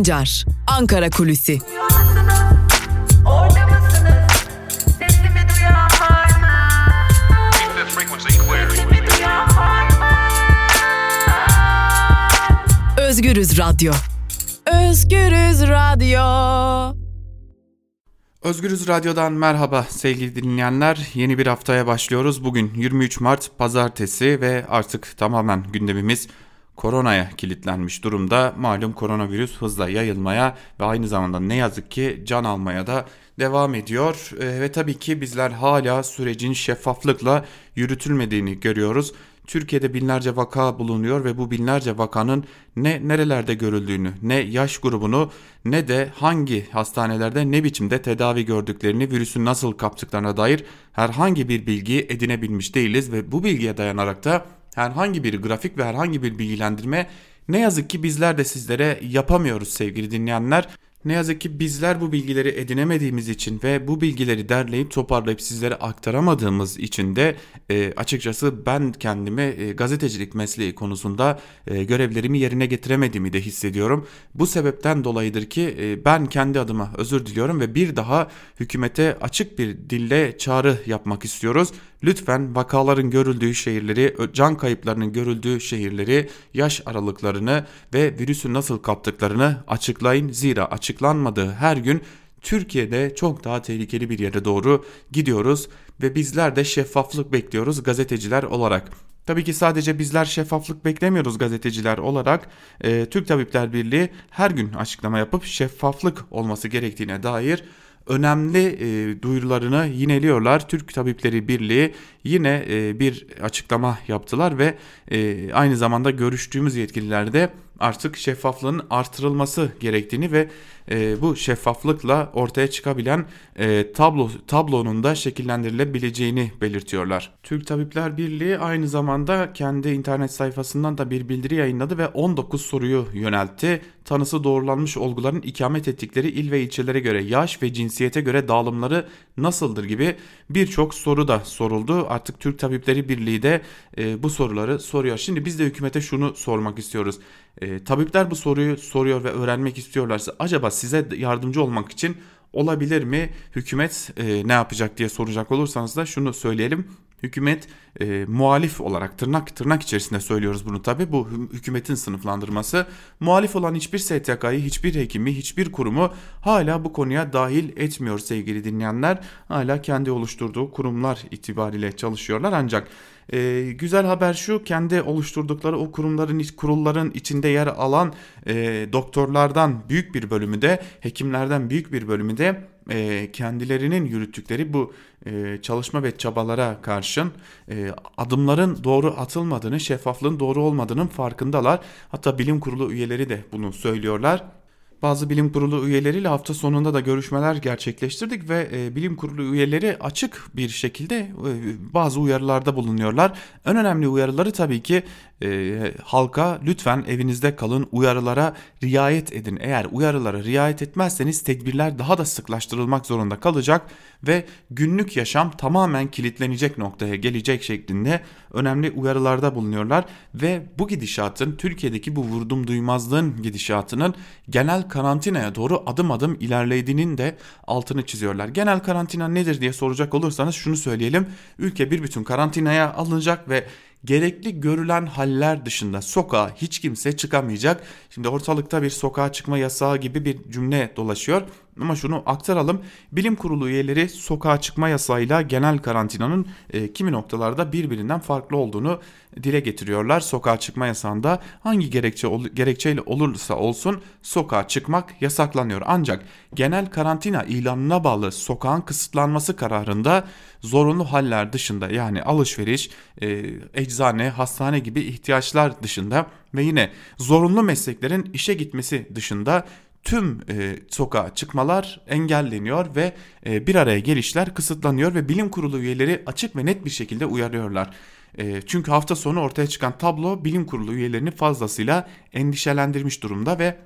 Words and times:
Sancar, 0.00 0.44
Ankara 0.66 1.10
Kulüsi. 1.10 1.58
Özgürüz 12.98 13.58
Radyo. 13.58 13.92
Özgürüz 14.66 15.62
Radyo. 15.62 16.20
Özgürüz 18.42 18.88
Radyo'dan 18.88 19.32
merhaba 19.32 19.86
sevgili 19.90 20.36
dinleyenler. 20.36 21.08
Yeni 21.14 21.38
bir 21.38 21.46
haftaya 21.46 21.86
başlıyoruz. 21.86 22.44
Bugün 22.44 22.72
23 22.76 23.20
Mart 23.20 23.58
Pazartesi 23.58 24.40
ve 24.40 24.66
artık 24.68 25.16
tamamen 25.16 25.64
gündemimiz 25.72 26.28
koronaya 26.80 27.30
kilitlenmiş 27.36 28.04
durumda. 28.04 28.54
Malum 28.58 28.92
koronavirüs 28.92 29.56
hızla 29.56 29.88
yayılmaya 29.88 30.56
ve 30.80 30.84
aynı 30.84 31.08
zamanda 31.08 31.40
ne 31.40 31.54
yazık 31.54 31.90
ki 31.90 32.22
can 32.26 32.44
almaya 32.44 32.86
da 32.86 33.06
devam 33.38 33.74
ediyor. 33.74 34.30
Ee, 34.40 34.60
ve 34.60 34.72
tabii 34.72 34.98
ki 34.98 35.20
bizler 35.20 35.50
hala 35.50 36.02
sürecin 36.02 36.52
şeffaflıkla 36.52 37.44
yürütülmediğini 37.76 38.60
görüyoruz. 38.60 39.12
Türkiye'de 39.46 39.94
binlerce 39.94 40.36
vaka 40.36 40.78
bulunuyor 40.78 41.24
ve 41.24 41.38
bu 41.38 41.50
binlerce 41.50 41.98
vakanın 41.98 42.44
ne 42.76 43.08
nerelerde 43.08 43.54
görüldüğünü, 43.54 44.12
ne 44.22 44.34
yaş 44.34 44.78
grubunu 44.78 45.30
ne 45.64 45.88
de 45.88 46.08
hangi 46.14 46.70
hastanelerde 46.70 47.50
ne 47.50 47.64
biçimde 47.64 48.02
tedavi 48.02 48.44
gördüklerini, 48.44 49.10
virüsün 49.10 49.44
nasıl 49.44 49.72
kaptıklarına 49.72 50.36
dair 50.36 50.64
herhangi 50.92 51.48
bir 51.48 51.66
bilgi 51.66 52.06
edinebilmiş 52.08 52.74
değiliz 52.74 53.12
ve 53.12 53.32
bu 53.32 53.44
bilgiye 53.44 53.76
dayanarak 53.76 54.24
da 54.24 54.46
herhangi 54.74 55.24
bir 55.24 55.42
grafik 55.42 55.78
ve 55.78 55.84
herhangi 55.84 56.22
bir 56.22 56.38
bilgilendirme 56.38 57.06
ne 57.48 57.58
yazık 57.58 57.90
ki 57.90 58.02
bizler 58.02 58.38
de 58.38 58.44
sizlere 58.44 59.00
yapamıyoruz 59.02 59.68
sevgili 59.68 60.10
dinleyenler. 60.10 60.68
Ne 61.04 61.12
yazık 61.12 61.40
ki 61.40 61.60
bizler 61.60 62.00
bu 62.00 62.12
bilgileri 62.12 62.48
edinemediğimiz 62.48 63.28
için 63.28 63.60
ve 63.64 63.88
bu 63.88 64.00
bilgileri 64.00 64.48
derleyip 64.48 64.90
toparlayıp 64.90 65.40
sizlere 65.40 65.74
aktaramadığımız 65.74 66.78
için 66.78 67.16
de 67.16 67.36
e, 67.70 67.92
açıkçası 67.96 68.66
ben 68.66 68.92
kendimi 68.92 69.42
e, 69.42 69.72
gazetecilik 69.72 70.34
mesleği 70.34 70.74
konusunda 70.74 71.40
e, 71.66 71.84
görevlerimi 71.84 72.38
yerine 72.38 72.66
getiremediğimi 72.66 73.32
de 73.32 73.40
hissediyorum. 73.40 74.06
Bu 74.34 74.46
sebepten 74.46 75.04
dolayıdır 75.04 75.44
ki 75.44 75.76
e, 75.80 76.04
ben 76.04 76.26
kendi 76.26 76.60
adıma 76.60 76.92
özür 76.96 77.26
diliyorum 77.26 77.60
ve 77.60 77.74
bir 77.74 77.96
daha 77.96 78.28
hükümete 78.60 79.18
açık 79.20 79.58
bir 79.58 79.76
dille 79.90 80.38
çağrı 80.38 80.78
yapmak 80.86 81.24
istiyoruz. 81.24 81.72
Lütfen 82.04 82.54
vakaların 82.54 83.10
görüldüğü 83.10 83.54
şehirleri, 83.54 84.16
can 84.32 84.56
kayıplarının 84.56 85.12
görüldüğü 85.12 85.60
şehirleri, 85.60 86.28
yaş 86.54 86.82
aralıklarını 86.86 87.66
ve 87.94 88.18
virüsü 88.18 88.52
nasıl 88.52 88.78
kaptıklarını 88.78 89.64
açıklayın. 89.66 90.32
Zira 90.32 90.64
açıklanmadığı 90.64 91.52
her 91.52 91.76
gün 91.76 92.02
Türkiye'de 92.40 93.14
çok 93.14 93.44
daha 93.44 93.62
tehlikeli 93.62 94.10
bir 94.10 94.18
yere 94.18 94.44
doğru 94.44 94.84
gidiyoruz 95.12 95.68
ve 96.02 96.14
bizler 96.14 96.56
de 96.56 96.64
şeffaflık 96.64 97.32
bekliyoruz 97.32 97.82
gazeteciler 97.82 98.42
olarak. 98.42 98.90
Tabii 99.26 99.44
ki 99.44 99.54
sadece 99.54 99.98
bizler 99.98 100.24
şeffaflık 100.24 100.84
beklemiyoruz 100.84 101.38
gazeteciler 101.38 101.98
olarak. 101.98 102.48
Ee, 102.84 103.06
Türk 103.10 103.28
Tabipler 103.28 103.72
Birliği 103.72 104.10
her 104.30 104.50
gün 104.50 104.72
açıklama 104.72 105.18
yapıp 105.18 105.44
şeffaflık 105.44 106.24
olması 106.30 106.68
gerektiğine 106.68 107.22
dair 107.22 107.64
önemli 108.06 108.66
e, 108.66 109.22
duyurularını 109.22 109.86
yineliyorlar. 109.86 110.68
Türk 110.68 110.94
Tabipleri 110.94 111.48
Birliği 111.48 111.94
yine 112.24 112.64
e, 112.70 113.00
bir 113.00 113.26
açıklama 113.42 113.98
yaptılar 114.08 114.58
ve 114.58 114.74
e, 115.10 115.52
aynı 115.52 115.76
zamanda 115.76 116.10
görüştüğümüz 116.10 116.76
yetkililer 116.76 117.32
de 117.32 117.50
artık 117.80 118.16
şeffaflığın 118.16 118.82
artırılması 118.90 119.72
gerektiğini 119.80 120.32
ve 120.32 120.48
e, 120.90 121.20
bu 121.20 121.36
şeffaflıkla 121.36 122.30
ortaya 122.34 122.70
çıkabilen 122.70 123.26
e, 123.58 123.92
tablo 123.92 124.30
tablonun 124.46 125.02
da 125.02 125.14
şekillendirilebileceğini 125.14 126.52
belirtiyorlar. 126.60 127.32
Türk 127.42 127.66
Tabipler 127.66 128.16
Birliği 128.16 128.58
aynı 128.58 128.88
zamanda 128.88 129.52
kendi 129.52 129.88
internet 129.88 130.32
sayfasından 130.32 130.98
da 130.98 131.10
bir 131.10 131.28
bildiri 131.28 131.54
yayınladı 131.54 131.98
ve 131.98 132.08
19 132.08 132.62
soruyu 132.62 133.06
yöneltti. 133.14 133.82
Tanısı 134.04 134.44
doğrulanmış 134.44 134.96
olguların 134.96 135.42
ikamet 135.42 135.88
ettikleri 135.88 136.28
il 136.28 136.50
ve 136.50 136.62
ilçelere 136.62 137.00
göre 137.00 137.22
yaş 137.22 137.62
ve 137.62 137.72
cinsiyete 137.72 138.20
göre 138.20 138.48
dağılımları 138.48 139.06
nasıldır 139.36 139.84
gibi 139.84 140.16
birçok 140.50 140.94
soru 140.94 141.28
da 141.28 141.40
soruldu. 141.40 142.06
Artık 142.08 142.40
Türk 142.40 142.58
Tabipleri 142.58 143.08
Birliği 143.08 143.42
de 143.42 143.60
e, 144.00 144.22
bu 144.22 144.30
soruları 144.30 144.78
soruyor. 144.78 145.18
Şimdi 145.18 145.44
biz 145.44 145.58
de 145.58 145.64
hükümete 145.64 146.00
şunu 146.00 146.34
sormak 146.34 146.78
istiyoruz. 146.78 147.18
E, 147.60 147.84
tabipler 147.84 148.30
bu 148.30 148.36
soruyu 148.36 148.76
soruyor 148.76 149.24
ve 149.24 149.30
öğrenmek 149.30 149.78
istiyorlarsa 149.78 150.34
acaba 150.38 150.70
size 150.70 151.08
yardımcı 151.16 151.62
olmak 151.62 151.92
için 151.92 152.16
olabilir 152.52 153.04
mi? 153.04 153.30
Hükümet 153.56 154.12
e, 154.16 154.48
ne 154.48 154.52
yapacak 154.52 154.98
diye 154.98 155.08
soracak 155.08 155.50
olursanız 155.50 155.96
da 155.96 156.06
şunu 156.06 156.32
söyleyelim. 156.32 156.86
Hükümet 157.22 157.68
e, 158.00 158.24
muhalif 158.28 158.80
olarak 158.80 159.18
tırnak 159.18 159.56
tırnak 159.56 159.82
içerisinde 159.82 160.20
söylüyoruz 160.20 160.66
bunu 160.66 160.82
tabi 160.82 161.12
bu 161.12 161.28
hükümetin 161.52 161.94
sınıflandırması 161.94 162.86
muhalif 163.20 163.56
olan 163.56 163.74
hiçbir 163.74 163.98
STK'yı 163.98 164.60
hiçbir 164.60 164.94
hekimi 164.94 165.36
hiçbir 165.36 165.72
kurumu 165.72 166.12
hala 166.40 166.84
bu 166.84 166.92
konuya 166.92 167.32
dahil 167.32 167.68
etmiyor 167.76 168.18
sevgili 168.18 168.64
dinleyenler 168.64 169.18
hala 169.48 169.82
kendi 169.82 170.10
oluşturduğu 170.10 170.70
kurumlar 170.70 171.22
itibariyle 171.30 171.96
çalışıyorlar 171.96 172.52
ancak 172.52 172.88
e, 173.32 173.72
güzel 173.72 174.06
haber 174.06 174.34
şu 174.34 174.64
kendi 174.64 175.02
oluşturdukları 175.02 175.78
o 175.78 175.92
kurumların 175.92 176.42
kurulların 176.56 177.10
içinde 177.10 177.48
yer 177.48 177.66
alan 177.66 178.12
e, 178.46 178.86
doktorlardan 178.92 179.82
büyük 179.88 180.14
bir 180.14 180.30
bölümü 180.30 180.62
de 180.62 180.82
hekimlerden 181.00 181.70
büyük 181.70 181.92
bir 181.92 182.08
bölümü 182.08 182.36
de 182.36 182.64
e, 182.90 183.32
kendilerinin 183.32 184.04
yürüttükleri 184.04 184.72
bu 184.72 184.92
e, 185.26 185.58
çalışma 185.62 186.02
ve 186.02 186.16
çabalara 186.16 186.78
karşın 186.82 187.32
e, 187.70 187.90
adımların 188.16 188.84
doğru 188.84 189.14
atılmadığını, 189.18 189.80
şeffaflığın 189.80 190.40
doğru 190.40 190.62
olmadığının 190.62 191.06
farkındalar. 191.06 191.80
Hatta 192.08 192.38
bilim 192.38 192.60
kurulu 192.60 192.92
üyeleri 192.92 193.28
de 193.28 193.44
bunu 193.52 193.72
söylüyorlar. 193.72 194.59
Bazı 195.02 195.30
bilim 195.30 195.52
kurulu 195.52 195.86
üyeleriyle 195.86 196.28
hafta 196.28 196.54
sonunda 196.54 196.94
da 196.94 197.00
görüşmeler 197.00 197.54
gerçekleştirdik 197.54 198.48
ve 198.48 198.68
e, 198.72 198.96
bilim 198.96 199.16
kurulu 199.16 199.54
üyeleri 199.54 199.96
açık 200.00 200.50
bir 200.54 200.68
şekilde 200.68 201.16
e, 201.18 201.50
bazı 201.94 202.20
uyarılarda 202.20 202.76
bulunuyorlar. 202.76 203.38
En 203.66 203.76
önemli 203.76 204.08
uyarıları 204.08 204.52
tabii 204.52 204.82
ki 204.82 205.02
e, 205.42 205.92
halka 206.04 206.60
lütfen 206.66 207.04
evinizde 207.08 207.56
kalın 207.56 207.88
uyarılara 207.92 208.54
riayet 208.82 209.32
edin. 209.32 209.58
Eğer 209.60 209.86
uyarılara 209.92 210.44
riayet 210.44 210.82
etmezseniz 210.82 211.42
tedbirler 211.42 211.98
daha 211.98 212.18
da 212.18 212.24
sıklaştırılmak 212.24 213.06
zorunda 213.06 213.40
kalacak 213.40 213.86
ve 214.26 214.44
günlük 214.70 215.16
yaşam 215.16 215.50
tamamen 215.50 216.10
kilitlenecek 216.10 216.78
noktaya 216.78 217.16
gelecek 217.16 217.62
şeklinde 217.62 218.20
önemli 218.52 218.90
uyarılarda 218.90 219.54
bulunuyorlar 219.54 220.04
ve 220.34 220.66
bu 220.78 220.88
gidişatın 220.88 221.56
Türkiye'deki 221.56 222.16
bu 222.16 222.22
vurdum 222.24 222.66
duymazlığın 222.66 223.42
gidişatının 223.42 224.14
genel 224.50 224.88
karantinaya 224.88 225.54
doğru 225.54 225.82
adım 225.86 226.10
adım 226.10 226.36
ilerlediğinin 226.40 227.18
de 227.18 227.36
altını 227.66 228.06
çiziyorlar. 228.06 228.48
Genel 228.48 228.80
karantina 228.80 229.28
nedir 229.28 229.60
diye 229.60 229.72
soracak 229.72 230.14
olursanız 230.14 230.54
şunu 230.54 230.76
söyleyelim. 230.76 231.26
Ülke 231.58 231.90
bir 231.90 232.02
bütün 232.02 232.24
karantinaya 232.24 232.92
alınacak 232.94 233.48
ve 233.48 233.66
gerekli 234.04 234.60
görülen 234.60 235.06
haller 235.06 235.66
dışında 235.66 236.02
sokağa 236.02 236.50
hiç 236.56 236.78
kimse 236.78 237.16
çıkamayacak. 237.16 237.82
Şimdi 238.10 238.28
ortalıkta 238.28 238.82
bir 238.82 238.90
sokağa 238.90 239.32
çıkma 239.32 239.58
yasağı 239.58 239.96
gibi 239.96 240.24
bir 240.24 240.50
cümle 240.50 240.92
dolaşıyor. 240.96 241.42
Ama 241.80 241.96
şunu 241.96 242.22
aktaralım. 242.26 242.80
Bilim 243.12 243.36
kurulu 243.36 243.68
üyeleri 243.68 244.08
sokağa 244.08 244.60
çıkma 244.60 244.88
yasağıyla 244.88 245.42
genel 245.42 245.78
karantinanın 245.78 246.46
e, 246.72 246.92
kimi 246.92 247.12
noktalarda 247.12 247.72
birbirinden 247.72 248.20
farklı 248.20 248.56
olduğunu 248.56 249.00
dile 249.42 249.60
getiriyorlar. 249.60 250.20
Sokağa 250.20 250.56
çıkma 250.56 250.86
yasağında 250.86 251.42
hangi 251.62 251.90
gerekçe 251.90 252.28
gerekçeyle 252.54 253.00
olursa 253.00 253.54
olsun 253.54 254.00
sokağa 254.22 254.68
çıkmak 254.68 255.22
yasaklanıyor. 255.22 255.82
Ancak 255.86 256.24
genel 256.54 256.90
karantina 256.90 257.42
ilanına 257.42 258.04
bağlı 258.04 258.32
sokağın 258.32 258.80
kısıtlanması 258.80 259.56
kararında 259.56 260.24
zorunlu 260.60 261.04
haller 261.04 261.52
dışında 261.52 261.88
yani 261.90 262.22
alışveriş, 262.22 262.90
e, 263.22 263.44
eczane, 263.74 264.28
hastane 264.28 264.78
gibi 264.78 265.00
ihtiyaçlar 265.00 265.82
dışında 265.82 266.26
ve 266.54 266.62
yine 266.62 266.90
zorunlu 267.18 267.62
mesleklerin 267.62 268.30
işe 268.32 268.54
gitmesi 268.54 269.08
dışında 269.14 269.64
tüm 270.04 270.40
e, 270.48 270.76
sokağa 270.88 271.34
çıkmalar 271.34 272.00
engelleniyor 272.06 272.94
ve 272.96 273.12
e, 273.46 273.66
bir 273.66 273.74
araya 273.74 273.98
gelişler 273.98 274.54
kısıtlanıyor 274.54 275.14
ve 275.14 275.28
bilim 275.28 275.48
kurulu 275.48 275.78
üyeleri 275.78 276.22
açık 276.26 276.56
ve 276.56 276.66
net 276.66 276.84
bir 276.84 276.90
şekilde 276.90 277.26
uyarıyorlar. 277.26 277.90
E, 278.38 278.62
çünkü 278.66 278.90
hafta 278.90 279.16
sonu 279.16 279.40
ortaya 279.40 279.66
çıkan 279.66 279.98
tablo 279.98 280.44
bilim 280.44 280.66
kurulu 280.66 280.92
üyelerini 280.92 281.30
fazlasıyla 281.30 282.08
endişelendirmiş 282.32 283.22
durumda 283.22 283.58
ve 283.58 283.76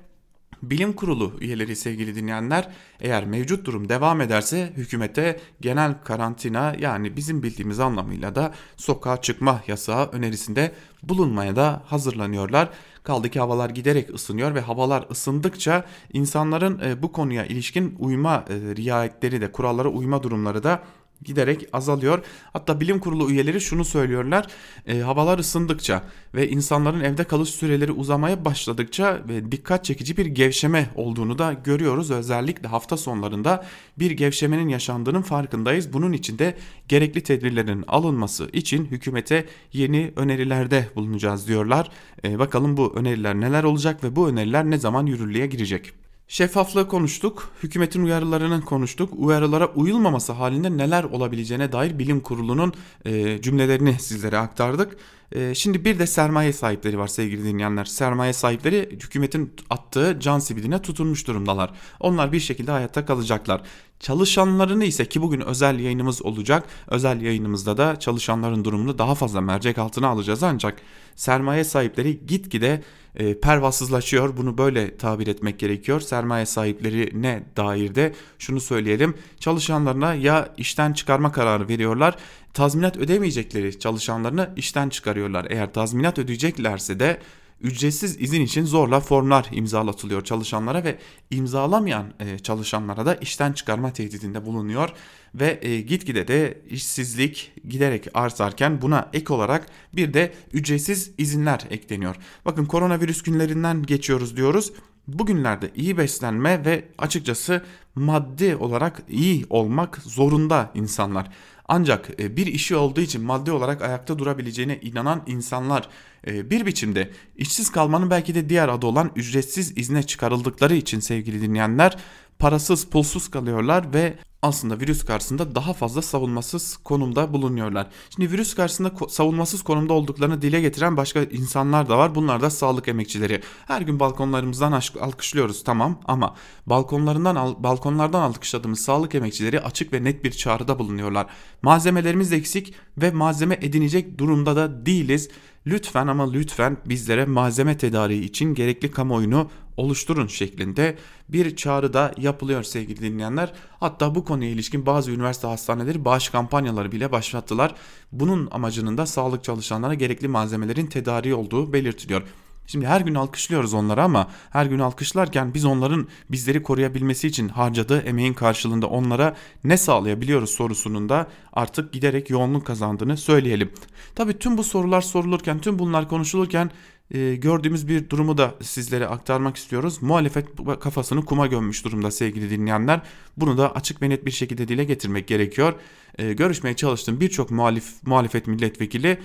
Bilim 0.69 0.93
kurulu 0.93 1.33
üyeleri 1.41 1.75
sevgili 1.75 2.15
dinleyenler 2.15 2.69
eğer 2.99 3.25
mevcut 3.25 3.65
durum 3.65 3.89
devam 3.89 4.21
ederse 4.21 4.73
hükümete 4.77 5.39
genel 5.61 5.95
karantina 6.03 6.75
yani 6.79 7.15
bizim 7.15 7.43
bildiğimiz 7.43 7.79
anlamıyla 7.79 8.35
da 8.35 8.53
sokağa 8.77 9.21
çıkma 9.21 9.61
yasağı 9.67 10.09
önerisinde 10.11 10.71
bulunmaya 11.03 11.55
da 11.55 11.83
hazırlanıyorlar. 11.85 12.69
Kaldı 13.03 13.29
ki 13.29 13.39
havalar 13.39 13.69
giderek 13.69 14.13
ısınıyor 14.15 14.55
ve 14.55 14.59
havalar 14.61 15.05
ısındıkça 15.11 15.85
insanların 16.13 16.79
e, 16.79 17.01
bu 17.01 17.11
konuya 17.11 17.45
ilişkin 17.45 17.95
uyma 17.99 18.45
e, 18.49 18.75
riayetleri 18.75 19.41
de 19.41 19.51
kurallara 19.51 19.89
uyma 19.89 20.23
durumları 20.23 20.63
da 20.63 20.83
giderek 21.23 21.67
azalıyor. 21.73 22.23
Hatta 22.53 22.81
bilim 22.81 22.99
kurulu 22.99 23.31
üyeleri 23.31 23.61
şunu 23.61 23.85
söylüyorlar. 23.85 24.47
E, 24.87 24.99
havalar 24.99 25.39
ısındıkça 25.39 26.03
ve 26.35 26.49
insanların 26.49 26.99
evde 26.99 27.23
kalış 27.23 27.49
süreleri 27.49 27.91
uzamaya 27.91 28.45
başladıkça 28.45 29.21
ve 29.29 29.51
dikkat 29.51 29.85
çekici 29.85 30.17
bir 30.17 30.25
gevşeme 30.25 30.89
olduğunu 30.95 31.37
da 31.37 31.53
görüyoruz. 31.53 32.11
Özellikle 32.11 32.67
hafta 32.67 32.97
sonlarında 32.97 33.65
bir 33.99 34.11
gevşemenin 34.11 34.69
yaşandığının 34.69 35.21
farkındayız. 35.21 35.93
Bunun 35.93 36.13
için 36.13 36.39
de 36.39 36.57
gerekli 36.87 37.23
tedbirlerin 37.23 37.83
alınması 37.87 38.49
için 38.53 38.85
hükümete 38.85 39.45
yeni 39.73 40.11
önerilerde 40.15 40.89
bulunacağız 40.95 41.47
diyorlar. 41.47 41.91
E, 42.23 42.39
bakalım 42.39 42.77
bu 42.77 42.95
öneriler 42.95 43.35
neler 43.35 43.63
olacak 43.63 44.03
ve 44.03 44.15
bu 44.15 44.29
öneriler 44.29 44.65
ne 44.65 44.77
zaman 44.77 45.05
yürürlüğe 45.05 45.47
girecek? 45.47 46.04
Şeffaflığı 46.27 46.87
konuştuk, 46.87 47.51
hükümetin 47.63 48.03
uyarılarını 48.05 48.61
konuştuk, 48.61 49.13
uyarılara 49.17 49.67
uyulmaması 49.67 50.33
halinde 50.33 50.77
neler 50.77 51.03
olabileceğine 51.03 51.71
dair 51.71 51.99
bilim 51.99 52.19
kurulunun 52.19 52.73
e, 53.05 53.41
cümlelerini 53.41 53.99
sizlere 53.99 54.37
aktardık. 54.37 54.97
E, 55.35 55.55
şimdi 55.55 55.85
bir 55.85 55.99
de 55.99 56.07
sermaye 56.07 56.53
sahipleri 56.53 56.99
var 56.99 57.07
sevgili 57.07 57.43
dinleyenler. 57.43 57.85
Sermaye 57.85 58.33
sahipleri 58.33 58.89
hükümetin 58.91 59.53
attığı 59.69 60.17
can 60.19 60.39
sibidine 60.39 60.81
tutunmuş 60.81 61.27
durumdalar. 61.27 61.71
Onlar 61.99 62.31
bir 62.31 62.39
şekilde 62.39 62.71
hayatta 62.71 63.05
kalacaklar. 63.05 63.61
Çalışanlarını 63.99 64.85
ise 64.85 65.05
ki 65.05 65.21
bugün 65.21 65.41
özel 65.41 65.79
yayınımız 65.79 66.21
olacak. 66.21 66.63
Özel 66.87 67.21
yayınımızda 67.21 67.77
da 67.77 67.99
çalışanların 67.99 68.65
durumunu 68.65 68.97
daha 68.97 69.15
fazla 69.15 69.41
mercek 69.41 69.77
altına 69.77 70.07
alacağız 70.07 70.43
ancak 70.43 70.81
sermaye 71.15 71.63
sahipleri 71.63 72.25
gitgide 72.27 72.83
e, 73.15 73.39
pervasızlaşıyor. 73.39 74.37
Bunu 74.37 74.57
böyle 74.57 74.97
tabir 74.97 75.27
etmek 75.27 75.59
gerekiyor. 75.59 76.01
Sermaye 76.01 76.45
sahiplerine 76.45 77.43
dair 77.57 77.95
de 77.95 78.13
şunu 78.39 78.61
söyleyelim. 78.61 79.13
Çalışanlarına 79.39 80.13
ya 80.13 80.53
işten 80.57 80.93
çıkarma 80.93 81.31
kararı 81.31 81.67
veriyorlar. 81.67 82.15
Tazminat 82.55 82.97
ödemeyecekleri 82.97 83.79
çalışanlarını 83.79 84.49
işten 84.55 84.89
çıkarıyorlar. 84.89 85.47
Eğer 85.49 85.73
tazminat 85.73 86.19
ödeyeceklerse 86.19 86.99
de 86.99 87.19
ücretsiz 87.61 88.21
izin 88.21 88.41
için 88.41 88.65
zorla 88.65 88.99
formlar 88.99 89.47
imzalatılıyor 89.51 90.23
çalışanlara 90.23 90.83
ve 90.83 90.97
imzalamayan 91.31 92.05
e, 92.19 92.39
çalışanlara 92.39 93.05
da 93.05 93.15
işten 93.15 93.53
çıkarma 93.53 93.93
tehdidinde 93.93 94.45
bulunuyor 94.45 94.89
ve 95.35 95.59
e, 95.61 95.81
gitgide 95.81 96.27
de 96.27 96.61
işsizlik 96.69 97.51
giderek 97.69 98.07
artarken 98.13 98.81
buna 98.81 99.09
ek 99.13 99.33
olarak 99.33 99.67
bir 99.93 100.13
de 100.13 100.33
ücretsiz 100.53 101.11
izinler 101.17 101.61
ekleniyor. 101.69 102.15
Bakın 102.45 102.65
koronavirüs 102.65 103.21
günlerinden 103.21 103.83
geçiyoruz 103.83 104.37
diyoruz. 104.37 104.73
Bugünlerde 105.07 105.71
iyi 105.75 105.97
beslenme 105.97 106.65
ve 106.65 106.85
açıkçası 106.97 107.61
maddi 107.95 108.55
olarak 108.55 109.01
iyi 109.09 109.45
olmak 109.49 109.97
zorunda 109.97 110.71
insanlar. 110.75 111.31
Ancak 111.67 112.19
e, 112.19 112.37
bir 112.37 112.47
işi 112.47 112.75
olduğu 112.75 113.01
için 113.01 113.23
maddi 113.23 113.51
olarak 113.51 113.81
ayakta 113.81 114.19
durabileceğine 114.19 114.79
inanan 114.81 115.23
insanlar 115.27 115.89
e, 116.27 116.49
bir 116.49 116.65
biçimde 116.65 117.11
işsiz 117.35 117.71
kalmanın 117.71 118.09
belki 118.09 118.35
de 118.35 118.49
diğer 118.49 118.69
adı 118.69 118.85
olan 118.85 119.11
ücretsiz 119.15 119.77
izne 119.77 120.03
çıkarıldıkları 120.03 120.75
için 120.75 120.99
sevgili 120.99 121.41
dinleyenler 121.41 121.97
parasız 122.39 122.85
pulsuz 122.85 123.31
kalıyorlar 123.31 123.93
ve 123.93 124.13
aslında 124.45 124.79
virüs 124.79 125.05
karşısında 125.05 125.55
daha 125.55 125.73
fazla 125.73 126.01
savunmasız 126.01 126.77
konumda 126.77 127.33
bulunuyorlar. 127.33 127.87
Şimdi 128.09 128.31
virüs 128.31 128.55
karşısında 128.55 128.91
savunmasız 129.09 129.61
konumda 129.61 129.93
olduklarını 129.93 130.41
dile 130.41 130.61
getiren 130.61 130.97
başka 130.97 131.23
insanlar 131.23 131.89
da 131.89 131.97
var. 131.97 132.15
Bunlar 132.15 132.41
da 132.41 132.49
sağlık 132.49 132.87
emekçileri. 132.87 133.41
Her 133.67 133.81
gün 133.81 133.99
balkonlarımızdan 133.99 134.81
alkışlıyoruz 135.01 135.63
tamam 135.63 135.99
ama 136.05 136.35
balkonlarından 136.65 137.63
balkonlardan 137.63 138.21
alkışladığımız 138.21 138.79
sağlık 138.79 139.15
emekçileri 139.15 139.61
açık 139.61 139.93
ve 139.93 140.03
net 140.03 140.23
bir 140.23 140.31
çağrıda 140.31 140.79
bulunuyorlar. 140.79 141.27
Malzemelerimiz 141.61 142.33
eksik 142.33 142.73
ve 142.97 143.11
malzeme 143.11 143.59
edinecek 143.61 144.17
durumda 144.17 144.55
da 144.55 144.85
değiliz. 144.85 145.29
Lütfen 145.67 146.07
ama 146.07 146.31
lütfen 146.31 146.77
bizlere 146.85 147.25
malzeme 147.25 147.77
tedariği 147.77 148.23
için 148.23 148.53
gerekli 148.53 148.91
kamuoyunu 148.91 149.49
oluşturun 149.77 150.27
şeklinde 150.27 150.97
bir 151.29 151.55
çağrı 151.55 151.93
da 151.93 152.13
yapılıyor 152.17 152.63
sevgili 152.63 153.01
dinleyenler. 153.01 153.53
Hatta 153.79 154.15
bu 154.15 154.25
konuya 154.35 154.49
ilişkin 154.49 154.85
bazı 154.85 155.11
üniversite 155.11 155.47
hastaneleri 155.47 156.05
bağış 156.05 156.29
kampanyaları 156.29 156.91
bile 156.91 157.11
başlattılar. 157.11 157.75
Bunun 158.11 158.47
amacının 158.51 158.97
da 158.97 159.05
sağlık 159.05 159.43
çalışanlarına 159.43 159.95
gerekli 159.95 160.27
malzemelerin 160.27 160.85
tedariği 160.85 161.35
olduğu 161.35 161.73
belirtiliyor. 161.73 162.21
Şimdi 162.67 162.87
her 162.87 163.01
gün 163.01 163.15
alkışlıyoruz 163.15 163.73
onları 163.73 164.03
ama 164.03 164.27
her 164.49 164.65
gün 164.65 164.79
alkışlarken 164.79 165.53
biz 165.53 165.65
onların 165.65 166.07
bizleri 166.31 166.63
koruyabilmesi 166.63 167.27
için 167.27 167.49
harcadığı 167.49 167.99
emeğin 168.01 168.33
karşılığında 168.33 168.87
onlara 168.87 169.35
ne 169.63 169.77
sağlayabiliyoruz 169.77 170.49
sorusunun 170.49 171.09
da 171.09 171.27
artık 171.53 171.93
giderek 171.93 172.29
yoğunluk 172.29 172.65
kazandığını 172.65 173.17
söyleyelim. 173.17 173.71
Tabi 174.15 174.39
tüm 174.39 174.57
bu 174.57 174.63
sorular 174.63 175.01
sorulurken 175.01 175.59
tüm 175.59 175.79
bunlar 175.79 176.09
konuşulurken 176.09 176.71
e, 177.11 177.35
gördüğümüz 177.35 177.87
bir 177.87 178.09
durumu 178.09 178.37
da 178.37 178.55
sizlere 178.61 179.07
aktarmak 179.07 179.57
istiyoruz. 179.57 180.01
Muhalefet 180.01 180.47
kafasını 180.79 181.25
kuma 181.25 181.47
gömmüş 181.47 181.85
durumda 181.85 182.11
sevgili 182.11 182.49
dinleyenler. 182.49 183.01
Bunu 183.37 183.57
da 183.57 183.75
açık 183.75 184.01
ve 184.01 184.09
net 184.09 184.25
bir 184.25 184.31
şekilde 184.31 184.67
dile 184.67 184.83
getirmek 184.83 185.27
gerekiyor. 185.27 185.73
E, 186.17 186.33
görüşmeye 186.33 186.75
çalıştığım 186.75 187.19
birçok 187.19 187.51
muhalif, 187.51 187.85
muhalefet 188.05 188.47
milletvekili 188.47 189.17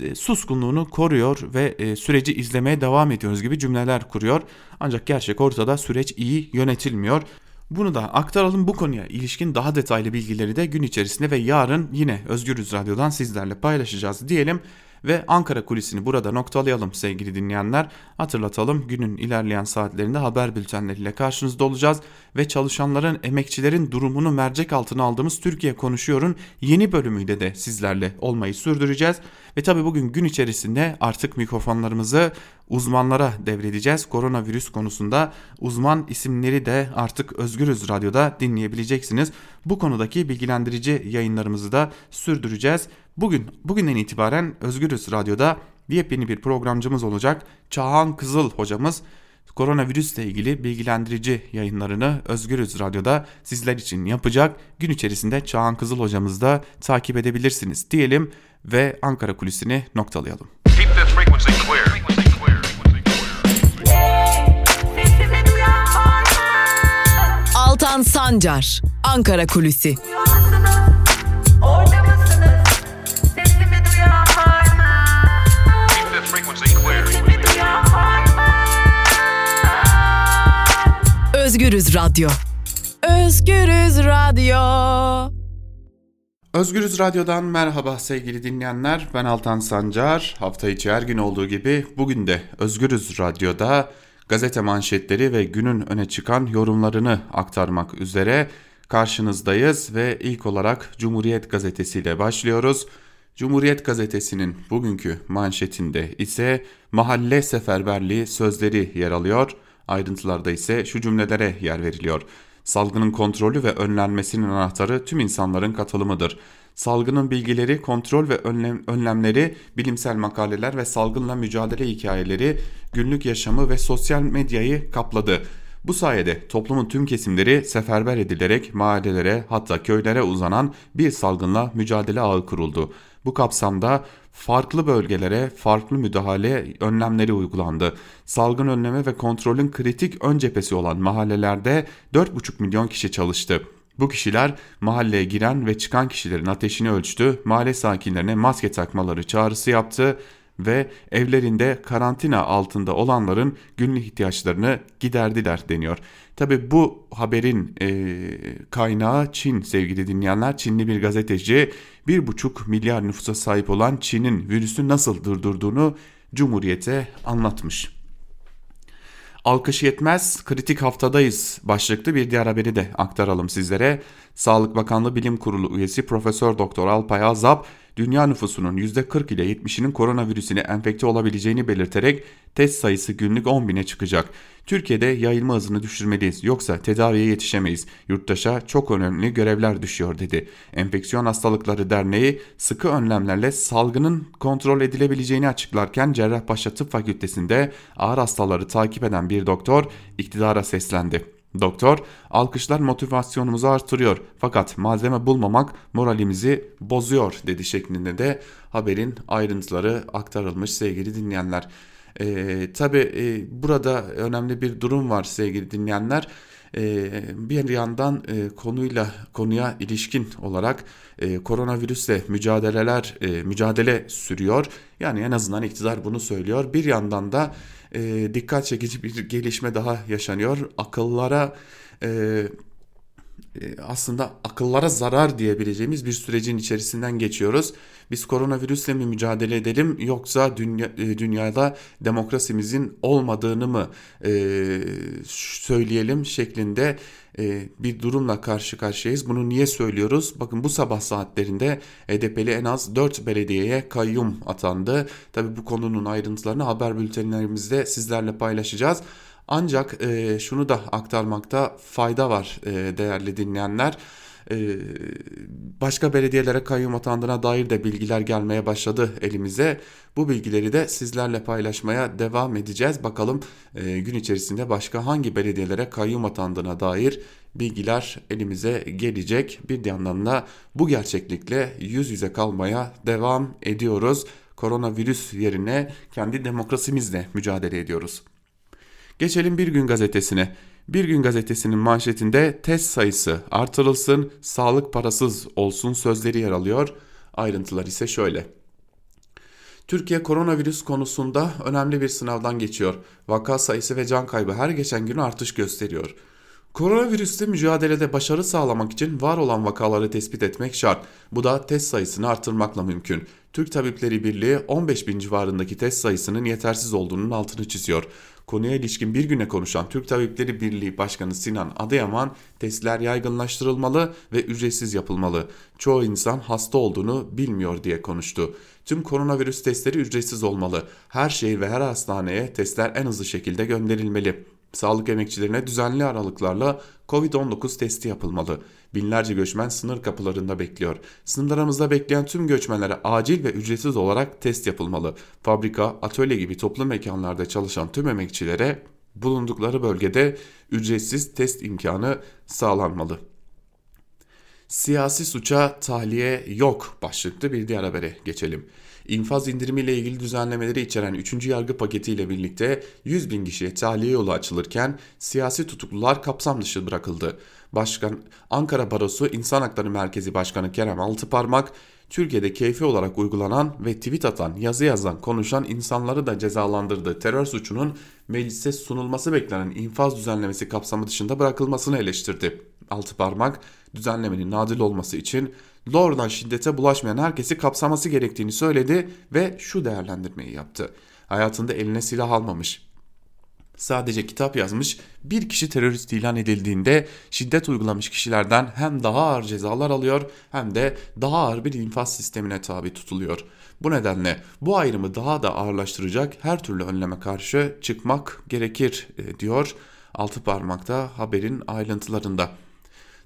e, 0.00 0.14
suskunluğunu 0.14 0.90
koruyor 0.90 1.54
ve 1.54 1.74
e, 1.78 1.96
süreci 1.96 2.34
izlemeye 2.34 2.80
devam 2.80 3.10
ediyoruz 3.10 3.42
gibi 3.42 3.58
cümleler 3.58 4.08
kuruyor. 4.08 4.42
Ancak 4.80 5.06
gerçek 5.06 5.40
ortada 5.40 5.76
süreç 5.78 6.14
iyi 6.16 6.50
yönetilmiyor. 6.52 7.22
Bunu 7.70 7.94
da 7.94 8.14
aktaralım 8.14 8.68
bu 8.68 8.72
konuya 8.72 9.06
ilişkin 9.06 9.54
daha 9.54 9.74
detaylı 9.74 10.12
bilgileri 10.12 10.56
de 10.56 10.66
gün 10.66 10.82
içerisinde 10.82 11.30
ve 11.30 11.36
yarın 11.36 11.88
yine 11.92 12.22
Özgürüz 12.28 12.72
Radyo'dan 12.72 13.10
sizlerle 13.10 13.54
paylaşacağız 13.54 14.28
diyelim 14.28 14.60
ve 15.06 15.24
Ankara 15.28 15.64
kulisini 15.64 16.06
burada 16.06 16.32
noktalayalım 16.32 16.92
sevgili 16.94 17.34
dinleyenler. 17.34 17.88
Hatırlatalım 18.18 18.86
günün 18.88 19.16
ilerleyen 19.16 19.64
saatlerinde 19.64 20.18
haber 20.18 20.56
bültenleriyle 20.56 21.12
karşınızda 21.12 21.64
olacağız 21.64 22.00
ve 22.36 22.48
çalışanların, 22.48 23.18
emekçilerin 23.22 23.90
durumunu 23.90 24.30
mercek 24.30 24.72
altına 24.72 25.02
aldığımız 25.02 25.40
Türkiye 25.40 25.76
Konuşuyor'un 25.76 26.36
yeni 26.60 26.92
bölümüyle 26.92 27.40
de 27.40 27.54
sizlerle 27.54 28.12
olmayı 28.20 28.54
sürdüreceğiz. 28.54 29.16
Ve 29.56 29.62
tabi 29.62 29.84
bugün 29.84 30.12
gün 30.12 30.24
içerisinde 30.24 30.96
artık 31.00 31.36
mikrofonlarımızı 31.36 32.32
uzmanlara 32.68 33.32
devredeceğiz. 33.46 34.06
Koronavirüs 34.06 34.68
konusunda 34.68 35.32
uzman 35.60 36.06
isimleri 36.08 36.66
de 36.66 36.88
artık 36.94 37.32
Özgürüz 37.32 37.88
Radyo'da 37.88 38.36
dinleyebileceksiniz. 38.40 39.32
Bu 39.66 39.78
konudaki 39.78 40.28
bilgilendirici 40.28 41.02
yayınlarımızı 41.06 41.72
da 41.72 41.92
sürdüreceğiz. 42.10 42.88
Bugün 43.16 43.46
bugünden 43.64 43.96
itibaren 43.96 44.54
Özgürüz 44.60 45.12
Radyo'da 45.12 45.56
yepyeni 45.88 46.28
bir 46.28 46.40
programcımız 46.40 47.04
olacak. 47.04 47.46
Çağhan 47.70 48.16
Kızıl 48.16 48.50
hocamız 48.50 49.02
koronavirüsle 49.56 50.24
ilgili 50.24 50.64
bilgilendirici 50.64 51.42
yayınlarını 51.52 52.22
Özgürüz 52.28 52.80
Radyo'da 52.80 53.26
sizler 53.44 53.76
için 53.76 54.04
yapacak. 54.04 54.56
Gün 54.78 54.90
içerisinde 54.90 55.44
Çağhan 55.44 55.76
Kızıl 55.76 55.98
hocamızı 55.98 56.40
da 56.40 56.64
takip 56.80 57.16
edebilirsiniz 57.16 57.90
diyelim 57.90 58.30
ve 58.72 58.98
Ankara 59.02 59.36
kulisini 59.36 59.86
noktalayalım. 59.94 60.48
Keep 60.64 60.88
frequency 60.88 61.50
clear. 61.66 62.06
Altan 67.56 68.02
Sancar, 68.02 68.82
Ankara 69.02 69.46
Kulüsi. 69.46 69.94
Özgürüz 81.34 81.94
Radyo. 81.94 82.28
Özgürüz 83.02 83.98
Radyo. 83.98 85.45
Özgürüz 86.56 86.98
Radyo'dan 86.98 87.44
merhaba 87.44 87.98
sevgili 87.98 88.42
dinleyenler. 88.42 89.08
Ben 89.14 89.24
Altan 89.24 89.60
Sancar. 89.60 90.34
Hafta 90.38 90.68
içi 90.68 90.90
her 90.90 91.02
gün 91.02 91.18
olduğu 91.18 91.46
gibi 91.46 91.86
bugün 91.96 92.26
de 92.26 92.42
Özgürüz 92.58 93.18
Radyo'da 93.20 93.90
gazete 94.28 94.60
manşetleri 94.60 95.32
ve 95.32 95.44
günün 95.44 95.92
öne 95.92 96.04
çıkan 96.08 96.46
yorumlarını 96.46 97.20
aktarmak 97.32 98.00
üzere 98.00 98.48
karşınızdayız 98.88 99.94
ve 99.94 100.18
ilk 100.20 100.46
olarak 100.46 100.90
Cumhuriyet 100.98 101.50
Gazetesi 101.50 101.98
ile 101.98 102.18
başlıyoruz. 102.18 102.86
Cumhuriyet 103.34 103.84
Gazetesi'nin 103.84 104.56
bugünkü 104.70 105.20
manşetinde 105.28 106.14
ise 106.18 106.64
mahalle 106.92 107.42
seferberliği 107.42 108.26
sözleri 108.26 108.92
yer 108.94 109.10
alıyor. 109.10 109.50
Ayrıntılarda 109.88 110.50
ise 110.50 110.84
şu 110.84 111.00
cümlelere 111.00 111.56
yer 111.60 111.82
veriliyor. 111.82 112.22
Salgının 112.66 113.10
kontrolü 113.10 113.62
ve 113.62 113.72
önlenmesinin 113.72 114.48
anahtarı 114.48 115.04
tüm 115.04 115.20
insanların 115.20 115.72
katılımıdır. 115.72 116.38
Salgının 116.74 117.30
bilgileri, 117.30 117.82
kontrol 117.82 118.28
ve 118.28 118.36
önlem, 118.36 118.82
önlemleri, 118.86 119.56
bilimsel 119.76 120.16
makaleler 120.16 120.76
ve 120.76 120.84
salgınla 120.84 121.34
mücadele 121.34 121.86
hikayeleri 121.86 122.58
günlük 122.92 123.26
yaşamı 123.26 123.68
ve 123.68 123.78
sosyal 123.78 124.22
medyayı 124.22 124.90
kapladı. 124.90 125.42
Bu 125.86 125.94
sayede 125.94 126.48
toplumun 126.48 126.88
tüm 126.88 127.06
kesimleri 127.06 127.64
seferber 127.64 128.16
edilerek 128.16 128.74
mahallelere 128.74 129.44
hatta 129.48 129.82
köylere 129.82 130.22
uzanan 130.22 130.74
bir 130.94 131.10
salgınla 131.10 131.70
mücadele 131.74 132.20
ağı 132.20 132.46
kuruldu. 132.46 132.92
Bu 133.24 133.34
kapsamda 133.34 134.04
farklı 134.32 134.86
bölgelere 134.86 135.50
farklı 135.50 135.98
müdahale 135.98 136.74
önlemleri 136.80 137.32
uygulandı. 137.32 137.94
Salgın 138.24 138.68
önleme 138.68 139.06
ve 139.06 139.14
kontrolün 139.14 139.70
kritik 139.70 140.24
ön 140.24 140.38
cephesi 140.38 140.74
olan 140.74 140.98
mahallelerde 140.98 141.86
4,5 142.14 142.62
milyon 142.62 142.86
kişi 142.86 143.10
çalıştı. 143.10 143.62
Bu 143.98 144.08
kişiler 144.08 144.54
mahalleye 144.80 145.24
giren 145.24 145.66
ve 145.66 145.78
çıkan 145.78 146.08
kişilerin 146.08 146.46
ateşini 146.46 146.90
ölçtü, 146.90 147.40
mahalle 147.44 147.74
sakinlerine 147.74 148.34
maske 148.34 148.70
takmaları 148.70 149.22
çağrısı 149.22 149.70
yaptı 149.70 150.18
ve 150.58 150.90
evlerinde 151.12 151.82
karantina 151.82 152.42
altında 152.42 152.94
olanların 152.94 153.56
günlük 153.76 154.04
ihtiyaçlarını 154.04 154.80
giderdiler 155.00 155.68
deniyor. 155.68 155.98
Tabi 156.36 156.70
bu 156.70 157.06
haberin 157.10 157.74
e, 157.80 158.28
kaynağı 158.70 159.32
Çin 159.32 159.62
sevgili 159.62 160.06
dinleyenler. 160.06 160.56
Çinli 160.56 160.88
bir 160.88 161.00
gazeteci 161.00 161.72
1,5 162.08 162.70
milyar 162.70 163.06
nüfusa 163.06 163.34
sahip 163.34 163.70
olan 163.70 163.96
Çin'in 163.96 164.48
virüsü 164.48 164.88
nasıl 164.88 165.24
durdurduğunu 165.24 165.96
Cumhuriyete 166.34 167.08
anlatmış. 167.24 167.96
Alkış 169.44 169.82
yetmez, 169.82 170.44
kritik 170.44 170.82
haftadayız 170.82 171.58
başlıklı 171.62 172.14
bir 172.14 172.30
diğer 172.30 172.46
haberi 172.46 172.76
de 172.76 172.90
aktaralım 172.94 173.48
sizlere. 173.48 174.02
Sağlık 174.34 174.76
Bakanlığı 174.76 175.16
Bilim 175.16 175.36
Kurulu 175.36 175.78
üyesi 175.78 176.06
Profesör 176.06 176.58
Doktor 176.58 176.86
Alpay 176.86 177.22
Azap, 177.22 177.66
dünya 177.96 178.26
nüfusunun 178.26 178.76
%40 178.76 179.34
ile 179.34 179.52
70'inin 179.52 179.92
koronavirüsüne 179.92 180.60
enfekte 180.60 181.06
olabileceğini 181.06 181.68
belirterek 181.68 182.24
test 182.54 182.80
sayısı 182.80 183.12
günlük 183.12 183.46
10 183.46 183.68
bine 183.68 183.84
çıkacak. 183.84 184.30
Türkiye'de 184.66 185.06
yayılma 185.06 185.54
hızını 185.54 185.82
düşürmeliyiz 185.82 186.44
yoksa 186.44 186.82
tedaviye 186.82 187.26
yetişemeyiz. 187.26 187.86
Yurttaşa 188.08 188.66
çok 188.66 188.90
önemli 188.90 189.34
görevler 189.34 189.82
düşüyor 189.82 190.18
dedi. 190.18 190.48
Enfeksiyon 190.72 191.26
Hastalıkları 191.26 191.90
Derneği 191.90 192.40
sıkı 192.58 192.88
önlemlerle 192.88 193.52
salgının 193.52 194.26
kontrol 194.40 194.80
edilebileceğini 194.80 195.48
açıklarken 195.48 196.12
Cerrahpaşa 196.12 196.70
Tıp 196.70 196.90
Fakültesi'nde 196.90 197.72
ağır 197.96 198.18
hastaları 198.18 198.68
takip 198.68 199.04
eden 199.04 199.30
bir 199.30 199.46
doktor 199.46 199.84
iktidara 200.18 200.62
seslendi. 200.62 201.35
Doktor, 201.60 201.98
alkışlar 202.30 202.80
motivasyonumuzu 202.80 203.68
artırıyor 203.68 204.20
fakat 204.38 204.78
malzeme 204.78 205.26
bulmamak 205.26 205.72
moralimizi 205.92 206.70
bozuyor 206.80 207.34
dedi 207.46 207.64
şeklinde 207.64 208.18
de 208.18 208.40
haberin 208.70 209.14
ayrıntıları 209.28 210.04
aktarılmış 210.12 210.70
sevgili 210.72 211.14
dinleyenler. 211.14 211.68
Ee, 212.20 212.72
Tabi 212.72 212.98
e, 212.98 213.44
burada 213.62 214.04
önemli 214.04 214.62
bir 214.62 214.80
durum 214.80 215.10
var 215.10 215.24
sevgili 215.24 215.70
dinleyenler. 215.70 216.28
Ee, 216.76 217.22
bir 217.36 217.68
yandan 217.68 218.22
e, 218.28 218.48
konuyla 218.48 219.14
konuya 219.32 219.76
ilişkin 219.80 220.28
olarak 220.42 220.84
e, 221.18 221.38
koronavirüsle 221.38 222.22
mücadeleler 222.28 223.14
e, 223.20 223.42
mücadele 223.42 224.04
sürüyor. 224.08 224.66
Yani 225.00 225.20
en 225.20 225.30
azından 225.30 225.62
iktidar 225.62 226.04
bunu 226.04 226.20
söylüyor. 226.20 226.72
Bir 226.72 226.84
yandan 226.84 227.32
da 227.32 227.54
e, 227.96 228.34
dikkat 228.34 228.66
çekici 228.66 229.02
bir 229.02 229.28
gelişme 229.28 229.74
daha 229.74 229.98
yaşanıyor. 230.08 230.70
Akıllara 230.78 231.56
e, 232.02 232.08
e, 233.60 233.76
aslında 233.82 234.32
akıllara 234.44 234.88
zarar 234.88 235.38
diyebileceğimiz 235.38 236.06
bir 236.06 236.12
sürecin 236.12 236.58
içerisinden 236.58 237.18
geçiyoruz. 237.18 237.74
Biz 238.10 238.24
koronavirüsle 238.26 238.94
mi 238.94 239.06
mücadele 239.06 239.56
edelim 239.56 239.96
yoksa 240.00 240.56
dünya, 240.56 240.86
e, 240.86 241.18
dünyada 241.18 241.76
demokrasimizin 242.00 242.98
olmadığını 243.02 243.68
mı 243.68 243.90
e, 244.24 244.30
söyleyelim 245.26 246.26
şeklinde 246.26 246.98
e, 247.38 247.68
bir 247.78 248.02
durumla 248.02 248.40
karşı 248.40 248.78
karşıyayız. 248.78 249.28
Bunu 249.28 249.48
niye 249.48 249.66
söylüyoruz? 249.66 250.40
Bakın 250.40 250.64
bu 250.64 250.68
sabah 250.68 251.00
saatlerinde 251.00 251.80
HDP'li 252.08 252.50
en 252.50 252.64
az 252.64 252.96
4 252.96 253.26
belediyeye 253.26 253.88
kayyum 253.88 254.36
atandı. 254.46 255.08
Tabi 255.32 255.56
bu 255.56 255.64
konunun 255.64 256.04
ayrıntılarını 256.04 256.62
haber 256.62 256.98
bültenlerimizde 256.98 257.86
sizlerle 257.86 258.38
paylaşacağız. 258.38 259.02
Ancak 259.48 260.02
e, 260.02 260.38
şunu 260.38 260.68
da 260.68 260.80
aktarmakta 260.92 261.76
fayda 261.84 262.30
var 262.30 262.60
e, 262.66 262.98
değerli 262.98 263.36
dinleyenler. 263.36 263.98
E, 264.50 264.78
başka 265.80 266.12
belediyelere 266.12 266.64
kayyum 266.64 266.94
atandığına 266.94 267.42
dair 267.42 267.70
de 267.70 267.84
bilgiler 267.84 268.20
gelmeye 268.20 268.66
başladı 268.66 269.14
elimize. 269.20 269.80
Bu 270.16 270.28
bilgileri 270.28 270.72
de 270.72 270.88
sizlerle 270.88 271.44
paylaşmaya 271.44 272.18
devam 272.18 272.56
edeceğiz. 272.56 273.04
Bakalım 273.04 273.40
e, 273.74 273.98
gün 273.98 274.14
içerisinde 274.14 274.68
başka 274.68 275.06
hangi 275.06 275.36
belediyelere 275.36 275.90
kayyum 275.90 276.24
atandığına 276.24 276.80
dair 276.80 277.20
bilgiler 277.54 278.20
elimize 278.30 278.84
gelecek. 278.96 279.60
Bir 279.68 279.84
yandan 279.84 280.26
da 280.26 280.46
bu 280.74 280.88
gerçeklikle 280.88 281.76
yüz 281.80 282.10
yüze 282.10 282.32
kalmaya 282.32 282.94
devam 283.06 283.54
ediyoruz. 283.62 284.24
Koronavirüs 284.56 285.34
yerine 285.34 285.92
kendi 286.12 286.44
demokrasimizle 286.44 287.28
mücadele 287.34 287.78
ediyoruz. 287.78 288.22
Geçelim 289.18 289.58
Bir 289.58 289.68
Gün 289.68 289.86
Gazetesi'ne. 289.86 290.56
Bir 290.88 291.04
Gün 291.04 291.22
Gazetesi'nin 291.22 291.78
manşetinde 291.78 292.60
test 292.62 292.90
sayısı 292.90 293.40
artırılsın, 293.50 294.30
sağlık 294.40 294.92
parasız 294.92 295.46
olsun 295.56 295.92
sözleri 295.92 296.38
yer 296.38 296.50
alıyor. 296.50 296.88
Ayrıntılar 297.34 297.86
ise 297.86 298.06
şöyle. 298.06 298.46
Türkiye 299.88 300.22
koronavirüs 300.22 300.82
konusunda 300.82 301.50
önemli 301.64 302.00
bir 302.00 302.08
sınavdan 302.08 302.58
geçiyor. 302.58 302.94
Vaka 303.28 303.58
sayısı 303.58 303.96
ve 303.96 304.06
can 304.06 304.26
kaybı 304.26 304.52
her 304.52 304.70
geçen 304.70 305.06
gün 305.06 305.16
artış 305.16 305.54
gösteriyor. 305.54 306.14
Koronavirüsle 306.72 307.46
mücadelede 307.46 308.12
başarı 308.12 308.44
sağlamak 308.44 308.92
için 308.92 309.20
var 309.20 309.38
olan 309.38 309.64
vakaları 309.64 310.10
tespit 310.10 310.42
etmek 310.42 310.74
şart. 310.74 311.06
Bu 311.32 311.44
da 311.44 311.66
test 311.66 311.88
sayısını 311.88 312.28
artırmakla 312.28 312.82
mümkün. 312.82 313.26
Türk 313.52 313.72
Tabipleri 313.72 314.24
Birliği 314.24 314.58
15 314.58 315.08
bin 315.08 315.18
civarındaki 315.18 315.76
test 315.76 315.98
sayısının 315.98 316.44
yetersiz 316.44 316.94
olduğunun 316.94 317.30
altını 317.30 317.68
çiziyor. 317.68 318.04
Konuya 318.46 318.74
ilişkin 318.74 319.14
bir 319.14 319.24
güne 319.24 319.48
konuşan 319.48 319.88
Türk 319.88 320.08
Tabipleri 320.08 320.60
Birliği 320.60 320.98
Başkanı 320.98 321.34
Sinan 321.34 321.72
Adıyaman 321.76 322.34
testler 322.58 323.00
yaygınlaştırılmalı 323.00 324.14
ve 324.32 324.42
ücretsiz 324.42 324.94
yapılmalı. 324.94 325.48
Çoğu 325.78 326.04
insan 326.04 326.38
hasta 326.38 326.78
olduğunu 326.78 327.28
bilmiyor 327.32 327.84
diye 327.84 328.02
konuştu. 328.02 328.54
Tüm 328.84 329.02
koronavirüs 329.02 329.62
testleri 329.62 329.98
ücretsiz 329.98 330.42
olmalı. 330.42 330.82
Her 331.08 331.30
şehir 331.30 331.60
ve 331.60 331.68
her 331.68 331.80
hastaneye 331.80 332.52
testler 332.52 332.92
en 332.96 333.06
hızlı 333.06 333.24
şekilde 333.24 333.64
gönderilmeli. 333.64 334.44
Sağlık 334.76 335.08
emekçilerine 335.08 335.66
düzenli 335.66 336.04
aralıklarla 336.04 336.80
Covid-19 337.08 337.78
testi 337.78 338.08
yapılmalı. 338.08 338.60
Binlerce 338.94 339.34
göçmen 339.34 339.68
sınır 339.68 340.02
kapılarında 340.02 340.58
bekliyor. 340.58 340.96
Sınırlarımızda 341.24 341.90
bekleyen 341.90 342.26
tüm 342.26 342.46
göçmenlere 342.46 342.94
acil 343.04 343.44
ve 343.44 343.50
ücretsiz 343.50 343.96
olarak 343.96 344.40
test 344.40 344.66
yapılmalı. 344.66 345.14
Fabrika, 345.42 345.84
atölye 345.84 346.36
gibi 346.36 346.56
toplu 346.56 346.84
mekanlarda 346.84 347.46
çalışan 347.46 347.92
tüm 347.92 348.08
emekçilere 348.08 348.82
bulundukları 349.14 349.82
bölgede 349.82 350.36
ücretsiz 350.70 351.34
test 351.34 351.62
imkanı 351.62 352.18
sağlanmalı. 352.46 353.18
Siyasi 354.68 355.24
suça 355.24 355.80
tahliye 355.80 356.44
yok 356.48 356.98
başlıklı 357.02 357.52
bir 357.52 357.68
diğer 357.68 357.84
habere 357.84 358.16
geçelim. 358.24 358.66
İnfaz 359.08 359.48
indirimiyle 359.48 359.98
ilgili 359.98 360.20
düzenlemeleri 360.20 360.80
içeren 360.80 361.14
3. 361.14 361.46
yargı 361.46 361.76
paketiyle 361.76 362.28
birlikte 362.28 362.82
100 363.04 363.30
bin 363.30 363.44
kişiye 363.44 363.74
tahliye 363.74 364.12
yolu 364.12 364.32
açılırken 364.32 364.98
siyasi 365.18 365.66
tutuklular 365.66 366.22
kapsam 366.22 366.62
dışı 366.62 366.86
bırakıldı. 366.86 367.38
Başkan 367.72 368.18
Ankara 368.50 368.90
Barosu 368.90 369.26
İnsan 369.26 369.62
Hakları 369.62 369.90
Merkezi 369.90 370.34
Başkanı 370.34 370.72
Kerem 370.72 371.00
Altıparmak, 371.00 371.72
Türkiye'de 372.10 372.52
keyfi 372.52 372.84
olarak 372.84 373.18
uygulanan 373.18 373.76
ve 373.80 373.94
tweet 373.94 374.24
atan, 374.24 374.56
yazı 374.56 374.84
yazan, 374.84 375.20
konuşan 375.20 375.64
insanları 375.68 376.26
da 376.26 376.38
cezalandırdığı 376.38 377.18
terör 377.18 377.46
suçunun 377.46 377.94
meclise 378.28 378.72
sunulması 378.72 379.32
beklenen 379.32 379.70
infaz 379.70 380.16
düzenlemesi 380.16 380.68
kapsamı 380.68 381.06
dışında 381.06 381.38
bırakılmasını 381.38 381.98
eleştirdi. 381.98 382.62
Altıparmak, 382.90 383.60
düzenlemenin 383.94 384.52
adil 384.52 384.80
olması 384.80 385.16
için 385.16 385.54
doğrudan 385.92 386.28
şiddete 386.28 386.78
bulaşmayan 386.78 387.18
herkesi 387.18 387.58
kapsaması 387.58 388.08
gerektiğini 388.08 388.52
söyledi 388.52 389.10
ve 389.32 389.56
şu 389.58 389.84
değerlendirmeyi 389.84 390.52
yaptı. 390.52 390.90
Hayatında 391.26 391.72
eline 391.72 392.02
silah 392.02 392.30
almamış, 392.30 392.86
sadece 393.76 394.26
kitap 394.26 394.56
yazmış 394.56 394.98
bir 395.24 395.48
kişi 395.48 395.68
terörist 395.68 396.12
ilan 396.12 396.36
edildiğinde 396.36 397.08
şiddet 397.30 397.68
uygulamış 397.68 398.08
kişilerden 398.08 398.72
hem 398.74 399.02
daha 399.02 399.20
ağır 399.20 399.42
cezalar 399.42 399.90
alıyor 399.90 400.30
hem 400.52 400.74
de 400.74 400.96
daha 401.20 401.38
ağır 401.38 401.64
bir 401.64 401.72
infaz 401.72 402.16
sistemine 402.16 402.60
tabi 402.60 402.92
tutuluyor. 402.92 403.44
Bu 403.82 403.90
nedenle 403.90 404.42
bu 404.60 404.78
ayrımı 404.78 405.14
daha 405.14 405.42
da 405.42 405.54
ağırlaştıracak 405.54 406.34
her 406.40 406.62
türlü 406.62 406.84
önleme 406.84 407.20
karşı 407.20 407.76
çıkmak 407.82 408.42
gerekir 408.48 409.08
e, 409.18 409.38
diyor 409.38 409.74
altı 410.14 410.42
parmakta 410.42 411.10
haberin 411.18 411.62
ayrıntılarında. 411.66 412.50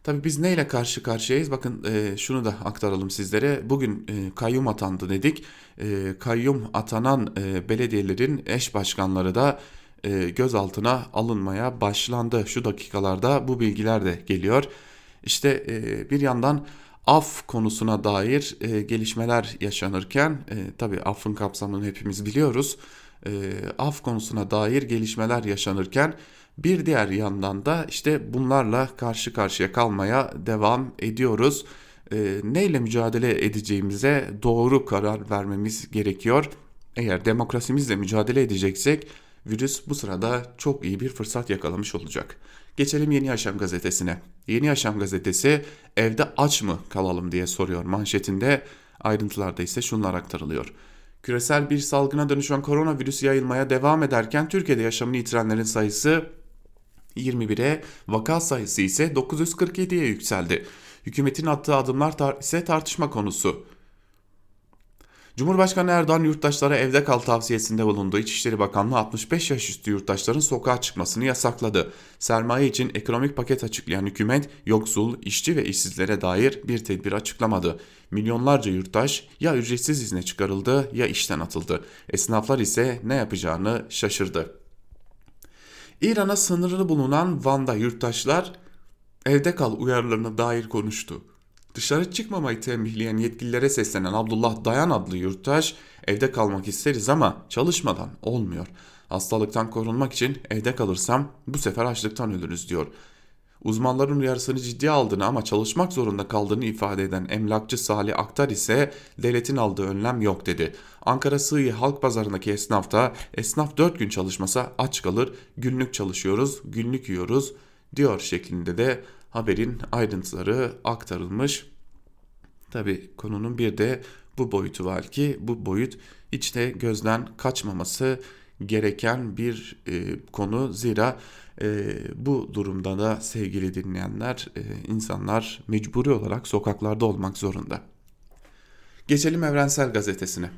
Tabii 0.02 0.25
biz 0.25 0.38
neyle 0.38 0.69
karşı 0.69 1.02
karşıyayız? 1.02 1.50
Bakın 1.50 1.85
e, 1.85 2.16
şunu 2.16 2.45
da 2.45 2.54
aktaralım 2.64 3.11
sizlere. 3.11 3.71
Bugün 3.71 4.07
e, 4.09 4.35
kayyum 4.35 4.69
atandı 4.69 5.09
dedik. 5.09 5.45
E, 5.78 6.14
kayyum 6.19 6.71
atanan 6.75 7.35
e, 7.38 7.69
belediyelerin 7.69 8.42
eş 8.47 8.75
başkanları 8.75 9.35
da 9.35 9.61
e, 10.04 10.30
gözaltına 10.30 11.07
alınmaya 11.12 11.80
başlandı. 11.80 12.45
Şu 12.47 12.64
dakikalarda 12.64 13.49
bu 13.49 13.61
bilgiler 13.61 14.04
de 14.04 14.23
geliyor. 14.26 14.64
İşte 15.25 15.64
e, 15.69 16.11
bir 16.11 16.21
yandan 16.21 16.66
af 17.07 17.47
konusuna 17.47 18.04
dair 18.04 18.57
e, 18.61 18.83
gelişmeler 18.83 19.57
yaşanırken 19.61 20.33
e, 20.50 20.57
tabii 20.78 21.00
affın 21.00 21.35
kapsamını 21.35 21.85
hepimiz 21.87 22.26
biliyoruz. 22.26 22.76
E, 23.26 23.30
af 23.78 24.02
konusuna 24.02 24.50
dair 24.50 24.83
gelişmeler 24.83 25.45
yaşanırken 25.45 26.14
bir 26.64 26.87
diğer 26.87 27.09
yandan 27.09 27.67
da 27.67 27.87
işte 27.88 28.35
bunlarla 28.35 28.88
karşı 28.97 29.33
karşıya 29.33 29.73
kalmaya 29.73 30.33
devam 30.47 30.93
ediyoruz. 30.99 31.64
E, 32.12 32.40
neyle 32.45 32.79
mücadele 32.79 33.45
edeceğimize 33.45 34.31
doğru 34.43 34.85
karar 34.85 35.31
vermemiz 35.31 35.90
gerekiyor. 35.90 36.50
Eğer 36.97 37.25
demokrasimizle 37.25 37.97
mücadele 37.97 38.43
edeceksek 38.43 39.07
virüs 39.47 39.83
bu 39.88 39.95
sırada 39.95 40.55
çok 40.59 40.85
iyi 40.85 41.00
bir 41.00 41.09
fırsat 41.09 41.50
yakalamış 41.50 41.95
olacak. 41.95 42.37
Geçelim 42.76 43.11
Yeni 43.11 43.26
Yaşam 43.26 43.59
gazetesine. 43.59 44.19
Yeni 44.47 44.67
Yaşam 44.67 44.99
gazetesi 44.99 45.64
evde 45.97 46.25
aç 46.37 46.62
mı 46.62 46.79
kalalım 46.88 47.33
diye 47.33 47.47
soruyor 47.47 47.85
manşetinde. 47.85 48.62
Ayrıntılarda 49.00 49.62
ise 49.62 49.83
şunlar 49.83 50.14
aktarılıyor. 50.14 50.75
Küresel 51.23 51.71
bir 51.71 51.79
salgına 51.79 52.29
dönüşen 52.29 52.62
koronavirüs 52.62 53.23
yayılmaya 53.23 53.71
devam 53.71 54.02
ederken 54.02 54.49
Türkiye'de 54.49 54.83
yaşamını 54.83 55.17
yitirenlerin 55.17 55.62
sayısı 55.62 56.25
21'e, 57.17 57.83
vaka 58.09 58.40
sayısı 58.40 58.83
ise 58.83 59.12
947'ye 59.12 60.07
yükseldi. 60.07 60.67
Hükümetin 61.07 61.47
attığı 61.47 61.76
adımlar 61.76 62.19
tar 62.19 62.37
ise 62.40 62.64
tartışma 62.64 63.11
konusu. 63.11 63.64
Cumhurbaşkanı 65.37 65.90
Erdoğan 65.90 66.25
yurttaşlara 66.25 66.76
evde 66.76 67.05
kal 67.05 67.19
tavsiyesinde 67.19 67.87
bulundu. 67.87 68.19
İçişleri 68.19 68.59
Bakanlığı 68.59 68.99
65 68.99 69.50
yaş 69.50 69.71
üstü 69.71 69.90
yurttaşların 69.90 70.40
sokağa 70.40 70.81
çıkmasını 70.81 71.25
yasakladı. 71.25 71.93
Sermaye 72.19 72.67
için 72.67 72.90
ekonomik 72.95 73.37
paket 73.37 73.64
açıklayan 73.64 74.07
hükümet 74.07 74.49
yoksul, 74.67 75.17
işçi 75.23 75.57
ve 75.57 75.64
işsizlere 75.64 76.21
dair 76.21 76.61
bir 76.64 76.85
tedbir 76.85 77.12
açıklamadı. 77.12 77.81
Milyonlarca 78.11 78.73
yurttaş 78.73 79.29
ya 79.40 79.57
ücretsiz 79.57 80.02
izne 80.02 80.23
çıkarıldı 80.23 80.90
ya 80.93 81.07
işten 81.07 81.40
atıldı. 81.40 81.85
Esnaflar 82.09 82.59
ise 82.59 83.00
ne 83.05 83.14
yapacağını 83.14 83.87
şaşırdı. 83.88 84.60
İran'a 86.00 86.37
sınırlı 86.37 86.88
bulunan 86.88 87.45
Van'da 87.45 87.75
yurttaşlar 87.75 88.52
evde 89.26 89.54
kal 89.54 89.80
uyarılarına 89.80 90.38
dair 90.38 90.69
konuştu. 90.69 91.23
Dışarı 91.75 92.11
çıkmamayı 92.11 92.61
tembihleyen 92.61 93.16
yetkililere 93.16 93.69
seslenen 93.69 94.12
Abdullah 94.12 94.64
Dayan 94.64 94.90
adlı 94.90 95.16
yurttaş 95.16 95.75
evde 96.07 96.33
kalmak 96.33 96.69
isteriz 96.69 97.09
ama 97.09 97.37
çalışmadan 97.49 98.11
olmuyor. 98.23 98.66
Hastalıktan 99.09 99.71
korunmak 99.71 100.12
için 100.12 100.38
evde 100.50 100.75
kalırsam 100.75 101.33
bu 101.47 101.59
sefer 101.59 101.85
açlıktan 101.85 102.33
ölürüz 102.33 102.69
diyor. 102.69 102.87
Uzmanların 103.64 104.21
uyarısını 104.21 104.61
ciddiye 104.61 104.90
aldığını 104.90 105.25
ama 105.26 105.45
çalışmak 105.45 105.93
zorunda 105.93 106.29
kaldığını 106.29 106.64
ifade 106.64 107.02
eden 107.02 107.26
emlakçı 107.31 107.79
Salih 107.79 108.19
Aktar 108.19 108.49
ise 108.49 108.93
devletin 109.19 109.57
aldığı 109.57 109.87
önlem 109.87 110.23
yok 110.23 110.47
dedi. 110.47 110.75
Ankara 111.02 111.38
Sığıyı 111.38 111.73
Halk 111.73 112.02
Pazarı'ndaki 112.02 112.52
esnaf 112.52 112.93
da 112.93 113.12
esnaf 113.35 113.76
4 113.76 113.99
gün 113.99 114.09
çalışmasa 114.09 114.73
aç 114.79 115.02
kalır, 115.02 115.35
günlük 115.57 115.95
çalışıyoruz, 115.95 116.61
günlük 116.64 117.09
yiyoruz 117.09 117.52
diyor 117.97 118.21
şeklinde 118.21 118.79
de 118.79 119.05
haberin 119.31 119.79
ayrıntıları 119.93 120.73
aktarılmış. 120.85 121.67
Tabi 122.71 123.11
konunun 123.17 123.59
bir 123.59 123.79
de 123.79 124.02
bu 124.38 124.52
boyutu 124.52 124.85
var 124.85 125.09
ki 125.09 125.38
bu 125.40 125.67
boyut 125.67 125.99
hiç 126.33 126.55
de 126.55 126.71
gözden 126.71 127.29
kaçmaması 127.37 128.21
gereken 128.67 129.37
bir 129.37 129.76
e, 129.87 130.21
konu 130.32 130.73
zira 130.73 131.17
e, 131.63 131.97
bu 132.15 132.50
durumda 132.54 132.99
da 132.99 133.21
sevgili 133.21 133.75
dinleyenler 133.75 134.49
e, 134.56 134.63
insanlar 134.89 135.63
mecburi 135.69 136.11
olarak 136.11 136.49
sokaklarda 136.49 137.04
olmak 137.04 137.39
zorunda. 137.39 137.80
Geçelim 139.08 139.45
Evrensel 139.45 139.93
Gazetesi'ne. 139.93 140.50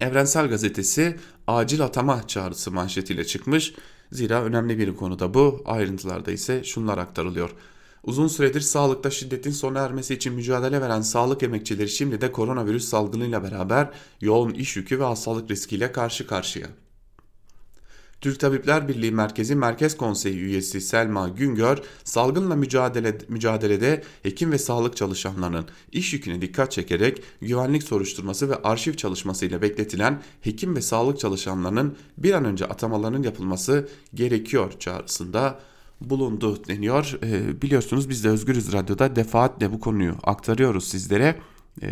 Evrensel 0.00 0.48
Gazetesi 0.48 1.16
acil 1.46 1.82
atama 1.84 2.26
çağrısı 2.26 2.70
manşetiyle 2.70 3.24
çıkmış. 3.24 3.74
Zira 4.12 4.42
önemli 4.42 4.78
bir 4.78 4.96
konuda 4.96 5.34
bu. 5.34 5.62
Ayrıntılarda 5.64 6.32
ise 6.32 6.64
şunlar 6.64 6.98
aktarılıyor. 6.98 7.50
Uzun 8.04 8.28
süredir 8.28 8.60
sağlıkta 8.60 9.10
şiddetin 9.10 9.50
sona 9.50 9.80
ermesi 9.80 10.14
için 10.14 10.32
mücadele 10.32 10.80
veren 10.80 11.00
sağlık 11.00 11.42
emekçileri 11.42 11.88
şimdi 11.88 12.20
de 12.20 12.32
koronavirüs 12.32 12.84
salgınıyla 12.88 13.42
beraber 13.42 13.90
yoğun 14.20 14.50
iş 14.50 14.76
yükü 14.76 15.00
ve 15.00 15.04
hastalık 15.04 15.50
riskiyle 15.50 15.92
karşı 15.92 16.26
karşıya. 16.26 16.66
Türk 18.20 18.40
Tabipler 18.40 18.88
Birliği 18.88 19.12
Merkezi 19.12 19.54
Merkez 19.54 19.96
Konseyi 19.96 20.36
üyesi 20.36 20.80
Selma 20.80 21.28
Güngör, 21.28 21.78
salgınla 22.04 22.56
mücadele, 22.56 23.18
mücadelede 23.28 24.02
hekim 24.22 24.52
ve 24.52 24.58
sağlık 24.58 24.96
çalışanlarının 24.96 25.64
iş 25.92 26.12
yüküne 26.12 26.42
dikkat 26.42 26.72
çekerek 26.72 27.22
güvenlik 27.40 27.82
soruşturması 27.82 28.50
ve 28.50 28.56
arşiv 28.56 28.94
çalışmasıyla 28.94 29.62
bekletilen 29.62 30.22
hekim 30.40 30.76
ve 30.76 30.80
sağlık 30.80 31.20
çalışanlarının 31.20 31.96
bir 32.18 32.32
an 32.32 32.44
önce 32.44 32.64
atamalarının 32.64 33.22
yapılması 33.22 33.88
gerekiyor 34.14 34.72
çağrısında 34.78 35.60
bulundu 36.00 36.58
deniyor. 36.68 37.18
E, 37.22 37.62
biliyorsunuz 37.62 38.08
biz 38.08 38.24
de 38.24 38.28
Özgürüz 38.28 38.72
Radyo'da 38.72 39.16
defaatle 39.16 39.72
bu 39.72 39.80
konuyu 39.80 40.14
aktarıyoruz 40.22 40.88
sizlere. 40.88 41.36
E, 41.82 41.88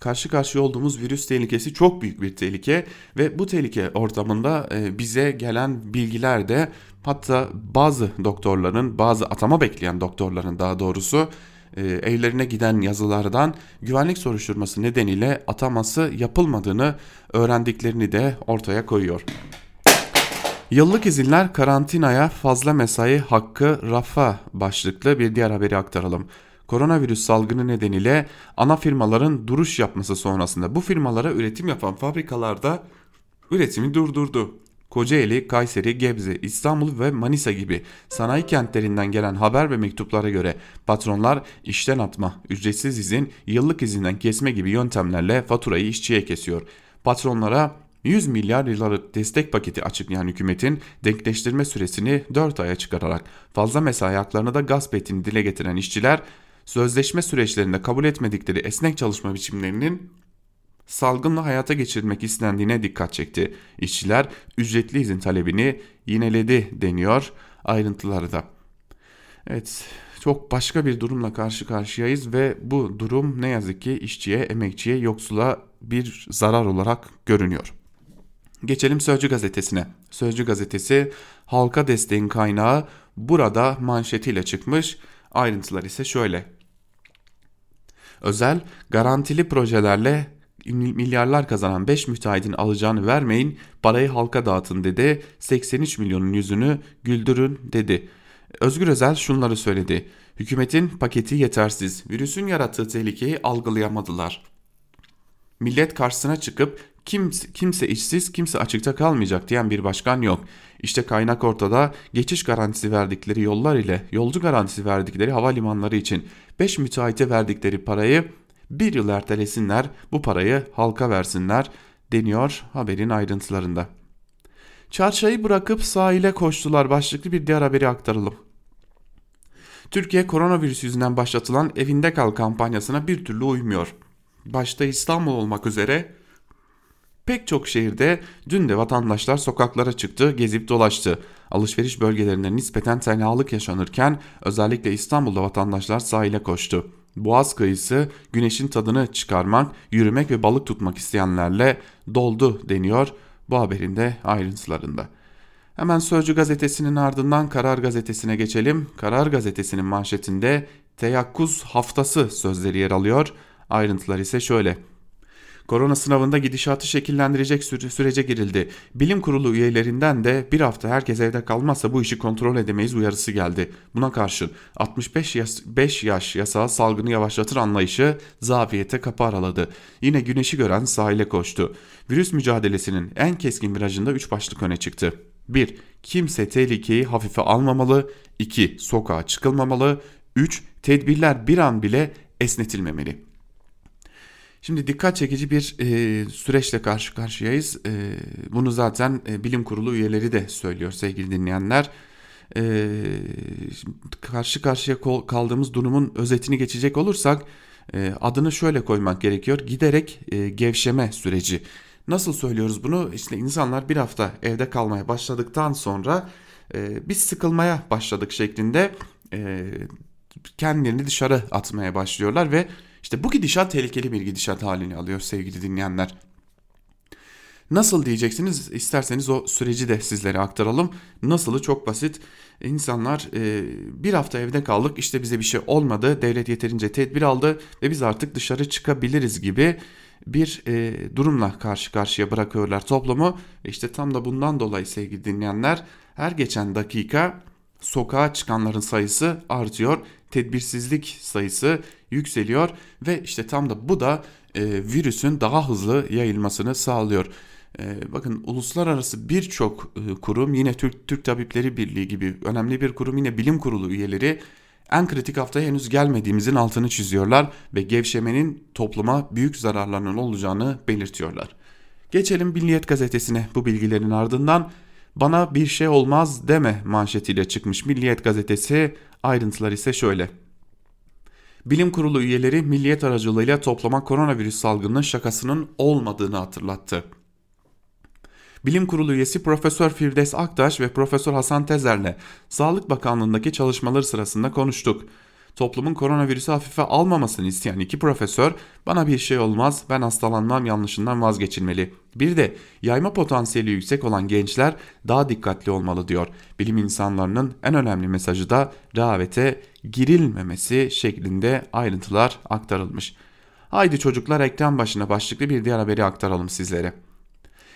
karşı 0.00 0.28
karşıya 0.28 0.64
olduğumuz 0.64 1.00
virüs 1.00 1.26
tehlikesi 1.26 1.74
çok 1.74 2.02
büyük 2.02 2.22
bir 2.22 2.36
tehlike 2.36 2.86
ve 3.16 3.38
bu 3.38 3.46
tehlike 3.46 3.90
ortamında 3.94 4.68
e, 4.72 4.98
bize 4.98 5.30
gelen 5.30 5.94
bilgiler 5.94 6.48
de 6.48 6.68
hatta 7.02 7.48
bazı 7.52 8.10
doktorların 8.24 8.98
bazı 8.98 9.24
atama 9.24 9.60
bekleyen 9.60 10.00
doktorların 10.00 10.58
daha 10.58 10.78
doğrusu 10.78 11.28
e, 11.76 11.82
evlerine 11.82 12.44
giden 12.44 12.80
yazılardan 12.80 13.54
güvenlik 13.82 14.18
soruşturması 14.18 14.82
nedeniyle 14.82 15.44
ataması 15.46 16.12
yapılmadığını 16.16 16.94
öğrendiklerini 17.32 18.12
de 18.12 18.36
ortaya 18.46 18.86
koyuyor. 18.86 19.24
Yıllık 20.70 21.06
izinler 21.06 21.52
karantinaya 21.52 22.28
fazla 22.28 22.72
mesai 22.72 23.18
hakkı 23.18 23.80
rafa 23.90 24.40
başlıklı 24.52 25.18
bir 25.18 25.34
diğer 25.34 25.50
haberi 25.50 25.76
aktaralım. 25.76 26.28
Koronavirüs 26.66 27.20
salgını 27.20 27.68
nedeniyle 27.68 28.26
ana 28.56 28.76
firmaların 28.76 29.48
duruş 29.48 29.78
yapması 29.78 30.16
sonrasında 30.16 30.74
bu 30.74 30.80
firmalara 30.80 31.32
üretim 31.32 31.68
yapan 31.68 31.94
fabrikalarda 31.94 32.82
üretimi 33.50 33.94
durdurdu. 33.94 34.54
Kocaeli, 34.90 35.48
Kayseri, 35.48 35.98
Gebze, 35.98 36.36
İstanbul 36.42 36.98
ve 36.98 37.10
Manisa 37.10 37.52
gibi 37.52 37.82
sanayi 38.08 38.46
kentlerinden 38.46 39.06
gelen 39.06 39.34
haber 39.34 39.70
ve 39.70 39.76
mektuplara 39.76 40.30
göre 40.30 40.56
patronlar 40.86 41.42
işten 41.64 41.98
atma, 41.98 42.40
ücretsiz 42.50 42.98
izin, 42.98 43.32
yıllık 43.46 43.82
izinden 43.82 44.18
kesme 44.18 44.50
gibi 44.50 44.70
yöntemlerle 44.70 45.42
faturayı 45.42 45.88
işçiye 45.88 46.24
kesiyor. 46.24 46.62
Patronlara 47.04 47.76
100 48.04 48.26
milyar 48.26 48.66
liralık 48.66 49.14
destek 49.14 49.52
paketi 49.52 49.84
açıklayan 49.84 50.28
hükümetin 50.28 50.80
denkleştirme 51.04 51.64
süresini 51.64 52.24
4 52.34 52.60
aya 52.60 52.76
çıkararak 52.76 53.24
fazla 53.52 53.80
mesai 53.80 54.14
haklarını 54.14 54.54
da 54.54 54.60
gasp 54.60 54.94
ettiğini 54.94 55.24
dile 55.24 55.42
getiren 55.42 55.76
işçiler 55.76 56.22
sözleşme 56.66 57.22
süreçlerinde 57.22 57.82
kabul 57.82 58.04
etmedikleri 58.04 58.58
esnek 58.58 58.98
çalışma 58.98 59.34
biçimlerinin 59.34 60.10
salgınla 60.86 61.44
hayata 61.44 61.74
geçirilmek 61.74 62.22
istendiğine 62.22 62.82
dikkat 62.82 63.12
çekti. 63.12 63.54
İşçiler 63.78 64.28
ücretli 64.58 65.00
izin 65.00 65.18
talebini 65.18 65.80
yineledi 66.06 66.68
deniyor 66.72 67.32
ayrıntıları 67.64 68.32
da. 68.32 68.44
Evet 69.46 69.84
çok 70.20 70.52
başka 70.52 70.86
bir 70.86 71.00
durumla 71.00 71.32
karşı 71.32 71.66
karşıyayız 71.66 72.32
ve 72.32 72.56
bu 72.62 72.98
durum 72.98 73.42
ne 73.42 73.48
yazık 73.48 73.82
ki 73.82 73.98
işçiye, 73.98 74.38
emekçiye, 74.38 74.96
yoksula 74.96 75.62
bir 75.82 76.26
zarar 76.30 76.64
olarak 76.64 77.08
görünüyor. 77.26 77.74
Geçelim 78.64 79.00
Sözcü 79.00 79.28
gazetesine. 79.28 79.86
Sözcü 80.10 80.46
gazetesi 80.46 81.12
halka 81.46 81.86
desteğin 81.86 82.28
kaynağı 82.28 82.88
burada 83.16 83.76
manşetiyle 83.80 84.42
çıkmış. 84.42 84.98
Ayrıntılar 85.30 85.82
ise 85.82 86.04
şöyle. 86.04 86.53
Özel 88.24 88.60
garantili 88.90 89.48
projelerle 89.48 90.26
milyarlar 90.72 91.48
kazanan 91.48 91.88
5 91.88 92.08
müteahhidin 92.08 92.52
alacağını 92.52 93.06
vermeyin 93.06 93.58
parayı 93.82 94.08
halka 94.08 94.46
dağıtın 94.46 94.84
dedi. 94.84 95.22
83 95.38 95.98
milyonun 95.98 96.32
yüzünü 96.32 96.78
güldürün 97.02 97.60
dedi. 97.62 98.08
Özgür 98.60 98.88
Özel 98.88 99.14
şunları 99.14 99.56
söyledi. 99.56 100.08
Hükümetin 100.36 100.88
paketi 100.88 101.34
yetersiz. 101.34 102.04
Virüsün 102.10 102.46
yarattığı 102.46 102.88
tehlikeyi 102.88 103.38
algılayamadılar. 103.42 104.42
Millet 105.60 105.94
karşısına 105.94 106.36
çıkıp 106.36 106.80
kimse, 107.04 107.52
kimse 107.52 107.88
işsiz 107.88 108.32
kimse 108.32 108.58
açıkta 108.58 108.94
kalmayacak 108.94 109.48
diyen 109.48 109.70
bir 109.70 109.84
başkan 109.84 110.22
yok. 110.22 110.44
İşte 110.82 111.02
kaynak 111.02 111.44
ortada 111.44 111.94
geçiş 112.14 112.42
garantisi 112.42 112.92
verdikleri 112.92 113.40
yollar 113.40 113.76
ile 113.76 114.06
yolcu 114.12 114.40
garantisi 114.40 114.84
verdikleri 114.84 115.32
havalimanları 115.32 115.96
için 115.96 116.24
5 116.58 116.78
müteahhite 116.78 117.30
verdikleri 117.30 117.84
parayı 117.84 118.32
bir 118.70 118.94
yıl 118.94 119.08
ertelesinler 119.08 119.90
bu 120.12 120.22
parayı 120.22 120.66
halka 120.72 121.10
versinler 121.10 121.70
deniyor 122.12 122.64
haberin 122.72 123.10
ayrıntılarında. 123.10 123.88
Çarşayı 124.90 125.44
bırakıp 125.44 125.82
sahile 125.82 126.32
koştular 126.32 126.90
başlıklı 126.90 127.32
bir 127.32 127.46
diğer 127.46 127.62
haberi 127.62 127.88
aktaralım. 127.88 128.34
Türkiye 129.90 130.26
koronavirüs 130.26 130.84
yüzünden 130.84 131.16
başlatılan 131.16 131.72
evinde 131.76 132.14
kal 132.14 132.30
kampanyasına 132.30 133.08
bir 133.08 133.24
türlü 133.24 133.44
uymuyor. 133.44 133.94
Başta 134.46 134.84
İstanbul 134.84 135.32
olmak 135.32 135.66
üzere 135.66 136.14
Pek 137.26 137.46
çok 137.46 137.68
şehirde 137.68 138.20
dün 138.48 138.68
de 138.68 138.76
vatandaşlar 138.76 139.36
sokaklara 139.36 139.92
çıktı, 139.92 140.30
gezip 140.30 140.68
dolaştı. 140.68 141.18
Alışveriş 141.50 142.00
bölgelerinde 142.00 142.56
nispeten 142.56 143.00
tenhalık 143.00 143.52
yaşanırken 143.52 144.20
özellikle 144.42 144.92
İstanbul'da 144.92 145.42
vatandaşlar 145.42 146.00
sahile 146.00 146.42
koştu. 146.42 146.86
Boğaz 147.16 147.54
kıyısı 147.54 148.08
güneşin 148.32 148.68
tadını 148.68 149.12
çıkarmak, 149.12 149.72
yürümek 149.90 150.30
ve 150.30 150.42
balık 150.42 150.66
tutmak 150.66 150.98
isteyenlerle 150.98 151.80
doldu 152.14 152.68
deniyor 152.68 153.12
bu 153.50 153.58
haberin 153.58 153.96
de 153.96 154.16
ayrıntılarında. 154.24 155.08
Hemen 155.76 155.98
Sözcü 155.98 156.34
gazetesinin 156.34 156.96
ardından 156.96 157.48
Karar 157.48 157.78
gazetesine 157.78 158.36
geçelim. 158.36 158.86
Karar 158.96 159.26
gazetesinin 159.26 159.84
manşetinde 159.84 160.66
teyakkuz 160.96 161.62
haftası 161.62 162.30
sözleri 162.30 162.78
yer 162.78 162.90
alıyor. 162.90 163.32
Ayrıntılar 163.70 164.18
ise 164.18 164.40
şöyle. 164.40 164.78
Korona 165.68 165.94
sınavında 165.94 166.38
gidişatı 166.38 166.86
şekillendirecek 166.86 167.64
süre, 167.64 167.90
sürece 167.90 168.22
girildi. 168.22 168.68
Bilim 168.94 169.20
kurulu 169.20 169.54
üyelerinden 169.54 170.24
de 170.24 170.48
bir 170.52 170.60
hafta 170.60 170.88
herkes 170.88 171.20
evde 171.20 171.44
kalmazsa 171.44 171.92
bu 171.92 172.02
işi 172.02 172.18
kontrol 172.18 172.56
edemeyiz 172.56 172.94
uyarısı 172.94 173.32
geldi. 173.32 173.72
Buna 173.94 174.12
karşın 174.12 174.50
65 174.76 175.36
yaş, 175.36 175.50
5 175.66 176.04
yaş 176.04 176.36
yasağı 176.36 176.68
salgını 176.68 177.10
yavaşlatır 177.10 177.56
anlayışı 177.56 178.18
zafiyete 178.40 179.00
kapı 179.00 179.24
araladı. 179.24 179.68
Yine 180.02 180.20
güneşi 180.20 180.56
gören 180.56 180.84
sahile 180.84 181.28
koştu. 181.28 181.74
Virüs 182.10 182.32
mücadelesinin 182.32 183.12
en 183.16 183.38
keskin 183.38 183.74
virajında 183.74 184.12
3 184.12 184.30
başlık 184.30 184.62
öne 184.62 184.76
çıktı. 184.76 185.12
1. 185.48 185.76
Kimse 186.02 186.48
tehlikeyi 186.48 187.04
hafife 187.04 187.42
almamalı. 187.42 188.10
2. 188.38 188.76
Sokağa 188.80 189.26
çıkılmamalı. 189.26 190.00
3. 190.36 190.62
Tedbirler 190.82 191.46
bir 191.46 191.58
an 191.58 191.82
bile 191.82 192.12
esnetilmemeli. 192.40 193.33
Şimdi 194.66 194.86
dikkat 194.86 195.16
çekici 195.16 195.50
bir 195.50 195.76
e, 195.78 196.24
süreçle 196.30 196.82
karşı 196.82 197.14
karşıyayız. 197.14 197.76
E, 197.86 197.90
bunu 198.52 198.70
zaten 198.70 199.22
e, 199.28 199.44
bilim 199.44 199.64
kurulu 199.64 199.94
üyeleri 199.94 200.32
de 200.32 200.48
söylüyor 200.48 200.92
sevgili 200.92 201.30
dinleyenler. 201.30 201.90
E, 202.56 202.86
karşı 204.20 204.62
karşıya 204.62 204.96
kaldığımız 205.26 205.74
durumun 205.74 206.12
özetini 206.16 206.58
geçecek 206.58 206.96
olursak 206.96 207.42
e, 207.94 208.14
adını 208.20 208.52
şöyle 208.52 208.84
koymak 208.84 209.20
gerekiyor. 209.20 209.58
Giderek 209.58 210.20
e, 210.32 210.48
gevşeme 210.48 211.12
süreci. 211.12 211.62
Nasıl 212.08 212.32
söylüyoruz 212.32 212.84
bunu? 212.84 213.10
İşte 213.14 213.36
insanlar 213.36 213.88
bir 213.88 213.96
hafta 213.96 214.32
evde 214.42 214.70
kalmaya 214.70 215.08
başladıktan 215.08 215.72
sonra 215.72 216.30
e, 216.74 217.08
biz 217.08 217.18
sıkılmaya 217.18 217.82
başladık 217.90 218.32
şeklinde 218.32 218.94
e, 219.32 219.64
kendilerini 220.58 221.06
dışarı 221.06 221.42
atmaya 221.50 221.94
başlıyorlar 221.94 222.52
ve 222.52 222.68
işte 223.14 223.24
bu 223.24 223.30
gidişat 223.30 223.72
tehlikeli 223.72 224.12
bir 224.12 224.20
gidişat 224.20 224.62
halini 224.62 224.96
alıyor 224.96 225.20
sevgili 225.20 225.62
dinleyenler. 225.62 226.14
Nasıl 227.70 228.06
diyeceksiniz 228.06 228.72
isterseniz 228.72 229.28
o 229.28 229.46
süreci 229.46 229.88
de 229.88 230.00
sizlere 230.00 230.38
aktaralım. 230.38 230.90
Nasılı 231.22 231.62
çok 231.62 231.86
basit. 231.86 232.20
İnsanlar 232.64 233.28
e, 233.34 233.64
bir 234.04 234.14
hafta 234.14 234.38
evde 234.38 234.64
kaldık 234.64 234.98
işte 234.98 235.22
bize 235.22 235.38
bir 235.38 235.44
şey 235.44 235.60
olmadı. 235.66 236.22
Devlet 236.22 236.48
yeterince 236.48 236.92
tedbir 236.92 237.22
aldı 237.22 237.60
ve 237.82 237.90
biz 237.90 238.02
artık 238.02 238.34
dışarı 238.34 238.68
çıkabiliriz 238.68 239.40
gibi 239.40 239.80
bir 240.26 240.62
e, 240.66 240.94
durumla 241.16 241.58
karşı 241.58 241.92
karşıya 241.92 242.30
bırakıyorlar 242.30 242.86
toplumu. 242.86 243.38
İşte 243.64 243.92
tam 243.92 244.14
da 244.14 244.24
bundan 244.24 244.60
dolayı 244.60 244.86
sevgili 244.86 245.24
dinleyenler 245.24 245.84
her 246.14 246.32
geçen 246.32 246.74
dakika 246.74 247.44
sokağa 247.84 248.32
çıkanların 248.32 248.80
sayısı 248.80 249.42
artıyor. 249.48 249.98
Tedbirsizlik 250.30 251.18
sayısı 251.20 251.82
yükseliyor 252.10 252.70
ve 253.06 253.22
işte 253.22 253.46
tam 253.46 253.70
da 253.70 253.88
bu 253.88 254.00
da 254.00 254.22
e, 254.54 254.62
virüsün 254.64 255.40
daha 255.40 255.68
hızlı 255.68 256.06
yayılmasını 256.10 256.74
sağlıyor. 256.74 257.26
E, 257.78 258.12
bakın 258.12 258.42
uluslararası 258.46 259.28
birçok 259.28 259.92
e, 259.96 260.14
kurum 260.14 260.54
yine 260.54 260.74
Türk 260.74 261.08
Türk 261.08 261.24
Tabipleri 261.24 261.76
Birliği 261.76 262.08
gibi 262.08 262.36
önemli 262.44 262.80
bir 262.80 262.94
kurum 262.94 263.16
yine 263.16 263.38
bilim 263.38 263.58
kurulu 263.58 263.90
üyeleri 263.90 264.40
en 264.90 265.08
kritik 265.08 265.36
haftaya 265.36 265.66
henüz 265.66 265.88
gelmediğimizin 265.88 266.54
altını 266.54 266.88
çiziyorlar 266.88 267.50
ve 267.74 267.82
gevşemenin 267.82 268.64
topluma 268.74 269.28
büyük 269.30 269.56
zararlarının 269.56 270.16
olacağını 270.16 270.78
belirtiyorlar. 270.88 271.48
Geçelim 272.10 272.48
Milliyet 272.48 272.88
gazetesine 272.88 273.48
bu 273.54 273.66
bilgilerin 273.66 274.10
ardından 274.10 274.70
bana 275.16 275.54
bir 275.54 275.66
şey 275.66 275.88
olmaz 275.88 276.48
deme 276.48 276.82
manşetiyle 276.84 277.48
çıkmış 277.48 277.86
Milliyet 277.86 278.24
gazetesi 278.24 278.94
ayrıntılar 279.22 279.72
ise 279.72 279.92
şöyle. 279.92 280.30
Bilim 281.66 281.90
kurulu 281.90 282.22
üyeleri 282.22 282.62
milliyet 282.62 283.04
aracılığıyla 283.04 283.60
toplama 283.60 284.04
koronavirüs 284.04 284.54
salgının 284.54 285.00
şakasının 285.00 285.70
olmadığını 285.78 286.36
hatırlattı. 286.36 287.04
Bilim 288.66 288.86
Kurulu 288.86 289.12
üyesi 289.14 289.42
Profesör 289.42 289.90
Firdevs 289.90 290.34
Aktaş 290.34 290.80
ve 290.80 290.88
Profesör 290.88 291.32
Hasan 291.32 291.66
Tezer'le 291.66 292.16
Sağlık 292.48 292.90
Bakanlığı'ndaki 292.90 293.52
çalışmaları 293.52 294.04
sırasında 294.04 294.50
konuştuk. 294.50 295.04
Toplumun 295.56 295.94
koronavirüsü 295.94 296.52
hafife 296.52 296.82
almamasını 296.82 297.46
isteyen 297.46 297.78
iki 297.78 297.98
profesör 297.98 298.52
bana 298.86 299.06
bir 299.06 299.18
şey 299.18 299.38
olmaz 299.38 299.84
ben 299.90 300.02
hastalanmam 300.02 300.66
yanlışından 300.66 301.22
vazgeçilmeli. 301.22 301.94
Bir 302.16 302.36
de 302.36 302.56
yayma 302.82 303.12
potansiyeli 303.12 303.70
yüksek 303.70 304.04
olan 304.04 304.28
gençler 304.28 304.76
daha 305.08 305.28
dikkatli 305.28 305.70
olmalı 305.70 306.08
diyor. 306.08 306.26
Bilim 306.58 306.78
insanlarının 306.78 307.54
en 307.62 307.74
önemli 307.74 308.08
mesajı 308.08 308.50
da 308.50 308.72
rehavete 308.96 309.62
girilmemesi 309.92 310.88
şeklinde 310.92 311.62
ayrıntılar 311.72 312.38
aktarılmış. 312.50 313.16
Haydi 313.68 313.98
çocuklar 313.98 314.40
ekran 314.40 314.78
başına 314.78 315.08
başlıklı 315.08 315.50
bir 315.50 315.64
diğer 315.64 315.78
haberi 315.78 316.04
aktaralım 316.04 316.48
sizlere. 316.48 316.92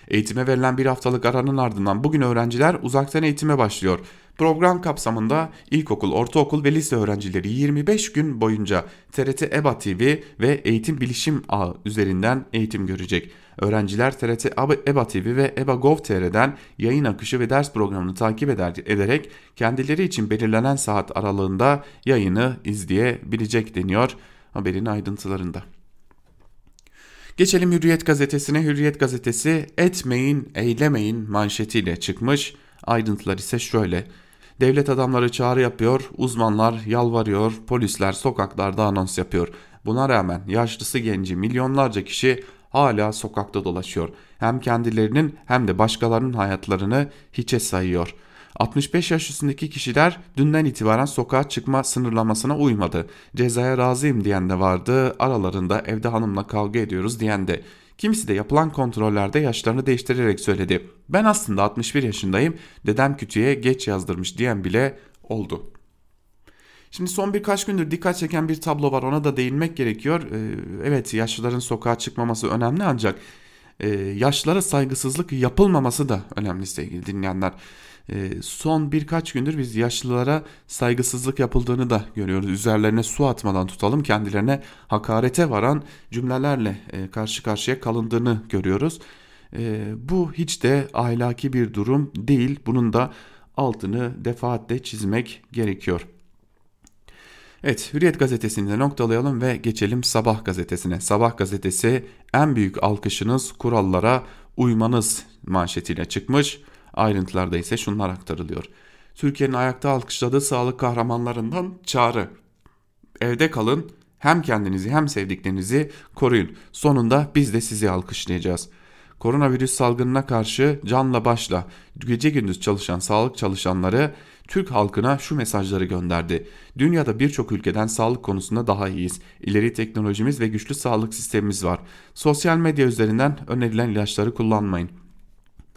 Eğitime 0.09 0.47
verilen 0.47 0.77
bir 0.77 0.85
haftalık 0.85 1.25
aranın 1.25 1.57
ardından 1.57 2.03
bugün 2.03 2.21
öğrenciler 2.21 2.77
uzaktan 2.81 3.23
eğitime 3.23 3.57
başlıyor. 3.57 3.99
Program 4.37 4.81
kapsamında 4.81 5.49
ilkokul, 5.71 6.11
ortaokul 6.11 6.63
ve 6.63 6.71
lise 6.71 6.95
öğrencileri 6.95 7.49
25 7.49 8.11
gün 8.11 8.41
boyunca 8.41 8.85
TRT 9.11 9.43
EBA 9.43 9.79
TV 9.79 10.15
ve 10.39 10.61
Eğitim 10.63 11.01
Bilişim 11.01 11.43
Ağı 11.49 11.77
üzerinden 11.85 12.45
eğitim 12.53 12.87
görecek. 12.87 13.31
Öğrenciler 13.57 14.19
TRT 14.19 14.45
EBA 14.87 15.07
TV 15.07 15.35
ve 15.35 15.53
EBA 15.57 15.75
Gov.tr'den 15.75 16.57
yayın 16.77 17.05
akışı 17.05 17.39
ve 17.39 17.49
ders 17.49 17.73
programını 17.73 18.15
takip 18.15 18.49
eder, 18.49 18.73
ederek 18.85 19.29
kendileri 19.55 20.03
için 20.03 20.29
belirlenen 20.29 20.75
saat 20.75 21.17
aralığında 21.17 21.83
yayını 22.05 22.57
izleyebilecek 22.65 23.75
deniyor 23.75 24.15
haberin 24.53 24.85
ayrıntılarında. 24.85 25.63
Geçelim 27.39 27.71
Hürriyet 27.71 28.05
gazetesine. 28.05 28.63
Hürriyet 28.63 28.99
gazetesi 28.99 29.67
etmeyin, 29.77 30.51
eylemeyin 30.55 31.31
manşetiyle 31.31 31.99
çıkmış. 31.99 32.53
Ayrıntılar 32.83 33.37
ise 33.37 33.59
şöyle. 33.59 34.07
Devlet 34.61 34.89
adamları 34.89 35.29
çağrı 35.31 35.61
yapıyor, 35.61 36.09
uzmanlar 36.17 36.81
yalvarıyor, 36.87 37.53
polisler 37.67 38.11
sokaklarda 38.11 38.83
anons 38.83 39.17
yapıyor. 39.17 39.47
Buna 39.85 40.09
rağmen 40.09 40.41
yaşlısı 40.47 40.99
genci 40.99 41.35
milyonlarca 41.35 42.03
kişi 42.03 42.43
hala 42.69 43.13
sokakta 43.13 43.63
dolaşıyor. 43.63 44.09
Hem 44.39 44.59
kendilerinin 44.59 45.35
hem 45.45 45.67
de 45.67 45.79
başkalarının 45.79 46.33
hayatlarını 46.33 47.09
hiçe 47.33 47.59
sayıyor.'' 47.59 48.28
65 48.59 49.11
yaş 49.11 49.29
üstündeki 49.29 49.69
kişiler 49.69 50.19
dünden 50.37 50.65
itibaren 50.65 51.05
sokağa 51.05 51.49
çıkma 51.49 51.83
sınırlamasına 51.83 52.57
uymadı. 52.57 53.07
Cezaya 53.35 53.77
razıyım 53.77 54.23
diyen 54.23 54.49
de 54.49 54.59
vardı. 54.59 55.15
Aralarında 55.19 55.81
evde 55.81 56.07
hanımla 56.07 56.47
kavga 56.47 56.79
ediyoruz 56.79 57.19
diyen 57.19 57.47
de. 57.47 57.63
Kimisi 57.97 58.27
de 58.27 58.33
yapılan 58.33 58.71
kontrollerde 58.71 59.39
yaşlarını 59.39 59.85
değiştirerek 59.85 60.39
söyledi. 60.39 60.89
Ben 61.09 61.25
aslında 61.25 61.63
61 61.63 62.03
yaşındayım. 62.03 62.55
Dedem 62.85 63.17
kütüğe 63.17 63.53
geç 63.53 63.87
yazdırmış 63.87 64.37
diyen 64.37 64.63
bile 64.63 64.99
oldu. 65.23 65.71
Şimdi 66.91 67.09
son 67.09 67.33
birkaç 67.33 67.65
gündür 67.65 67.91
dikkat 67.91 68.17
çeken 68.17 68.49
bir 68.49 68.61
tablo 68.61 68.91
var 68.91 69.03
ona 69.03 69.23
da 69.23 69.37
değinmek 69.37 69.77
gerekiyor. 69.77 70.21
Ee, 70.31 70.55
evet 70.83 71.13
yaşlıların 71.13 71.59
sokağa 71.59 71.97
çıkmaması 71.97 72.49
önemli 72.49 72.83
ancak 72.83 73.19
e, 73.79 73.89
yaşlılara 73.97 74.61
saygısızlık 74.61 75.31
yapılmaması 75.31 76.09
da 76.09 76.21
önemli 76.35 76.65
sevgili 76.65 77.05
dinleyenler. 77.05 77.53
Ee, 78.13 78.41
son 78.41 78.91
birkaç 78.91 79.31
gündür 79.31 79.57
biz 79.57 79.75
yaşlılara 79.75 80.43
saygısızlık 80.67 81.39
yapıldığını 81.39 81.89
da 81.89 82.05
görüyoruz. 82.15 82.49
Üzerlerine 82.49 83.03
su 83.03 83.25
atmadan 83.25 83.67
tutalım 83.67 84.03
kendilerine 84.03 84.61
hakarete 84.87 85.49
varan 85.49 85.83
cümlelerle 86.11 86.77
e, 86.91 87.11
karşı 87.11 87.43
karşıya 87.43 87.79
kalındığını 87.79 88.41
görüyoruz. 88.49 88.99
E, 89.57 89.93
bu 90.09 90.33
hiç 90.33 90.63
de 90.63 90.87
ahlaki 90.93 91.53
bir 91.53 91.73
durum 91.73 92.11
değil. 92.15 92.59
Bunun 92.65 92.93
da 92.93 93.13
altını 93.57 94.25
defaatle 94.25 94.83
çizmek 94.83 95.43
gerekiyor. 95.51 96.07
Evet 97.63 97.93
Hürriyet 97.93 98.19
gazetesini 98.19 98.71
de 98.71 98.79
noktalayalım 98.79 99.41
ve 99.41 99.55
geçelim 99.57 100.03
Sabah 100.03 100.45
gazetesine. 100.45 101.01
Sabah 101.01 101.37
gazetesi 101.37 102.05
en 102.33 102.55
büyük 102.55 102.83
alkışınız 102.83 103.51
kurallara 103.51 104.23
uymanız 104.57 105.25
manşetiyle 105.45 106.05
çıkmış. 106.05 106.61
Ayrıntılarda 106.99 107.57
ise 107.57 107.77
şunlar 107.77 108.09
aktarılıyor. 108.09 108.63
Türkiye'nin 109.15 109.53
ayakta 109.53 109.89
alkışladığı 109.89 110.41
sağlık 110.41 110.79
kahramanlarından 110.79 111.73
çağrı. 111.85 112.29
Evde 113.21 113.51
kalın, 113.51 113.91
hem 114.19 114.41
kendinizi 114.41 114.89
hem 114.89 115.07
sevdiklerinizi 115.07 115.91
koruyun. 116.15 116.51
Sonunda 116.71 117.31
biz 117.35 117.53
de 117.53 117.61
sizi 117.61 117.89
alkışlayacağız. 117.89 118.69
Koronavirüs 119.19 119.73
salgınına 119.73 120.25
karşı 120.25 120.79
canla 120.85 121.25
başla 121.25 121.67
gece 121.97 122.29
gündüz 122.29 122.61
çalışan 122.61 122.99
sağlık 122.99 123.37
çalışanları 123.37 124.13
Türk 124.47 124.71
halkına 124.71 125.17
şu 125.17 125.35
mesajları 125.35 125.85
gönderdi. 125.85 126.47
Dünyada 126.77 127.19
birçok 127.19 127.51
ülkeden 127.51 127.87
sağlık 127.87 128.23
konusunda 128.23 128.67
daha 128.67 128.89
iyiyiz. 128.89 129.21
İleri 129.41 129.73
teknolojimiz 129.73 130.39
ve 130.39 130.47
güçlü 130.47 130.75
sağlık 130.75 131.13
sistemimiz 131.13 131.65
var. 131.65 131.79
Sosyal 132.13 132.57
medya 132.57 132.85
üzerinden 132.85 133.39
önerilen 133.47 133.89
ilaçları 133.89 134.33
kullanmayın. 134.33 134.89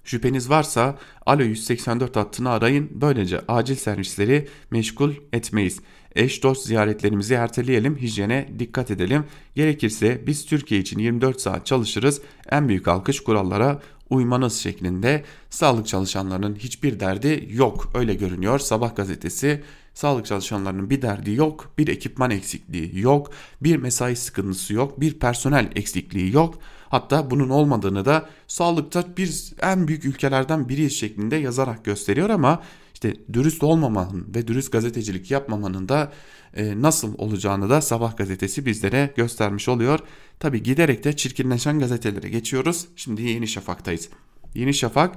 Şüpheniz 0.05 0.51
varsa 0.51 0.99
Alo 1.27 1.43
184 1.43 2.17
hattını 2.17 2.51
arayın. 2.51 2.91
Böylece 2.95 3.41
acil 3.49 3.75
servisleri 3.75 4.49
meşgul 4.71 5.13
etmeyiz. 5.33 5.81
Eş 6.15 6.43
dost 6.43 6.67
ziyaretlerimizi 6.67 7.35
erteleyelim, 7.35 7.97
hijyene 7.97 8.49
dikkat 8.59 8.91
edelim. 8.91 9.25
Gerekirse 9.55 10.23
biz 10.27 10.47
Türkiye 10.47 10.81
için 10.81 10.99
24 10.99 11.41
saat 11.41 11.67
çalışırız. 11.67 12.21
En 12.51 12.69
büyük 12.69 12.89
alkış 12.89 13.21
kurallara 13.21 13.81
uymanız 14.11 14.55
şeklinde 14.55 15.25
sağlık 15.51 15.87
çalışanlarının 15.87 16.55
hiçbir 16.57 17.01
derdi 17.01 17.49
yok. 17.51 17.91
Öyle 17.95 18.15
görünüyor. 18.15 18.59
Sabah 18.59 18.97
gazetesi 18.97 19.63
sağlık 19.95 20.27
çalışanlarının 20.27 20.91
bir 20.91 21.03
derdi 21.03 21.33
yok, 21.33 21.73
bir 21.79 21.89
ekipman 21.89 22.31
eksikliği 22.31 23.01
yok, 23.01 23.31
bir 23.63 23.77
mesai 23.77 24.17
sıkıntısı 24.17 24.75
yok, 24.75 25.01
bir 25.01 25.19
personel 25.19 25.71
eksikliği 25.75 26.33
yok. 26.33 26.59
Hatta 26.89 27.31
bunun 27.31 27.49
olmadığını 27.49 28.05
da 28.05 28.29
sağlıkta 28.47 29.17
bir 29.17 29.53
en 29.63 29.89
büyük 29.89 30.05
ülkelerden 30.05 30.69
biri 30.69 30.91
şeklinde 30.91 31.37
yazarak 31.37 31.85
gösteriyor 31.85 32.31
ama 32.31 32.63
işte 32.95 33.17
dürüst 33.33 33.63
olmamanın 33.63 34.27
ve 34.35 34.49
dürüst 34.49 34.73
gazetecilik 34.73 35.31
yapmamanın 35.31 35.89
da 35.89 36.13
e, 36.55 36.83
nasıl 36.83 37.15
olacağını 37.19 37.71
da 37.71 37.81
Sabah 37.83 38.17
gazetesi 38.17 38.67
bizlere 38.67 39.13
göstermiş 39.17 39.69
oluyor. 39.69 40.01
Tabi 40.41 40.63
giderek 40.63 41.05
de 41.05 41.17
çirkinleşen 41.17 41.79
gazetelere 41.79 42.29
geçiyoruz. 42.29 42.87
Şimdi 42.97 43.23
Yeni 43.23 43.49
Şafak'tayız. 43.49 44.09
Yeni 44.55 44.75
Şafak 44.75 45.17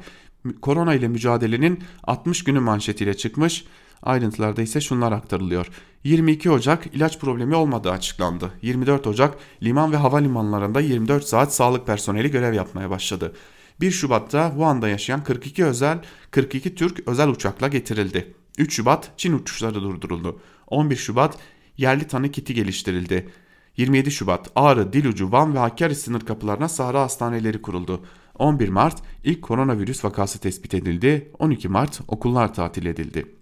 korona 0.62 0.94
ile 0.94 1.08
mücadelenin 1.08 1.84
60 2.04 2.44
günü 2.44 2.60
manşetiyle 2.60 3.18
çıkmış. 3.18 3.66
Ayrıntılarda 4.02 4.62
ise 4.62 4.82
şunlar 4.82 5.12
aktarılıyor. 5.12 5.68
22 6.04 6.52
Ocak 6.52 6.88
ilaç 6.96 7.20
problemi 7.20 7.56
olmadığı 7.56 7.92
açıklandı. 7.92 8.52
24 8.62 9.08
Ocak 9.08 9.38
liman 9.64 9.92
ve 9.92 9.98
havalimanlarında 9.98 10.82
24 10.82 11.24
saat 11.24 11.54
sağlık 11.54 11.88
personeli 11.88 12.32
görev 12.32 12.54
yapmaya 12.54 12.90
başladı. 12.90 13.34
1 13.82 13.92
Şubat'ta 13.92 14.50
Wuhan'da 14.50 14.90
yaşayan 14.90 15.24
42 15.24 15.66
özel 15.66 16.00
42 16.32 16.76
Türk 16.76 17.08
özel 17.08 17.30
uçakla 17.30 17.68
getirildi. 17.68 18.34
3 18.58 18.76
Şubat 18.76 19.12
Çin 19.18 19.34
uçuşları 19.34 19.82
durduruldu. 19.82 20.40
11 20.68 20.96
Şubat 20.96 21.38
yerli 21.78 22.08
tanı 22.08 22.32
kiti 22.32 22.54
geliştirildi. 22.54 23.30
27 23.78 24.12
Şubat 24.12 24.52
Ağrı, 24.56 24.94
Dilucu, 24.94 25.32
Van 25.32 25.56
ve 25.56 25.60
Hakkari 25.60 25.96
sınır 25.96 26.22
kapılarına 26.22 26.70
Sahra 26.70 27.02
hastaneleri 27.02 27.62
kuruldu. 27.62 28.06
11 28.36 28.70
Mart 28.70 29.02
ilk 29.24 29.42
koronavirüs 29.42 30.06
vakası 30.06 30.40
tespit 30.40 30.74
edildi. 30.74 31.32
12 31.40 31.70
Mart 31.70 32.02
okullar 32.08 32.54
tatil 32.54 32.86
edildi. 32.86 33.36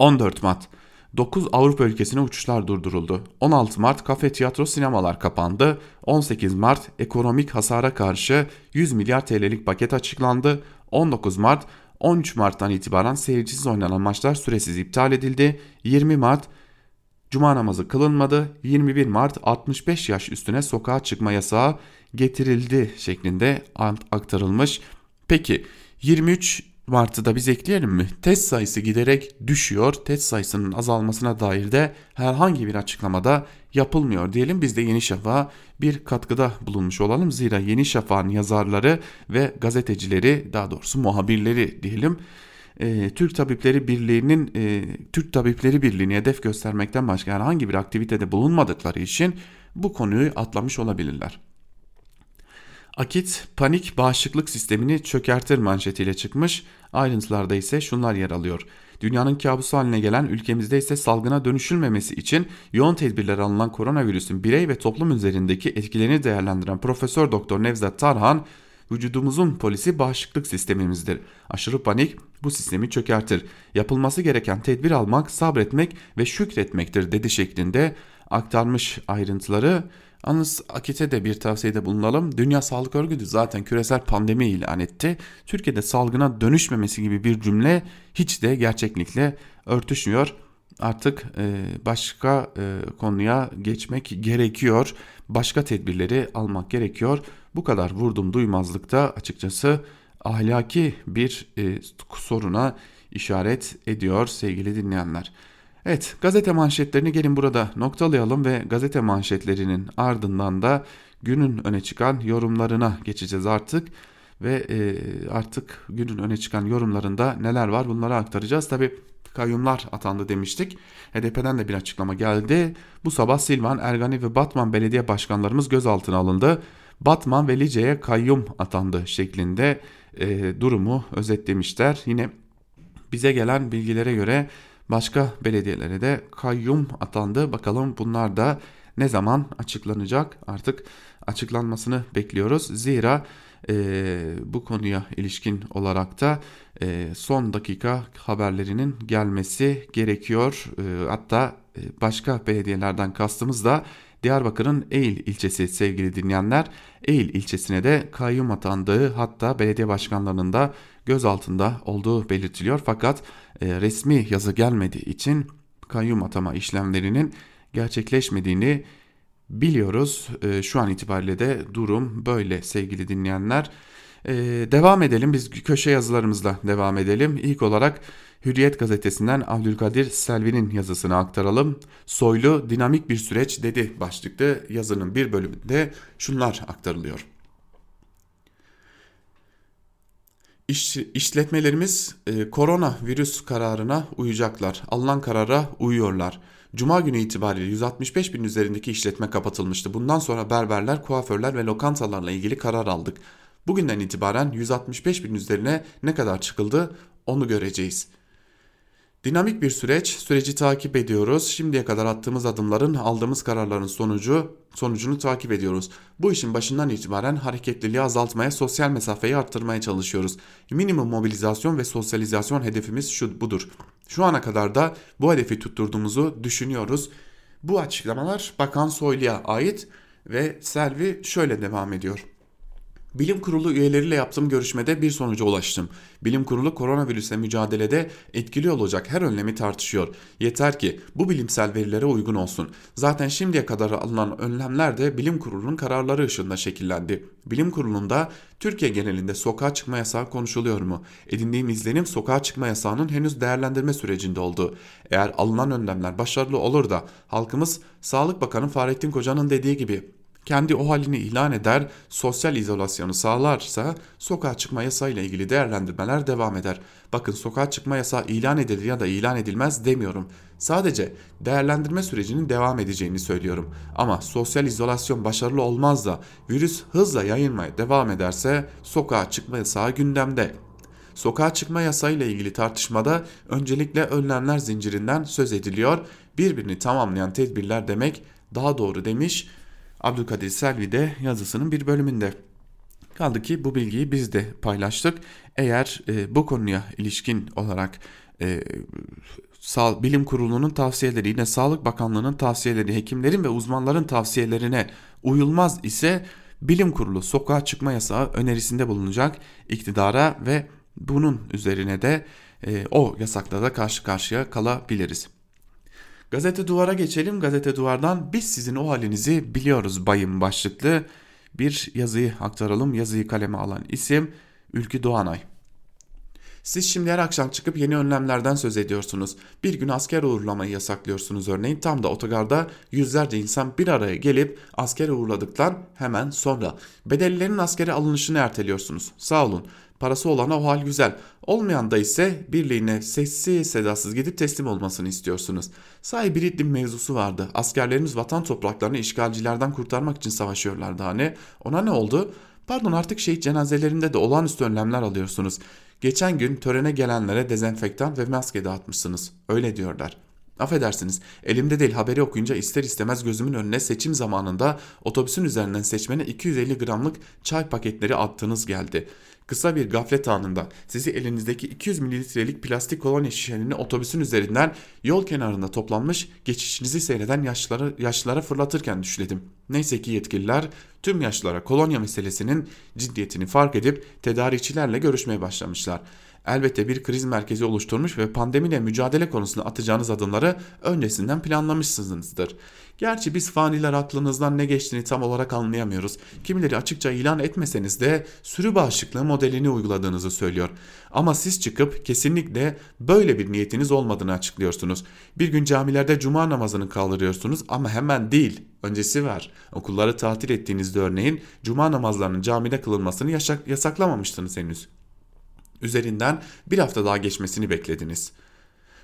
14 0.00 0.42
Mart 0.42 0.68
9 1.16 1.46
Avrupa 1.52 1.84
ülkesine 1.84 2.20
uçuşlar 2.20 2.66
durduruldu. 2.66 3.24
16 3.40 3.80
Mart 3.80 4.04
kafe, 4.04 4.32
tiyatro, 4.32 4.66
sinemalar 4.66 5.20
kapandı. 5.20 5.80
18 6.02 6.54
Mart 6.54 6.90
ekonomik 6.98 7.50
hasara 7.50 7.94
karşı 7.94 8.46
100 8.74 8.92
milyar 8.92 9.26
TL'lik 9.26 9.66
paket 9.66 9.94
açıklandı. 9.94 10.62
19 10.90 11.36
Mart 11.36 11.66
13 12.00 12.36
Mart'tan 12.36 12.70
itibaren 12.70 13.14
seyircisiz 13.14 13.66
oynanan 13.66 14.00
maçlar 14.00 14.34
süresiz 14.34 14.78
iptal 14.78 15.12
edildi. 15.12 15.60
20 15.84 16.16
Mart 16.16 16.48
Cuma 17.30 17.56
namazı 17.56 17.88
kılınmadı. 17.88 18.48
21 18.62 19.06
Mart 19.06 19.38
65 19.42 20.08
yaş 20.08 20.32
üstüne 20.32 20.62
sokağa 20.62 21.00
çıkma 21.00 21.32
yasağı 21.32 21.78
getirildi 22.14 22.94
şeklinde 22.96 23.64
aktarılmış. 24.10 24.80
Peki 25.28 25.66
23 26.02 26.69
Mart'ı 26.86 27.34
biz 27.36 27.48
ekleyelim 27.48 27.90
mi? 27.90 28.08
Test 28.22 28.48
sayısı 28.48 28.80
giderek 28.80 29.34
düşüyor. 29.46 29.92
Test 29.92 30.22
sayısının 30.22 30.72
azalmasına 30.72 31.40
dair 31.40 31.72
de 31.72 31.94
herhangi 32.14 32.66
bir 32.66 32.74
açıklamada 32.74 33.46
yapılmıyor 33.74 34.32
diyelim. 34.32 34.62
Biz 34.62 34.76
de 34.76 34.82
Yeni 34.82 35.00
Şafak'a 35.00 35.50
bir 35.80 36.04
katkıda 36.04 36.52
bulunmuş 36.60 37.00
olalım. 37.00 37.32
Zira 37.32 37.58
Yeni 37.58 37.84
Şafak'ın 37.84 38.28
yazarları 38.28 39.00
ve 39.30 39.54
gazetecileri 39.60 40.50
daha 40.52 40.70
doğrusu 40.70 40.98
muhabirleri 40.98 41.82
diyelim. 41.82 42.18
E, 42.80 43.10
Türk 43.10 43.34
Tabipleri 43.34 43.88
Birliği'nin 43.88 44.50
e, 44.56 44.84
Türk 45.12 45.32
Tabipleri 45.32 45.82
Birliği'ne 45.82 46.16
hedef 46.16 46.42
göstermekten 46.42 47.08
başka 47.08 47.32
herhangi 47.32 47.68
bir 47.68 47.74
aktivitede 47.74 48.32
bulunmadıkları 48.32 49.00
için 49.00 49.34
bu 49.74 49.92
konuyu 49.92 50.32
atlamış 50.36 50.78
olabilirler. 50.78 51.40
Akit 53.00 53.48
panik 53.56 53.98
bağışıklık 53.98 54.50
sistemini 54.50 55.02
çökertir 55.02 55.58
manşetiyle 55.58 56.14
çıkmış. 56.14 56.64
Ayrıntılarda 56.92 57.54
ise 57.54 57.80
şunlar 57.80 58.14
yer 58.14 58.30
alıyor. 58.30 58.66
Dünyanın 59.00 59.34
kabusu 59.34 59.76
haline 59.76 60.00
gelen 60.00 60.26
ülkemizde 60.26 60.78
ise 60.78 60.96
salgına 60.96 61.44
dönüşülmemesi 61.44 62.14
için 62.14 62.46
yoğun 62.72 62.94
tedbirler 62.94 63.38
alınan 63.38 63.72
koronavirüsün 63.72 64.44
birey 64.44 64.68
ve 64.68 64.78
toplum 64.78 65.10
üzerindeki 65.10 65.68
etkilerini 65.68 66.22
değerlendiren 66.22 66.78
Profesör 66.78 67.32
Doktor 67.32 67.62
Nevzat 67.62 67.98
Tarhan 67.98 68.46
vücudumuzun 68.92 69.56
polisi 69.56 69.98
bağışıklık 69.98 70.46
sistemimizdir. 70.46 71.20
Aşırı 71.50 71.82
panik 71.82 72.16
bu 72.42 72.50
sistemi 72.50 72.90
çökertir. 72.90 73.44
Yapılması 73.74 74.22
gereken 74.22 74.62
tedbir 74.62 74.90
almak, 74.90 75.30
sabretmek 75.30 75.96
ve 76.18 76.26
şükretmektir 76.26 77.12
dedi 77.12 77.30
şeklinde 77.30 77.94
aktarmış 78.30 78.98
ayrıntıları. 79.08 79.84
Yalnız 80.26 80.62
Akit'e 80.68 81.10
de 81.10 81.24
bir 81.24 81.40
tavsiyede 81.40 81.84
bulunalım. 81.84 82.38
Dünya 82.38 82.62
Sağlık 82.62 82.94
Örgütü 82.94 83.26
zaten 83.26 83.64
küresel 83.64 84.00
pandemi 84.00 84.48
ilan 84.48 84.80
etti. 84.80 85.16
Türkiye'de 85.46 85.82
salgına 85.82 86.40
dönüşmemesi 86.40 87.02
gibi 87.02 87.24
bir 87.24 87.40
cümle 87.40 87.82
hiç 88.14 88.42
de 88.42 88.54
gerçeklikle 88.56 89.36
örtüşmüyor. 89.66 90.34
Artık 90.78 91.24
e, 91.38 91.64
başka 91.86 92.50
e, 92.58 92.78
konuya 92.98 93.50
geçmek 93.62 94.16
gerekiyor. 94.20 94.94
Başka 95.28 95.64
tedbirleri 95.64 96.28
almak 96.34 96.70
gerekiyor. 96.70 97.18
Bu 97.54 97.64
kadar 97.64 97.90
vurdum 97.90 98.32
duymazlıkta 98.32 99.10
açıkçası 99.16 99.80
ahlaki 100.24 100.94
bir 101.06 101.48
e, 101.58 101.78
soruna 102.14 102.76
işaret 103.12 103.76
ediyor 103.86 104.26
sevgili 104.26 104.76
dinleyenler. 104.76 105.32
Evet 105.86 106.16
gazete 106.20 106.52
manşetlerini 106.52 107.12
gelin 107.12 107.36
burada 107.36 107.70
noktalayalım 107.76 108.44
ve 108.44 108.64
gazete 108.66 109.00
manşetlerinin 109.00 109.88
ardından 109.96 110.62
da 110.62 110.84
günün 111.22 111.66
öne 111.66 111.80
çıkan 111.80 112.20
yorumlarına 112.20 112.98
geçeceğiz 113.04 113.46
artık. 113.46 113.88
Ve 114.42 114.66
e, 114.68 114.96
artık 115.28 115.86
günün 115.88 116.18
öne 116.18 116.36
çıkan 116.36 116.66
yorumlarında 116.66 117.32
neler 117.40 117.68
var 117.68 117.88
bunları 117.88 118.14
aktaracağız. 118.14 118.68
Tabi 118.68 118.94
kayyumlar 119.34 119.86
atandı 119.92 120.28
demiştik. 120.28 120.78
HDP'den 121.12 121.58
de 121.58 121.68
bir 121.68 121.74
açıklama 121.74 122.14
geldi. 122.14 122.74
Bu 123.04 123.10
sabah 123.10 123.38
Silvan, 123.38 123.78
Ergani 123.78 124.22
ve 124.22 124.34
Batman 124.34 124.72
belediye 124.72 125.08
başkanlarımız 125.08 125.68
gözaltına 125.68 126.16
alındı. 126.16 126.62
Batman 127.00 127.48
ve 127.48 127.60
Lice'ye 127.60 128.00
kayyum 128.00 128.44
atandı 128.58 129.02
şeklinde 129.06 129.80
e, 130.16 130.60
durumu 130.60 131.04
özetlemişler. 131.12 132.02
Yine 132.06 132.30
bize 133.12 133.32
gelen 133.32 133.72
bilgilere 133.72 134.14
göre 134.14 134.48
başka 134.90 135.32
belediyelere 135.44 136.00
de 136.00 136.20
kayyum 136.30 136.88
atandı. 137.00 137.52
Bakalım 137.52 137.94
bunlar 137.98 138.36
da 138.36 138.60
ne 138.98 139.08
zaman 139.08 139.46
açıklanacak? 139.58 140.38
Artık 140.46 140.84
açıklanmasını 141.26 142.04
bekliyoruz. 142.14 142.82
Zira 142.82 143.26
e, 143.68 143.74
bu 144.44 144.64
konuya 144.64 145.06
ilişkin 145.16 145.64
olarak 145.70 146.20
da 146.20 146.40
e, 146.82 147.08
son 147.14 147.52
dakika 147.52 148.04
haberlerinin 148.18 148.96
gelmesi 149.06 149.88
gerekiyor. 149.92 150.64
E, 150.78 151.08
hatta 151.08 151.56
e, 151.76 151.80
başka 152.00 152.40
belediyelerden 152.46 153.12
kastımız 153.12 153.64
da 153.64 153.84
Diyarbakır'ın 154.22 154.86
Eğil 154.90 155.16
ilçesi 155.26 155.68
sevgili 155.68 156.14
dinleyenler. 156.14 156.66
Eğil 157.04 157.34
ilçesine 157.34 157.84
de 157.84 158.08
kayyum 158.12 158.50
atandığı 158.50 159.12
hatta 159.12 159.58
belediye 159.58 159.88
başkanlarının 159.88 160.52
da 160.52 160.74
gözaltında 161.06 161.80
olduğu 161.84 162.28
belirtiliyor. 162.28 162.80
Fakat 162.84 163.22
resmi 163.66 164.26
yazı 164.30 164.52
gelmediği 164.52 165.04
için 165.04 165.46
kayyum 165.88 166.22
atama 166.22 166.54
işlemlerinin 166.54 167.34
gerçekleşmediğini 167.72 168.84
biliyoruz. 169.50 170.28
E, 170.42 170.62
şu 170.62 170.80
an 170.80 170.90
itibariyle 170.90 171.38
de 171.38 171.60
durum 171.74 172.26
böyle 172.26 172.62
sevgili 172.62 173.08
dinleyenler. 173.08 173.70
E, 174.24 174.34
devam 174.72 175.02
edelim 175.02 175.32
biz 175.32 175.50
köşe 175.50 175.90
yazılarımızla 175.90 176.58
devam 176.64 176.98
edelim. 176.98 177.40
İlk 177.42 177.62
olarak 177.62 178.00
Hürriyet 178.44 178.78
gazetesinden 178.78 179.44
Abdülkadir 179.46 180.10
Selvi'nin 180.10 180.70
yazısını 180.70 181.16
aktaralım. 181.16 181.78
Soylu 182.06 182.70
dinamik 182.70 183.08
bir 183.08 183.16
süreç 183.16 183.62
dedi 183.62 183.92
başlıklı 184.00 184.66
yazının 184.68 185.14
bir 185.14 185.32
bölümünde 185.32 185.92
şunlar 186.18 186.64
aktarılıyor. 186.68 187.26
İş, 190.70 190.96
işletmelerimiz 190.96 192.14
e, 192.26 192.50
korona 192.50 192.98
virüs 193.02 193.40
kararına 193.44 194.08
uyacaklar. 194.16 194.82
Alınan 194.88 195.20
karara 195.20 195.70
uyuyorlar. 195.78 196.40
Cuma 196.74 197.00
günü 197.00 197.18
itibariyle 197.18 197.66
165 197.66 198.34
bin 198.34 198.44
üzerindeki 198.44 198.90
işletme 198.90 199.30
kapatılmıştı. 199.30 199.94
Bundan 199.94 200.18
sonra 200.18 200.50
berberler, 200.50 201.02
kuaförler 201.02 201.54
ve 201.54 201.64
lokantalarla 201.64 202.30
ilgili 202.30 202.58
karar 202.58 202.86
aldık. 202.86 203.16
Bugünden 203.66 204.00
itibaren 204.00 204.52
165 204.52 205.24
bin 205.24 205.34
üzerine 205.34 205.84
ne 206.02 206.14
kadar 206.14 206.40
çıkıldı 206.40 206.96
onu 207.26 207.48
göreceğiz.'' 207.48 208.19
Dinamik 209.24 209.62
bir 209.62 209.70
süreç, 209.70 210.08
süreci 210.08 210.54
takip 210.54 210.96
ediyoruz. 210.96 211.46
Şimdiye 211.46 211.84
kadar 211.84 212.06
attığımız 212.06 212.46
adımların, 212.46 212.94
aldığımız 212.94 213.42
kararların 213.42 213.86
sonucu, 213.86 214.56
sonucunu 214.74 215.18
takip 215.18 215.52
ediyoruz. 215.52 215.90
Bu 216.18 216.32
işin 216.32 216.54
başından 216.54 216.88
itibaren 216.88 217.36
hareketliliği 217.36 218.00
azaltmaya, 218.00 218.50
sosyal 218.50 218.90
mesafeyi 218.90 219.36
arttırmaya 219.36 219.80
çalışıyoruz. 219.80 220.36
Minimum 220.70 221.08
mobilizasyon 221.08 221.78
ve 221.78 221.84
sosyalizasyon 221.84 222.62
hedefimiz 222.62 223.10
şu 223.10 223.40
budur. 223.40 223.68
Şu 224.08 224.24
ana 224.24 224.40
kadar 224.40 224.74
da 224.74 224.94
bu 225.20 225.32
hedefi 225.32 225.58
tutturduğumuzu 225.58 226.38
düşünüyoruz. 226.42 227.10
Bu 227.62 227.80
açıklamalar 227.80 228.54
Bakan 228.58 228.88
Soylu'ya 228.88 229.42
ait 229.44 229.88
ve 230.26 230.58
Selvi 230.60 231.20
şöyle 231.24 231.62
devam 231.62 231.92
ediyor. 231.92 232.26
Bilim 233.14 233.40
kurulu 233.40 233.72
üyeleriyle 233.72 234.14
yaptığım 234.14 234.48
görüşmede 234.48 235.02
bir 235.02 235.10
sonuca 235.10 235.44
ulaştım. 235.44 235.88
Bilim 236.24 236.44
kurulu 236.44 236.74
koronavirüse 236.74 237.36
mücadelede 237.36 238.10
etkili 238.34 238.70
olacak 238.70 239.10
her 239.10 239.22
önlemi 239.22 239.54
tartışıyor. 239.54 240.08
Yeter 240.40 240.78
ki 240.78 241.00
bu 241.14 241.28
bilimsel 241.30 241.74
verilere 241.74 242.06
uygun 242.06 242.34
olsun. 242.34 242.70
Zaten 242.94 243.28
şimdiye 243.28 243.66
kadar 243.66 243.90
alınan 243.90 244.40
önlemler 244.40 244.98
de 244.98 245.18
bilim 245.18 245.38
kurulunun 245.38 245.76
kararları 245.76 246.24
ışığında 246.24 246.56
şekillendi. 246.56 247.24
Bilim 247.46 247.70
kurulunda 247.70 248.28
Türkiye 248.60 248.90
genelinde 248.90 249.34
sokağa 249.34 249.74
çıkma 249.74 249.98
yasağı 249.98 250.30
konuşuluyor 250.30 250.80
mu? 250.80 251.02
Edindiğim 251.26 251.68
izlenim 251.68 252.06
sokağa 252.06 252.42
çıkma 252.42 252.66
yasağının 252.66 253.08
henüz 253.08 253.40
değerlendirme 253.40 253.92
sürecinde 253.92 254.40
oldu. 254.40 254.74
Eğer 255.10 255.32
alınan 255.38 255.70
önlemler 255.70 256.18
başarılı 256.18 256.58
olur 256.58 256.90
da 256.90 257.04
halkımız 257.28 257.80
Sağlık 258.00 258.40
Bakanı 258.40 258.68
Fahrettin 258.68 259.10
Koca'nın 259.10 259.50
dediği 259.50 259.76
gibi 259.76 260.19
kendi 260.44 260.74
o 260.74 260.88
halini 260.88 261.18
ilan 261.18 261.52
eder, 261.52 261.88
sosyal 262.08 262.56
izolasyonu 262.56 263.14
sağlarsa 263.14 263.94
sokağa 264.18 264.54
çıkma 264.54 264.82
yasayla 264.82 265.22
ilgili 265.22 265.48
değerlendirmeler 265.48 266.26
devam 266.26 266.56
eder. 266.56 266.80
Bakın 267.12 267.32
sokağa 267.32 267.70
çıkma 267.70 267.96
yasağı 267.96 268.24
ilan 268.26 268.58
edilir 268.58 268.84
ya 268.84 269.00
da 269.00 269.06
ilan 269.06 269.36
edilmez 269.36 269.84
demiyorum. 269.84 270.28
Sadece 270.58 271.12
değerlendirme 271.40 272.02
sürecinin 272.02 272.48
devam 272.48 272.78
edeceğini 272.78 273.18
söylüyorum. 273.18 273.74
Ama 273.96 274.20
sosyal 274.20 274.66
izolasyon 274.66 275.24
başarılı 275.24 275.62
olmaz 275.62 276.06
da 276.06 276.20
virüs 276.50 276.82
hızla 276.92 277.22
yayılmaya 277.22 277.78
devam 277.78 278.10
ederse 278.10 278.68
sokağa 278.82 279.30
çıkma 279.30 279.58
yasağı 279.58 279.90
gündemde. 279.90 280.54
Sokağa 281.14 281.54
çıkma 281.54 281.80
yasayla 281.80 282.26
ilgili 282.26 282.52
tartışmada 282.52 283.24
öncelikle 283.48 284.04
önlemler 284.04 284.58
zincirinden 284.58 285.24
söz 285.24 285.52
ediliyor. 285.52 285.98
Birbirini 286.38 286.78
tamamlayan 286.78 287.32
tedbirler 287.32 287.88
demek 287.88 288.22
daha 288.54 288.78
doğru 288.78 289.04
demiş 289.04 289.48
Abdülkadir 290.00 290.50
Selvi 290.50 290.92
de 290.92 291.16
yazısının 291.22 291.72
bir 291.72 291.86
bölümünde. 291.86 292.34
Kaldı 293.14 293.42
ki 293.42 293.64
bu 293.64 293.74
bilgiyi 293.74 294.12
biz 294.12 294.32
de 294.32 294.46
paylaştık. 294.62 295.18
Eğer 295.56 296.00
e, 296.08 296.34
bu 296.34 296.46
konuya 296.46 296.84
ilişkin 296.98 297.48
olarak 297.56 297.98
e, 298.40 298.64
Sağ, 299.60 300.02
Bilim 300.02 300.24
Kurulu'nun 300.24 300.70
tavsiyeleri 300.70 301.28
yine 301.28 301.46
Sağlık 301.46 301.84
Bakanlığı'nın 301.84 302.32
tavsiyeleri, 302.32 302.94
hekimlerin 302.94 303.44
ve 303.44 303.48
uzmanların 303.48 304.04
tavsiyelerine 304.04 304.86
uyulmaz 305.22 305.80
ise 305.82 306.26
Bilim 306.62 306.92
Kurulu 306.92 307.22
sokağa 307.22 307.64
çıkma 307.64 307.92
yasağı 307.92 308.26
önerisinde 308.32 308.88
bulunacak 308.88 309.36
iktidara 309.68 310.38
ve 310.46 310.66
bunun 310.96 311.40
üzerine 311.52 312.02
de 312.02 312.26
e, 312.66 312.86
o 312.90 313.16
yasakla 313.18 313.62
da 313.62 313.72
karşı 313.72 314.02
karşıya 314.02 314.50
kalabiliriz. 314.50 315.28
Gazete 316.30 316.66
Duvar'a 316.66 316.92
geçelim. 316.92 317.40
Gazete 317.40 317.76
Duvar'dan 317.76 318.32
biz 318.32 318.52
sizin 318.52 318.76
o 318.76 318.88
halinizi 318.88 319.54
biliyoruz 319.54 320.06
bayım 320.06 320.40
başlıklı 320.40 321.04
bir 321.54 321.90
yazıyı 321.94 322.34
aktaralım. 322.40 322.94
Yazıyı 322.94 323.26
kaleme 323.26 323.58
alan 323.58 323.84
isim 323.88 324.30
Ülkü 324.72 325.02
Doğanay. 325.02 325.42
Siz 326.62 326.90
şimdi 326.90 327.10
her 327.10 327.18
akşam 327.18 327.48
çıkıp 327.48 327.76
yeni 327.76 327.96
önlemlerden 327.96 328.54
söz 328.54 328.76
ediyorsunuz. 328.76 329.36
Bir 329.64 329.74
gün 329.74 329.88
asker 329.88 330.22
uğurlamayı 330.22 330.70
yasaklıyorsunuz 330.70 331.48
örneğin. 331.48 331.80
Tam 331.80 332.02
da 332.02 332.08
otogarda 332.08 332.66
yüzlerce 332.92 333.38
insan 333.38 333.72
bir 333.78 333.88
araya 333.88 334.16
gelip 334.16 334.58
asker 334.74 335.08
uğurladıktan 335.08 335.78
hemen 335.94 336.30
sonra. 336.30 336.74
Bedellilerin 337.06 337.58
askere 337.58 337.92
alınışını 337.92 338.38
erteliyorsunuz. 338.38 339.12
Sağ 339.18 339.46
olun. 339.46 339.66
Parası 340.00 340.28
olana 340.28 340.60
o 340.60 340.64
hal 340.64 340.84
güzel. 340.84 341.16
Olmayan 341.46 341.90
da 341.90 341.98
ise 341.98 342.46
birliğine 342.48 343.02
sessiz 343.02 343.70
sedasız 343.70 344.14
gidip 344.14 344.38
teslim 344.38 344.66
olmasını 344.66 345.08
istiyorsunuz. 345.08 345.70
Sahi 346.02 346.34
bir 346.34 346.42
iddim 346.42 346.70
mevzusu 346.70 347.14
vardı. 347.14 347.48
Askerlerimiz 347.54 348.16
vatan 348.16 348.44
topraklarını 348.44 348.98
işgalcilerden 348.98 349.72
kurtarmak 349.72 350.16
için 350.16 350.30
savaşıyorlardı 350.30 351.02
hani. 351.02 351.34
Ona 351.64 351.82
ne 351.82 351.90
oldu? 351.90 352.32
Pardon 352.66 352.92
artık 352.92 353.20
şehit 353.20 353.42
cenazelerinde 353.42 354.12
de 354.12 354.18
olağanüstü 354.18 354.64
önlemler 354.64 355.02
alıyorsunuz. 355.02 355.58
Geçen 356.00 356.38
gün 356.38 356.56
törene 356.56 356.90
gelenlere 356.90 357.48
dezenfektan 357.48 358.18
ve 358.18 358.24
maske 358.24 358.64
dağıtmışsınız. 358.64 359.32
Öyle 359.48 359.76
diyorlar. 359.76 360.16
Affedersiniz 360.58 361.20
elimde 361.42 361.80
değil 361.80 361.92
haberi 361.92 362.22
okuyunca 362.22 362.54
ister 362.54 362.84
istemez 362.84 363.24
gözümün 363.24 363.52
önüne 363.52 363.80
seçim 363.80 364.14
zamanında 364.14 364.78
otobüsün 365.04 365.44
üzerinden 365.44 365.82
seçmene 365.82 366.24
250 366.24 366.78
gramlık 366.78 367.16
çay 367.44 367.68
paketleri 367.68 368.16
attığınız 368.16 368.66
geldi. 368.66 369.08
Kısa 369.50 369.76
bir 369.76 369.90
gaflet 369.90 370.28
anında 370.28 370.68
sizi 370.88 371.10
elinizdeki 371.10 371.66
200 371.66 371.98
mililitrelik 371.98 372.62
plastik 372.62 373.02
kolonya 373.02 373.30
şişelerini 373.30 373.74
otobüsün 373.74 374.20
üzerinden 374.20 374.74
yol 375.04 375.26
kenarında 375.26 375.70
toplanmış 375.70 376.28
geçişinizi 376.44 377.00
seyreden 377.00 377.42
yaşlılara, 377.42 377.92
yaşlılara 377.98 378.40
fırlatırken 378.40 379.02
düşledim. 379.02 379.42
Neyse 379.68 380.02
ki 380.02 380.10
yetkililer 380.10 380.68
tüm 381.02 381.20
yaşlılara 381.20 381.64
kolonya 381.64 382.00
meselesinin 382.00 382.68
ciddiyetini 382.98 383.46
fark 383.46 383.76
edip 383.76 384.22
tedarikçilerle 384.22 384.98
görüşmeye 384.98 385.40
başlamışlar 385.40 386.00
elbette 386.46 386.88
bir 386.88 387.02
kriz 387.02 387.24
merkezi 387.24 387.64
oluşturmuş 387.64 388.18
ve 388.18 388.32
pandemiyle 388.32 388.80
mücadele 388.80 389.30
konusunda 389.30 389.66
atacağınız 389.66 390.10
adımları 390.10 390.56
öncesinden 390.82 391.42
planlamışsınızdır. 391.42 392.56
Gerçi 392.98 393.34
biz 393.34 393.50
faniler 393.50 393.92
aklınızdan 393.92 394.58
ne 394.58 394.64
geçtiğini 394.66 395.04
tam 395.04 395.22
olarak 395.22 395.52
anlayamıyoruz. 395.52 396.16
Kimileri 396.44 396.76
açıkça 396.76 397.10
ilan 397.10 397.38
etmeseniz 397.38 398.00
de 398.00 398.26
sürü 398.42 398.74
bağışıklığı 398.74 399.24
modelini 399.24 399.70
uyguladığınızı 399.70 400.30
söylüyor. 400.30 400.68
Ama 401.10 401.34
siz 401.34 401.60
çıkıp 401.60 402.06
kesinlikle 402.06 402.78
böyle 403.00 403.38
bir 403.38 403.52
niyetiniz 403.52 403.92
olmadığını 403.92 404.32
açıklıyorsunuz. 404.32 405.04
Bir 405.38 405.48
gün 405.48 405.64
camilerde 405.64 406.20
cuma 406.20 406.50
namazını 406.50 406.88
kaldırıyorsunuz 406.88 407.64
ama 407.68 407.90
hemen 407.90 408.32
değil. 408.32 408.60
Öncesi 408.82 409.24
var. 409.24 409.50
Okulları 409.72 410.16
tatil 410.16 410.50
ettiğinizde 410.50 411.00
örneğin 411.00 411.40
cuma 411.62 411.92
namazlarının 411.92 412.42
camide 412.42 412.80
kılınmasını 412.80 413.30
yasak 413.30 413.68
yasaklamamıştınız 413.68 414.56
henüz. 414.56 414.88
Üzerinden 415.82 416.42
bir 416.66 416.78
hafta 416.78 417.04
daha 417.04 417.16
geçmesini 417.16 417.70
beklediniz. 417.70 418.32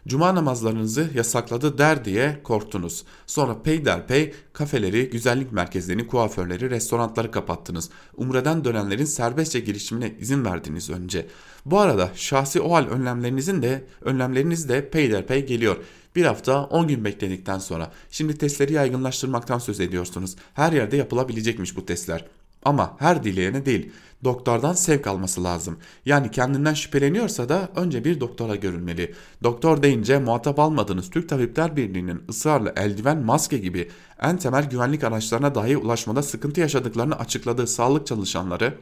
Cuma 0.08 0.34
namazlarınızı 0.34 1.10
yasakladı 1.14 1.78
der 1.78 2.04
diye 2.04 2.40
korktunuz. 2.42 3.04
Sonra 3.26 3.62
peyderpey 3.62 4.34
kafeleri, 4.52 5.10
güzellik 5.10 5.52
merkezlerini, 5.52 6.06
kuaförleri, 6.06 6.70
restoranları 6.70 7.30
kapattınız. 7.30 7.90
Umre'den 8.16 8.64
dönenlerin 8.64 9.04
serbestçe 9.04 9.60
girişimine 9.60 10.14
izin 10.20 10.44
verdiniz 10.44 10.90
önce. 10.90 11.26
Bu 11.64 11.78
arada 11.78 12.10
şahsi 12.14 12.60
o 12.60 12.78
önlemlerinizin 12.78 13.62
de 13.62 13.84
önlemleriniz 14.02 14.68
de 14.68 14.90
peyderpey 14.90 15.46
geliyor. 15.46 15.76
Bir 16.16 16.24
hafta 16.24 16.64
10 16.64 16.88
gün 16.88 17.04
bekledikten 17.04 17.58
sonra 17.58 17.92
şimdi 18.10 18.38
testleri 18.38 18.72
yaygınlaştırmaktan 18.72 19.58
söz 19.58 19.80
ediyorsunuz. 19.80 20.36
Her 20.54 20.72
yerde 20.72 20.96
yapılabilecekmiş 20.96 21.76
bu 21.76 21.86
testler. 21.86 22.24
Ama 22.66 22.96
her 22.98 23.24
dileyene 23.24 23.66
değil. 23.66 23.92
Doktordan 24.24 24.72
sevk 24.72 25.06
alması 25.06 25.44
lazım. 25.44 25.78
Yani 26.04 26.30
kendinden 26.30 26.74
şüpheleniyorsa 26.74 27.48
da 27.48 27.68
önce 27.76 28.04
bir 28.04 28.20
doktora 28.20 28.56
görülmeli. 28.56 29.14
Doktor 29.42 29.82
deyince 29.82 30.18
muhatap 30.18 30.58
almadığınız 30.58 31.10
Türk 31.10 31.28
Tabipler 31.28 31.76
Birliği'nin 31.76 32.22
ısrarla 32.28 32.72
eldiven, 32.76 33.18
maske 33.18 33.58
gibi 33.58 33.90
en 34.20 34.36
temel 34.36 34.70
güvenlik 34.70 35.04
araçlarına 35.04 35.54
dahi 35.54 35.76
ulaşmada 35.76 36.22
sıkıntı 36.22 36.60
yaşadıklarını 36.60 37.18
açıkladığı 37.18 37.66
sağlık 37.66 38.06
çalışanları 38.06 38.74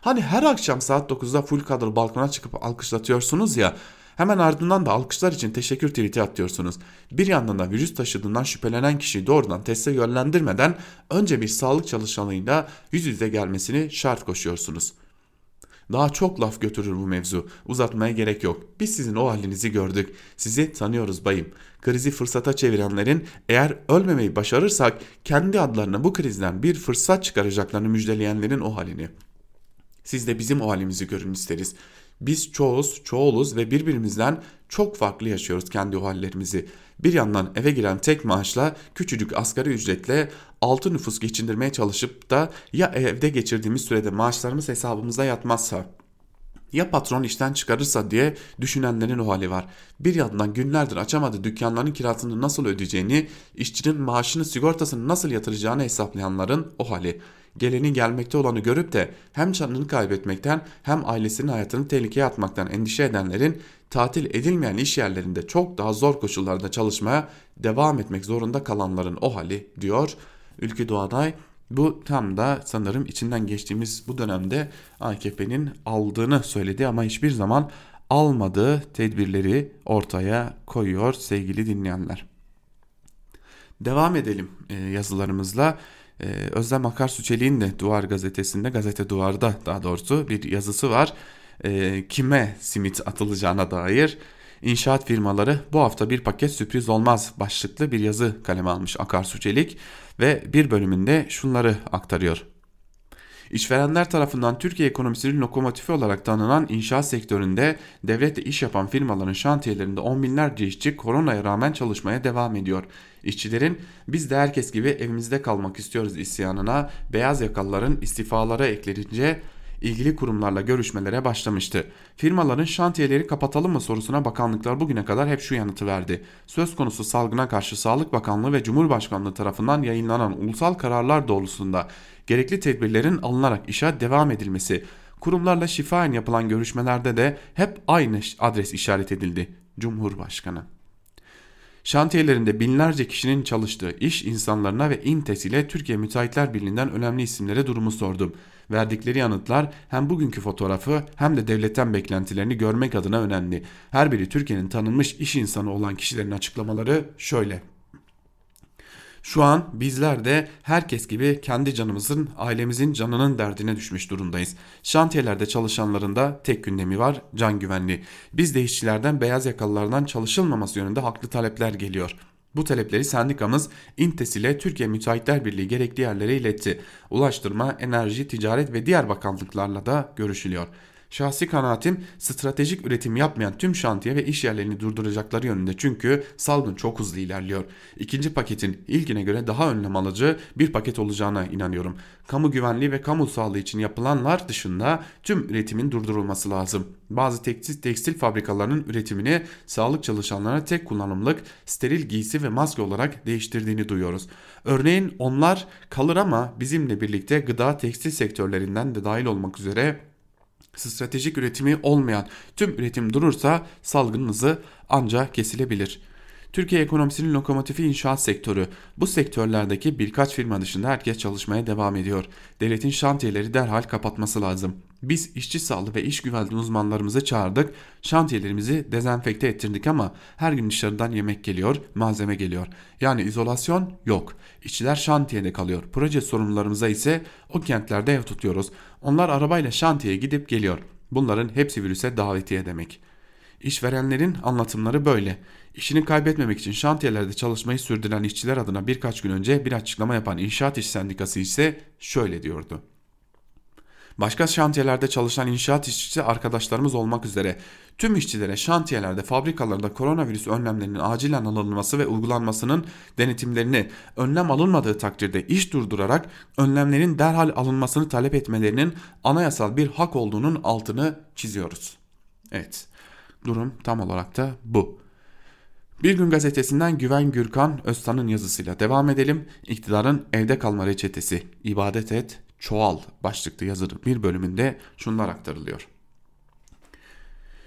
Hani 0.00 0.20
her 0.20 0.42
akşam 0.42 0.80
saat 0.80 1.10
9'da 1.10 1.42
full 1.42 1.60
kadro 1.60 1.96
balkona 1.96 2.30
çıkıp 2.30 2.64
alkışlatıyorsunuz 2.64 3.56
ya 3.56 3.76
Hemen 4.18 4.38
ardından 4.38 4.86
da 4.86 4.92
alkışlar 4.92 5.32
için 5.32 5.50
teşekkür 5.50 5.88
tweet'i 5.88 6.22
atıyorsunuz. 6.22 6.78
Bir 7.12 7.26
yandan 7.26 7.58
da 7.58 7.70
virüs 7.70 7.94
taşıdığından 7.94 8.42
şüphelenen 8.42 8.98
kişiyi 8.98 9.26
doğrudan 9.26 9.64
teste 9.64 9.90
yönlendirmeden 9.90 10.76
önce 11.10 11.40
bir 11.40 11.48
sağlık 11.48 11.88
çalışanıyla 11.88 12.68
yüz 12.92 13.06
yüze 13.06 13.28
gelmesini 13.28 13.90
şart 13.90 14.24
koşuyorsunuz. 14.24 14.92
Daha 15.92 16.08
çok 16.08 16.40
laf 16.40 16.60
götürür 16.60 16.96
bu 16.96 17.06
mevzu. 17.06 17.48
Uzatmaya 17.66 18.12
gerek 18.12 18.42
yok. 18.42 18.62
Biz 18.80 18.96
sizin 18.96 19.14
o 19.14 19.28
halinizi 19.28 19.72
gördük. 19.72 20.14
Sizi 20.36 20.72
tanıyoruz 20.72 21.24
bayım. 21.24 21.48
Krizi 21.82 22.10
fırsata 22.10 22.52
çevirenlerin 22.52 23.24
eğer 23.48 23.78
ölmemeyi 23.88 24.36
başarırsak 24.36 24.98
kendi 25.24 25.60
adlarına 25.60 26.04
bu 26.04 26.12
krizden 26.12 26.62
bir 26.62 26.74
fırsat 26.74 27.24
çıkaracaklarını 27.24 27.88
müjdeleyenlerin 27.88 28.60
o 28.60 28.76
halini. 28.76 29.08
Siz 30.04 30.26
de 30.26 30.38
bizim 30.38 30.60
o 30.60 30.70
halimizi 30.70 31.06
görün 31.06 31.32
isteriz. 31.32 31.74
Biz 32.20 32.52
çoğuz, 32.52 33.00
çoğuluz 33.04 33.56
ve 33.56 33.70
birbirimizden 33.70 34.42
çok 34.68 34.96
farklı 34.96 35.28
yaşıyoruz 35.28 35.70
kendi 35.70 35.96
hallerimizi. 35.96 36.68
Bir 37.00 37.12
yandan 37.12 37.52
eve 37.56 37.70
giren 37.70 37.98
tek 37.98 38.24
maaşla 38.24 38.76
küçücük 38.94 39.36
asgari 39.36 39.68
ücretle 39.68 40.30
altı 40.60 40.94
nüfus 40.94 41.18
geçindirmeye 41.18 41.72
çalışıp 41.72 42.30
da 42.30 42.50
ya 42.72 42.92
evde 42.94 43.28
geçirdiğimiz 43.28 43.82
sürede 43.82 44.10
maaşlarımız 44.10 44.68
hesabımıza 44.68 45.24
yatmazsa 45.24 45.86
ya 46.72 46.90
patron 46.90 47.22
işten 47.22 47.52
çıkarırsa 47.52 48.10
diye 48.10 48.36
düşünenlerin 48.60 49.18
o 49.18 49.28
hali 49.28 49.50
var. 49.50 49.66
Bir 50.00 50.14
yandan 50.14 50.54
günlerdir 50.54 50.96
açamadığı 50.96 51.44
dükkanların 51.44 51.92
kirasını 51.92 52.40
nasıl 52.40 52.66
ödeyeceğini, 52.66 53.28
işçinin 53.54 54.00
maaşını 54.00 54.44
sigortasını 54.44 55.08
nasıl 55.08 55.30
yatıracağını 55.30 55.82
hesaplayanların 55.82 56.72
o 56.78 56.90
hali 56.90 57.20
geleni 57.58 57.92
gelmekte 57.92 58.38
olanı 58.38 58.60
görüp 58.60 58.92
de 58.92 59.10
hem 59.32 59.52
canını 59.52 59.86
kaybetmekten 59.86 60.60
hem 60.82 61.02
ailesinin 61.08 61.48
hayatını 61.48 61.88
tehlikeye 61.88 62.26
atmaktan 62.26 62.70
endişe 62.70 63.04
edenlerin 63.04 63.62
tatil 63.90 64.24
edilmeyen 64.24 64.76
iş 64.76 64.98
yerlerinde 64.98 65.46
çok 65.46 65.78
daha 65.78 65.92
zor 65.92 66.20
koşullarda 66.20 66.70
çalışmaya 66.70 67.28
devam 67.56 67.98
etmek 67.98 68.24
zorunda 68.24 68.64
kalanların 68.64 69.18
o 69.20 69.36
hali 69.36 69.66
diyor 69.80 70.14
Ülkü 70.58 70.88
Doğaday. 70.88 71.34
Bu 71.70 72.04
tam 72.04 72.36
da 72.36 72.60
sanırım 72.64 73.06
içinden 73.06 73.46
geçtiğimiz 73.46 74.04
bu 74.08 74.18
dönemde 74.18 74.70
AKP'nin 75.00 75.70
aldığını 75.86 76.42
söyledi 76.42 76.86
ama 76.86 77.02
hiçbir 77.02 77.30
zaman 77.30 77.70
almadığı 78.10 78.80
tedbirleri 78.80 79.72
ortaya 79.86 80.54
koyuyor 80.66 81.12
sevgili 81.12 81.66
dinleyenler. 81.66 82.24
Devam 83.80 84.16
edelim 84.16 84.50
e, 84.70 84.74
yazılarımızla. 84.74 85.78
Ee, 86.20 86.26
Özlem 86.52 86.86
Akarsu 86.86 87.22
Çelik'in 87.22 87.60
de 87.60 87.78
Duvar 87.78 88.04
gazetesinde, 88.04 88.70
gazete 88.70 89.08
Duvar'da 89.08 89.54
daha 89.66 89.82
doğrusu 89.82 90.28
bir 90.28 90.42
yazısı 90.42 90.90
var. 90.90 91.12
Ee, 91.64 92.04
kime 92.08 92.56
simit 92.60 93.00
atılacağına 93.06 93.70
dair 93.70 94.18
inşaat 94.62 95.06
firmaları 95.06 95.60
bu 95.72 95.80
hafta 95.80 96.10
bir 96.10 96.20
paket 96.20 96.50
sürpriz 96.50 96.88
olmaz 96.88 97.32
başlıklı 97.36 97.92
bir 97.92 98.00
yazı 98.00 98.42
kaleme 98.42 98.70
almış 98.70 99.00
Akarsu 99.00 99.40
Çelik 99.40 99.78
ve 100.20 100.44
bir 100.52 100.70
bölümünde 100.70 101.26
şunları 101.28 101.76
aktarıyor. 101.92 102.46
İşverenler 103.50 104.10
tarafından 104.10 104.58
Türkiye 104.58 104.88
ekonomisinin 104.88 105.40
lokomotifi 105.40 105.92
olarak 105.92 106.24
tanınan 106.24 106.66
inşaat 106.68 107.06
sektöründe 107.06 107.76
devletle 108.04 108.42
iş 108.42 108.62
yapan 108.62 108.86
firmaların 108.86 109.32
şantiyelerinde 109.32 110.00
on 110.00 110.22
binlerce 110.22 110.66
işçi 110.66 110.96
koronaya 110.96 111.44
rağmen 111.44 111.72
çalışmaya 111.72 112.24
devam 112.24 112.56
ediyor. 112.56 112.84
İşçilerin 113.24 113.78
biz 114.08 114.30
de 114.30 114.36
herkes 114.36 114.72
gibi 114.72 114.88
evimizde 114.88 115.42
kalmak 115.42 115.78
istiyoruz 115.78 116.16
isyanına 116.16 116.90
beyaz 117.12 117.40
yakalıların 117.40 117.98
istifalara 118.02 118.66
eklenince 118.66 119.40
ilgili 119.82 120.16
kurumlarla 120.16 120.60
görüşmelere 120.60 121.24
başlamıştı. 121.24 121.84
Firmaların 122.16 122.64
şantiyeleri 122.64 123.26
kapatalım 123.26 123.72
mı 123.72 123.80
sorusuna 123.80 124.24
bakanlıklar 124.24 124.80
bugüne 124.80 125.04
kadar 125.04 125.28
hep 125.28 125.40
şu 125.40 125.54
yanıtı 125.54 125.86
verdi. 125.86 126.24
Söz 126.46 126.76
konusu 126.76 127.04
salgına 127.04 127.48
karşı 127.48 127.80
Sağlık 127.80 128.12
Bakanlığı 128.12 128.52
ve 128.52 128.62
Cumhurbaşkanlığı 128.62 129.34
tarafından 129.34 129.82
yayınlanan 129.82 130.40
ulusal 130.40 130.74
kararlar 130.74 131.28
doğrultusunda 131.28 131.88
gerekli 132.28 132.60
tedbirlerin 132.60 133.18
alınarak 133.18 133.68
işe 133.68 134.00
devam 134.00 134.30
edilmesi, 134.30 134.84
kurumlarla 135.20 135.66
şifaen 135.66 136.12
yapılan 136.12 136.48
görüşmelerde 136.48 137.16
de 137.16 137.38
hep 137.54 137.80
aynı 137.88 138.20
adres 138.38 138.74
işaret 138.74 139.12
edildi. 139.12 139.48
Cumhurbaşkanı. 139.78 140.64
Şantiyelerinde 141.84 142.60
binlerce 142.60 143.08
kişinin 143.08 143.42
çalıştığı 143.42 143.90
iş 143.90 144.24
insanlarına 144.24 144.90
ve 144.90 145.04
İNTES 145.04 145.46
ile 145.46 145.68
Türkiye 145.68 145.98
Müteahhitler 145.98 146.54
Birliği'nden 146.54 146.90
önemli 146.90 147.22
isimlere 147.22 147.66
durumu 147.66 147.90
sordum. 147.90 148.32
Verdikleri 148.70 149.18
yanıtlar 149.18 149.72
hem 149.88 150.10
bugünkü 150.10 150.40
fotoğrafı 150.40 151.02
hem 151.16 151.36
de 151.36 151.48
devletten 151.48 151.94
beklentilerini 151.94 152.58
görmek 152.58 152.94
adına 152.94 153.20
önemli. 153.20 153.62
Her 153.90 154.12
biri 154.12 154.28
Türkiye'nin 154.28 154.68
tanınmış 154.68 155.14
iş 155.14 155.36
insanı 155.36 155.72
olan 155.72 155.94
kişilerin 155.94 156.30
açıklamaları 156.30 157.04
şöyle. 157.18 157.62
Şu 159.28 159.42
an 159.42 159.64
bizler 159.72 160.24
de 160.24 160.48
herkes 160.62 161.08
gibi 161.08 161.40
kendi 161.42 161.74
canımızın, 161.74 162.28
ailemizin 162.36 162.92
canının 162.92 163.38
derdine 163.38 163.76
düşmüş 163.76 164.10
durumdayız. 164.10 164.56
Şantiyelerde 164.82 165.46
çalışanların 165.46 166.16
da 166.16 166.40
tek 166.44 166.64
gündemi 166.64 166.98
var, 166.98 167.22
can 167.34 167.58
güvenliği. 167.58 168.04
Biz 168.32 168.54
de 168.54 168.62
işçilerden, 168.62 169.20
beyaz 169.20 169.46
yakalılardan 169.46 170.04
çalışılmaması 170.04 170.78
yönünde 170.78 171.00
haklı 171.00 171.28
talepler 171.28 171.74
geliyor. 171.74 172.16
Bu 172.56 172.64
talepleri 172.64 173.04
sendikamız 173.04 173.68
İNTES 173.96 174.36
ile 174.36 174.58
Türkiye 174.58 174.88
Müteahhitler 174.88 175.44
Birliği 175.44 175.68
gerekli 175.68 176.00
yerlere 176.00 176.36
iletti. 176.36 176.80
Ulaştırma, 177.10 177.76
enerji, 177.80 178.28
ticaret 178.28 178.72
ve 178.72 178.86
diğer 178.86 179.08
bakanlıklarla 179.08 179.86
da 179.86 180.12
görüşülüyor. 180.16 180.68
Şahsi 181.10 181.46
kanaatim 181.46 182.04
stratejik 182.18 182.86
üretim 182.86 183.16
yapmayan 183.16 183.58
tüm 183.58 183.74
şantiye 183.74 184.16
ve 184.16 184.24
iş 184.24 184.44
yerlerini 184.44 184.80
durduracakları 184.80 185.46
yönünde 185.46 185.76
çünkü 185.76 186.24
salgın 186.36 186.74
çok 186.74 187.00
hızlı 187.00 187.20
ilerliyor. 187.20 187.64
İkinci 187.96 188.34
paketin 188.34 188.84
ilkine 188.88 189.22
göre 189.22 189.46
daha 189.46 189.70
önlem 189.70 189.96
alıcı 189.96 190.36
bir 190.56 190.72
paket 190.72 190.98
olacağına 190.98 191.46
inanıyorum. 191.46 191.96
Kamu 192.26 192.50
güvenliği 192.50 192.92
ve 192.92 193.00
kamu 193.00 193.26
sağlığı 193.26 193.58
için 193.58 193.78
yapılanlar 193.78 194.48
dışında 194.48 195.04
tüm 195.22 195.48
üretimin 195.48 195.90
durdurulması 195.90 196.50
lazım. 196.50 196.86
Bazı 197.10 197.42
tekstil, 197.42 197.82
tekstil 197.82 198.18
fabrikalarının 198.18 198.84
üretimini 198.88 199.42
sağlık 199.66 200.04
çalışanlarına 200.04 200.64
tek 200.64 200.86
kullanımlık 200.86 201.42
steril 201.66 202.00
giysi 202.00 202.42
ve 202.42 202.48
maske 202.48 202.82
olarak 202.82 203.26
değiştirdiğini 203.26 203.88
duyuyoruz. 203.88 204.28
Örneğin 204.64 205.14
onlar 205.18 205.66
kalır 205.90 206.16
ama 206.16 206.54
bizimle 206.60 207.00
birlikte 207.00 207.38
gıda 207.40 207.76
tekstil 207.76 208.10
sektörlerinden 208.10 208.94
de 208.94 209.04
dahil 209.04 209.24
olmak 209.24 209.60
üzere 209.60 210.07
stratejik 210.76 211.38
üretimi 211.38 211.78
olmayan 211.82 212.26
tüm 212.56 212.70
üretim 212.70 213.12
durursa 213.12 213.66
salgın 213.82 214.28
hızı 214.28 214.62
ancak 214.88 215.34
kesilebilir. 215.34 216.00
Türkiye 216.52 216.82
ekonomisinin 216.82 217.34
lokomotifi 217.34 217.86
inşaat 217.86 218.22
sektörü. 218.22 218.68
Bu 218.96 219.06
sektörlerdeki 219.06 219.98
birkaç 219.98 220.34
firma 220.34 220.60
dışında 220.60 220.88
herkes 220.88 221.18
çalışmaya 221.18 221.66
devam 221.66 221.96
ediyor. 221.96 222.24
Devletin 222.60 222.90
şantiyeleri 222.90 223.54
derhal 223.54 223.82
kapatması 223.82 224.42
lazım. 224.42 224.76
Biz 225.02 225.36
işçi 225.36 225.60
sağlığı 225.60 225.94
ve 225.94 226.02
iş 226.02 226.20
güvenliği 226.20 226.60
uzmanlarımızı 226.60 227.24
çağırdık. 227.24 227.74
Şantiyelerimizi 228.02 228.92
dezenfekte 228.92 229.48
ettirdik 229.48 229.86
ama 229.86 230.14
her 230.36 230.52
gün 230.52 230.70
dışarıdan 230.70 231.12
yemek 231.12 231.44
geliyor, 231.44 231.76
malzeme 231.94 232.34
geliyor. 232.34 232.66
Yani 233.00 233.22
izolasyon 233.22 233.92
yok. 234.06 234.36
İşçiler 234.62 234.96
şantiyede 234.96 235.52
kalıyor. 235.52 235.82
Proje 235.92 236.20
sorumlularımıza 236.20 236.88
ise 236.88 237.22
o 237.48 237.60
kentlerde 237.60 238.14
ev 238.14 238.22
tutuyoruz. 238.22 238.70
Onlar 239.02 239.28
arabayla 239.28 239.70
şantiyeye 239.70 240.18
gidip 240.18 240.48
geliyor. 240.48 240.78
Bunların 241.10 241.48
hepsi 241.54 241.84
virüse 241.84 242.16
davetiye 242.16 242.66
demek. 242.66 243.00
İşverenlerin 243.60 244.36
anlatımları 244.42 245.04
böyle. 245.04 245.38
İşini 245.74 246.04
kaybetmemek 246.04 246.58
için 246.58 246.72
şantiyelerde 246.72 247.32
çalışmayı 247.32 247.78
sürdüren 247.78 248.22
işçiler 248.22 248.56
adına 248.56 248.86
birkaç 248.86 249.20
gün 249.20 249.30
önce 249.30 249.64
bir 249.64 249.72
açıklama 249.72 250.14
yapan 250.14 250.38
İnşaat 250.38 250.78
İş 250.78 250.90
Sendikası 250.90 251.40
ise 251.40 251.80
şöyle 251.98 252.42
diyordu. 252.42 252.82
Başka 254.18 254.46
şantiyelerde 254.46 255.08
çalışan 255.08 255.48
inşaat 255.48 255.88
işçisi 255.88 256.22
arkadaşlarımız 256.22 256.94
olmak 256.94 257.24
üzere 257.24 257.58
tüm 257.98 258.16
işçilere 258.16 258.56
şantiyelerde, 258.56 259.22
fabrikalarda 259.22 259.92
koronavirüs 259.92 260.46
önlemlerinin 260.46 260.98
acilen 260.98 261.44
alınması 261.44 261.98
ve 261.98 262.06
uygulanmasının 262.06 262.86
denetimlerini 263.18 263.90
önlem 264.16 264.50
alınmadığı 264.50 264.98
takdirde 264.98 265.46
iş 265.46 265.72
durdurarak 265.72 266.26
önlemlerin 266.56 267.18
derhal 267.18 267.52
alınmasını 267.56 268.08
talep 268.08 268.34
etmelerinin 268.34 268.94
anayasal 269.24 269.76
bir 269.76 269.88
hak 269.88 270.16
olduğunun 270.16 270.60
altını 270.64 271.20
çiziyoruz. 271.36 271.96
Evet, 272.52 272.86
durum 273.44 273.74
tam 273.84 274.00
olarak 274.00 274.36
da 274.36 274.50
bu. 274.64 275.00
Bir 276.02 276.16
gün 276.16 276.30
gazetesinden 276.30 276.98
Güven 276.98 277.30
Gürkan 277.32 277.80
Öztan'ın 277.84 278.28
yazısıyla 278.28 278.80
devam 278.80 279.10
edelim. 279.10 279.48
İktidarın 279.66 280.26
evde 280.32 280.58
kalma 280.58 280.86
reçetesi. 280.86 281.42
İbadet 281.64 282.12
et, 282.12 282.40
çoğal 282.58 282.98
başlıklı 283.22 283.66
yazının 283.66 284.00
bir 284.06 284.22
bölümünde 284.22 284.78
şunlar 284.96 285.28
aktarılıyor. 285.28 285.88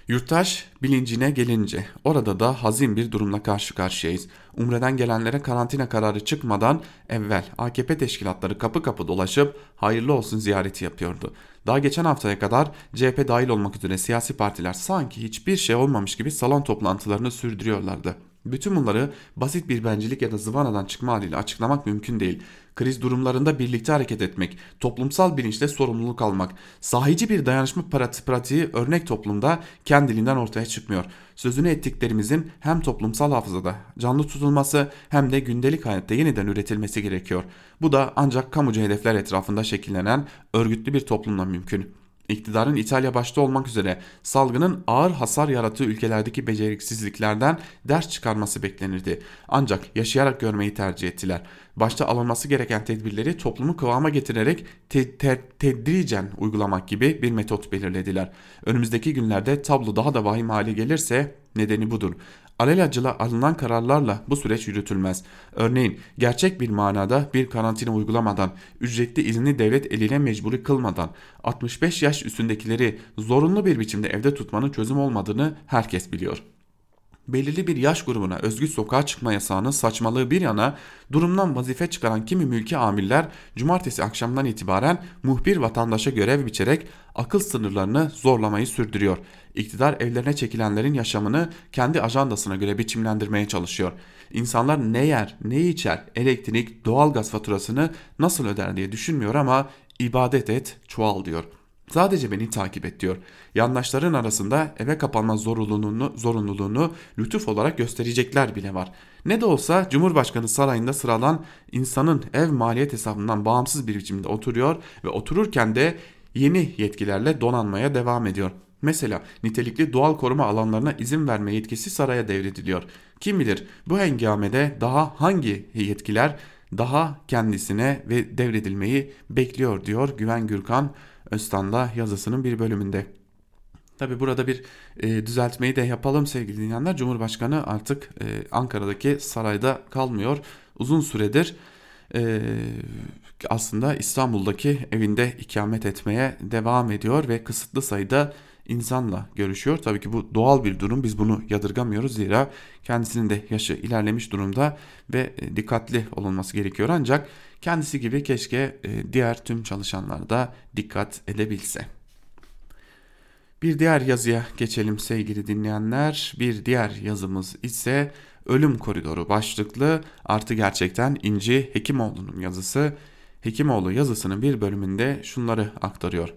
Yurttaş 0.08 0.66
bilincine 0.82 1.30
gelince 1.30 1.86
orada 2.04 2.40
da 2.40 2.62
hazin 2.64 2.96
bir 2.96 3.12
durumla 3.12 3.42
karşı 3.42 3.74
karşıyayız. 3.74 4.28
Umre'den 4.56 4.96
gelenlere 4.96 5.42
karantina 5.42 5.88
kararı 5.88 6.24
çıkmadan 6.24 6.82
evvel 7.08 7.44
AKP 7.58 7.98
teşkilatları 7.98 8.58
kapı 8.58 8.82
kapı 8.82 9.08
dolaşıp 9.08 9.56
hayırlı 9.76 10.12
olsun 10.12 10.38
ziyareti 10.38 10.84
yapıyordu. 10.84 11.34
Daha 11.66 11.78
geçen 11.78 12.04
haftaya 12.04 12.38
kadar 12.38 12.70
CHP 12.94 13.28
dahil 13.28 13.48
olmak 13.48 13.76
üzere 13.76 13.98
siyasi 13.98 14.36
partiler 14.36 14.72
sanki 14.72 15.22
hiçbir 15.22 15.56
şey 15.56 15.76
olmamış 15.76 16.16
gibi 16.16 16.30
salon 16.30 16.62
toplantılarını 16.62 17.30
sürdürüyorlardı. 17.30 18.16
Bütün 18.46 18.76
bunları 18.76 19.12
basit 19.36 19.68
bir 19.68 19.84
bencilik 19.84 20.22
ya 20.22 20.32
da 20.32 20.36
zıvanadan 20.36 20.84
çıkma 20.84 21.12
haliyle 21.12 21.36
açıklamak 21.36 21.86
mümkün 21.86 22.20
değil. 22.20 22.42
Kriz 22.76 23.02
durumlarında 23.02 23.58
birlikte 23.58 23.92
hareket 23.92 24.22
etmek, 24.22 24.58
toplumsal 24.80 25.36
bilinçle 25.36 25.68
sorumluluk 25.68 26.22
almak, 26.22 26.52
sahici 26.80 27.28
bir 27.28 27.46
dayanışma 27.46 27.82
pratiği 28.26 28.70
örnek 28.72 29.06
toplumda 29.06 29.60
kendiliğinden 29.84 30.36
ortaya 30.36 30.66
çıkmıyor. 30.66 31.04
Sözünü 31.36 31.68
ettiklerimizin 31.68 32.50
hem 32.60 32.80
toplumsal 32.80 33.32
hafızada 33.32 33.76
canlı 33.98 34.26
tutulması 34.26 34.92
hem 35.08 35.32
de 35.32 35.40
gündelik 35.40 35.86
hayatta 35.86 36.14
yeniden 36.14 36.46
üretilmesi 36.46 37.02
gerekiyor. 37.02 37.44
Bu 37.82 37.92
da 37.92 38.12
ancak 38.16 38.52
kamucu 38.52 38.80
hedefler 38.80 39.14
etrafında 39.14 39.64
şekillenen 39.64 40.26
örgütlü 40.54 40.92
bir 40.92 41.00
toplumla 41.00 41.44
mümkün. 41.44 42.01
İktidarın 42.28 42.76
İtalya 42.76 43.14
başta 43.14 43.40
olmak 43.40 43.68
üzere 43.68 43.98
salgının 44.22 44.84
ağır 44.86 45.10
hasar 45.10 45.48
yarattığı 45.48 45.84
ülkelerdeki 45.84 46.46
beceriksizliklerden 46.46 47.58
ders 47.84 48.08
çıkarması 48.08 48.62
beklenirdi. 48.62 49.22
Ancak 49.48 49.96
yaşayarak 49.96 50.40
görmeyi 50.40 50.74
tercih 50.74 51.08
ettiler. 51.08 51.42
Başta 51.76 52.06
alınması 52.06 52.48
gereken 52.48 52.84
tedbirleri 52.84 53.36
toplumu 53.36 53.76
kıvama 53.76 54.08
getirerek 54.08 54.64
te 54.88 55.16
te 55.16 55.40
tedricen 55.58 56.30
uygulamak 56.38 56.88
gibi 56.88 57.22
bir 57.22 57.30
metot 57.30 57.72
belirlediler. 57.72 58.32
Önümüzdeki 58.66 59.14
günlerde 59.14 59.62
tablo 59.62 59.96
daha 59.96 60.14
da 60.14 60.24
vahim 60.24 60.50
hale 60.50 60.72
gelirse 60.72 61.34
nedeni 61.56 61.90
budur. 61.90 62.12
Alelacele 62.62 63.08
alınan 63.08 63.56
kararlarla 63.56 64.22
bu 64.28 64.36
süreç 64.36 64.68
yürütülmez. 64.68 65.24
Örneğin 65.52 66.00
gerçek 66.18 66.60
bir 66.60 66.68
manada 66.70 67.30
bir 67.34 67.50
karantina 67.50 67.94
uygulamadan, 67.94 68.52
ücretli 68.80 69.22
izni 69.22 69.58
devlet 69.58 69.92
eliyle 69.92 70.18
mecburi 70.18 70.62
kılmadan, 70.62 71.10
65 71.44 72.02
yaş 72.02 72.26
üstündekileri 72.26 72.98
zorunlu 73.18 73.66
bir 73.66 73.78
biçimde 73.78 74.08
evde 74.08 74.34
tutmanın 74.34 74.70
çözüm 74.70 74.98
olmadığını 74.98 75.54
herkes 75.66 76.12
biliyor 76.12 76.42
belirli 77.28 77.66
bir 77.66 77.76
yaş 77.76 78.04
grubuna 78.04 78.36
özgü 78.36 78.68
sokağa 78.68 79.06
çıkma 79.06 79.32
yasağının 79.32 79.70
saçmalığı 79.70 80.30
bir 80.30 80.40
yana 80.40 80.76
durumdan 81.12 81.56
vazife 81.56 81.86
çıkaran 81.86 82.24
kimi 82.24 82.44
mülki 82.44 82.76
amiller 82.76 83.28
cumartesi 83.56 84.04
akşamdan 84.04 84.46
itibaren 84.46 85.04
muhbir 85.22 85.56
vatandaşa 85.56 86.10
görev 86.10 86.46
biçerek 86.46 86.86
akıl 87.14 87.40
sınırlarını 87.40 88.10
zorlamayı 88.14 88.66
sürdürüyor. 88.66 89.18
İktidar 89.54 90.00
evlerine 90.00 90.36
çekilenlerin 90.36 90.94
yaşamını 90.94 91.50
kendi 91.72 92.02
ajandasına 92.02 92.56
göre 92.56 92.78
biçimlendirmeye 92.78 93.48
çalışıyor. 93.48 93.92
İnsanlar 94.32 94.92
ne 94.92 95.04
yer, 95.04 95.36
ne 95.44 95.60
içer, 95.60 96.04
elektrik, 96.14 96.84
doğalgaz 96.84 97.30
faturasını 97.30 97.90
nasıl 98.18 98.46
öder 98.46 98.76
diye 98.76 98.92
düşünmüyor 98.92 99.34
ama 99.34 99.70
ibadet 99.98 100.50
et, 100.50 100.76
çoğal 100.88 101.24
diyor.'' 101.24 101.62
Sadece 101.92 102.30
beni 102.30 102.50
takip 102.50 102.84
et 102.84 103.00
diyor. 103.00 103.16
Yandaşların 103.54 104.12
arasında 104.12 104.74
eve 104.78 104.98
kapanma 104.98 105.36
zorunluluğunu, 105.36 106.12
zorunluluğunu 106.16 106.92
lütuf 107.18 107.48
olarak 107.48 107.78
gösterecekler 107.78 108.56
bile 108.56 108.74
var. 108.74 108.92
Ne 109.24 109.40
de 109.40 109.46
olsa 109.46 109.88
Cumhurbaşkanı 109.90 110.48
sarayında 110.48 110.92
sıralan 110.92 111.44
insanın 111.72 112.24
ev 112.34 112.52
maliyet 112.52 112.92
hesabından 112.92 113.44
bağımsız 113.44 113.88
bir 113.88 113.94
biçimde 113.94 114.28
oturuyor 114.28 114.76
ve 115.04 115.08
otururken 115.08 115.74
de 115.74 115.98
yeni 116.34 116.74
yetkilerle 116.78 117.40
donanmaya 117.40 117.94
devam 117.94 118.26
ediyor. 118.26 118.50
Mesela 118.82 119.22
nitelikli 119.44 119.92
doğal 119.92 120.16
koruma 120.16 120.46
alanlarına 120.46 120.92
izin 120.92 121.28
verme 121.28 121.54
yetkisi 121.54 121.90
saraya 121.90 122.28
devrediliyor. 122.28 122.82
Kim 123.20 123.40
bilir 123.40 123.64
bu 123.86 123.98
hengamede 123.98 124.76
daha 124.80 125.20
hangi 125.20 125.70
yetkiler 125.74 126.36
daha 126.78 127.20
kendisine 127.28 128.02
ve 128.08 128.38
devredilmeyi 128.38 129.12
bekliyor 129.30 129.84
diyor 129.84 130.16
Güven 130.16 130.46
Gürkan 130.46 130.94
Öztan'da 131.30 131.90
yazısının 131.96 132.44
bir 132.44 132.58
bölümünde. 132.58 133.06
Tabi 133.98 134.20
burada 134.20 134.46
bir 134.46 134.62
e, 135.00 135.26
düzeltmeyi 135.26 135.76
de 135.76 135.80
yapalım 135.80 136.26
sevgili 136.26 136.56
dinleyenler. 136.56 136.96
Cumhurbaşkanı 136.96 137.66
artık 137.66 138.10
e, 138.20 138.24
Ankara'daki 138.50 139.16
sarayda 139.20 139.80
kalmıyor. 139.90 140.38
Uzun 140.78 141.00
süredir 141.00 141.56
e, 142.14 142.40
aslında 143.50 143.94
İstanbul'daki 143.94 144.88
evinde 144.92 145.36
ikamet 145.38 145.86
etmeye 145.86 146.36
devam 146.40 146.90
ediyor 146.90 147.28
ve 147.28 147.44
kısıtlı 147.44 147.82
sayıda 147.82 148.32
insanla 148.68 149.28
görüşüyor. 149.34 149.76
Tabii 149.76 150.00
ki 150.00 150.12
bu 150.12 150.34
doğal 150.34 150.64
bir 150.64 150.78
durum. 150.78 151.02
Biz 151.02 151.18
bunu 151.18 151.42
yadırgamıyoruz. 151.48 152.14
Zira 152.14 152.50
kendisinin 152.84 153.30
de 153.30 153.44
yaşı 153.50 153.72
ilerlemiş 153.72 154.32
durumda 154.32 154.78
ve 155.12 155.32
e, 155.38 155.56
dikkatli 155.56 156.06
olunması 156.16 156.56
gerekiyor. 156.56 156.88
Ancak 156.88 157.28
kendisi 157.60 158.00
gibi 158.00 158.22
keşke 158.22 158.76
e, 158.84 159.12
diğer 159.12 159.44
tüm 159.44 159.62
çalışanlar 159.62 160.30
da 160.30 160.54
dikkat 160.76 161.20
edebilse. 161.28 161.86
Bir 163.62 163.78
diğer 163.78 164.00
yazıya 164.00 164.46
geçelim 164.56 164.98
sevgili 164.98 165.46
dinleyenler. 165.46 166.34
Bir 166.38 166.64
diğer 166.64 166.90
yazımız 166.90 167.56
ise 167.62 168.12
Ölüm 168.46 168.78
Koridoru 168.78 169.28
başlıklı 169.28 170.02
artı 170.24 170.54
gerçekten 170.54 171.16
İnci 171.22 171.70
Hekimoğlu'nun 171.72 172.40
yazısı. 172.40 172.92
Hekimoğlu 173.40 173.92
yazısının 173.92 174.42
bir 174.42 174.60
bölümünde 174.60 175.20
şunları 175.22 175.72
aktarıyor. 175.80 176.34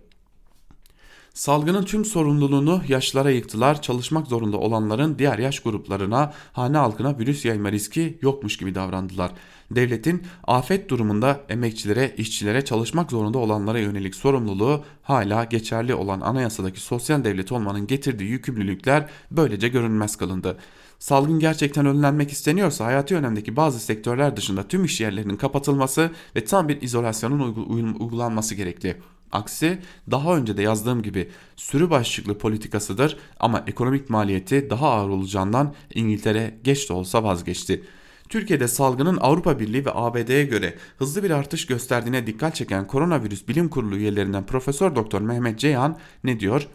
Salgının 1.36 1.84
tüm 1.84 2.06
sorumluluğunu 2.06 2.82
yaşlara 2.88 3.30
yıktılar. 3.30 3.82
Çalışmak 3.82 4.28
zorunda 4.28 4.58
olanların 4.58 5.20
diğer 5.20 5.40
yaş 5.40 5.60
gruplarına, 5.60 6.34
hane 6.54 6.78
halkına 6.78 7.20
virüs 7.20 7.46
yayma 7.46 7.72
riski 7.72 8.20
yokmuş 8.22 8.58
gibi 8.58 8.76
davrandılar. 8.76 9.32
Devletin 9.72 10.24
afet 10.44 10.90
durumunda 10.90 11.42
emekçilere, 11.50 12.16
işçilere, 12.18 12.66
çalışmak 12.66 13.12
zorunda 13.12 13.38
olanlara 13.38 13.80
yönelik 13.80 14.16
sorumluluğu 14.16 14.84
hala 15.04 15.44
geçerli 15.44 15.96
olan 15.96 16.22
anayasadaki 16.22 16.80
sosyal 16.80 17.24
devlet 17.24 17.52
olmanın 17.52 17.88
getirdiği 17.88 18.30
yükümlülükler 18.30 19.10
böylece 19.32 19.68
görünmez 19.68 20.16
kılındı. 20.16 20.58
Salgın 21.00 21.40
gerçekten 21.40 21.86
önlenmek 21.86 22.32
isteniyorsa 22.32 22.86
hayati 22.86 23.16
önemdeki 23.16 23.56
bazı 23.56 23.80
sektörler 23.80 24.38
dışında 24.38 24.68
tüm 24.68 24.86
iş 24.86 25.02
yerlerinin 25.02 25.38
kapatılması 25.38 26.12
ve 26.36 26.46
tam 26.46 26.68
bir 26.70 26.82
izolasyonun 26.82 27.96
uygulanması 28.00 28.56
gerekli. 28.56 28.98
Aksi 29.32 29.80
daha 30.12 30.38
önce 30.38 30.58
de 30.58 30.62
yazdığım 30.62 31.02
gibi 31.02 31.30
sürü 31.56 31.90
başlıklı 31.90 32.38
politikasıdır 32.38 33.18
ama 33.40 33.64
ekonomik 33.68 34.10
maliyeti 34.10 34.70
daha 34.70 34.90
ağır 34.90 35.10
olacağından 35.10 35.76
İngiltere 35.94 36.60
geç 36.64 36.90
de 36.90 36.94
olsa 36.94 37.24
vazgeçti. 37.24 37.84
Türkiye'de 38.30 38.68
salgının 38.68 39.18
Avrupa 39.22 39.60
Birliği 39.60 39.86
ve 39.86 39.92
ABD'ye 39.94 40.46
göre 40.46 40.76
hızlı 40.98 41.24
bir 41.24 41.32
artış 41.32 41.66
gösterdiğine 41.66 42.28
dikkat 42.28 42.56
çeken 42.56 42.88
Koronavirüs 42.88 43.48
Bilim 43.48 43.70
Kurulu 43.70 43.96
üyelerinden 43.96 44.46
Profesör 44.46 44.96
Doktor 44.96 45.22
Mehmet 45.22 45.60
Ceyhan 45.60 45.98
ne 46.24 46.40
diyor? 46.40 46.68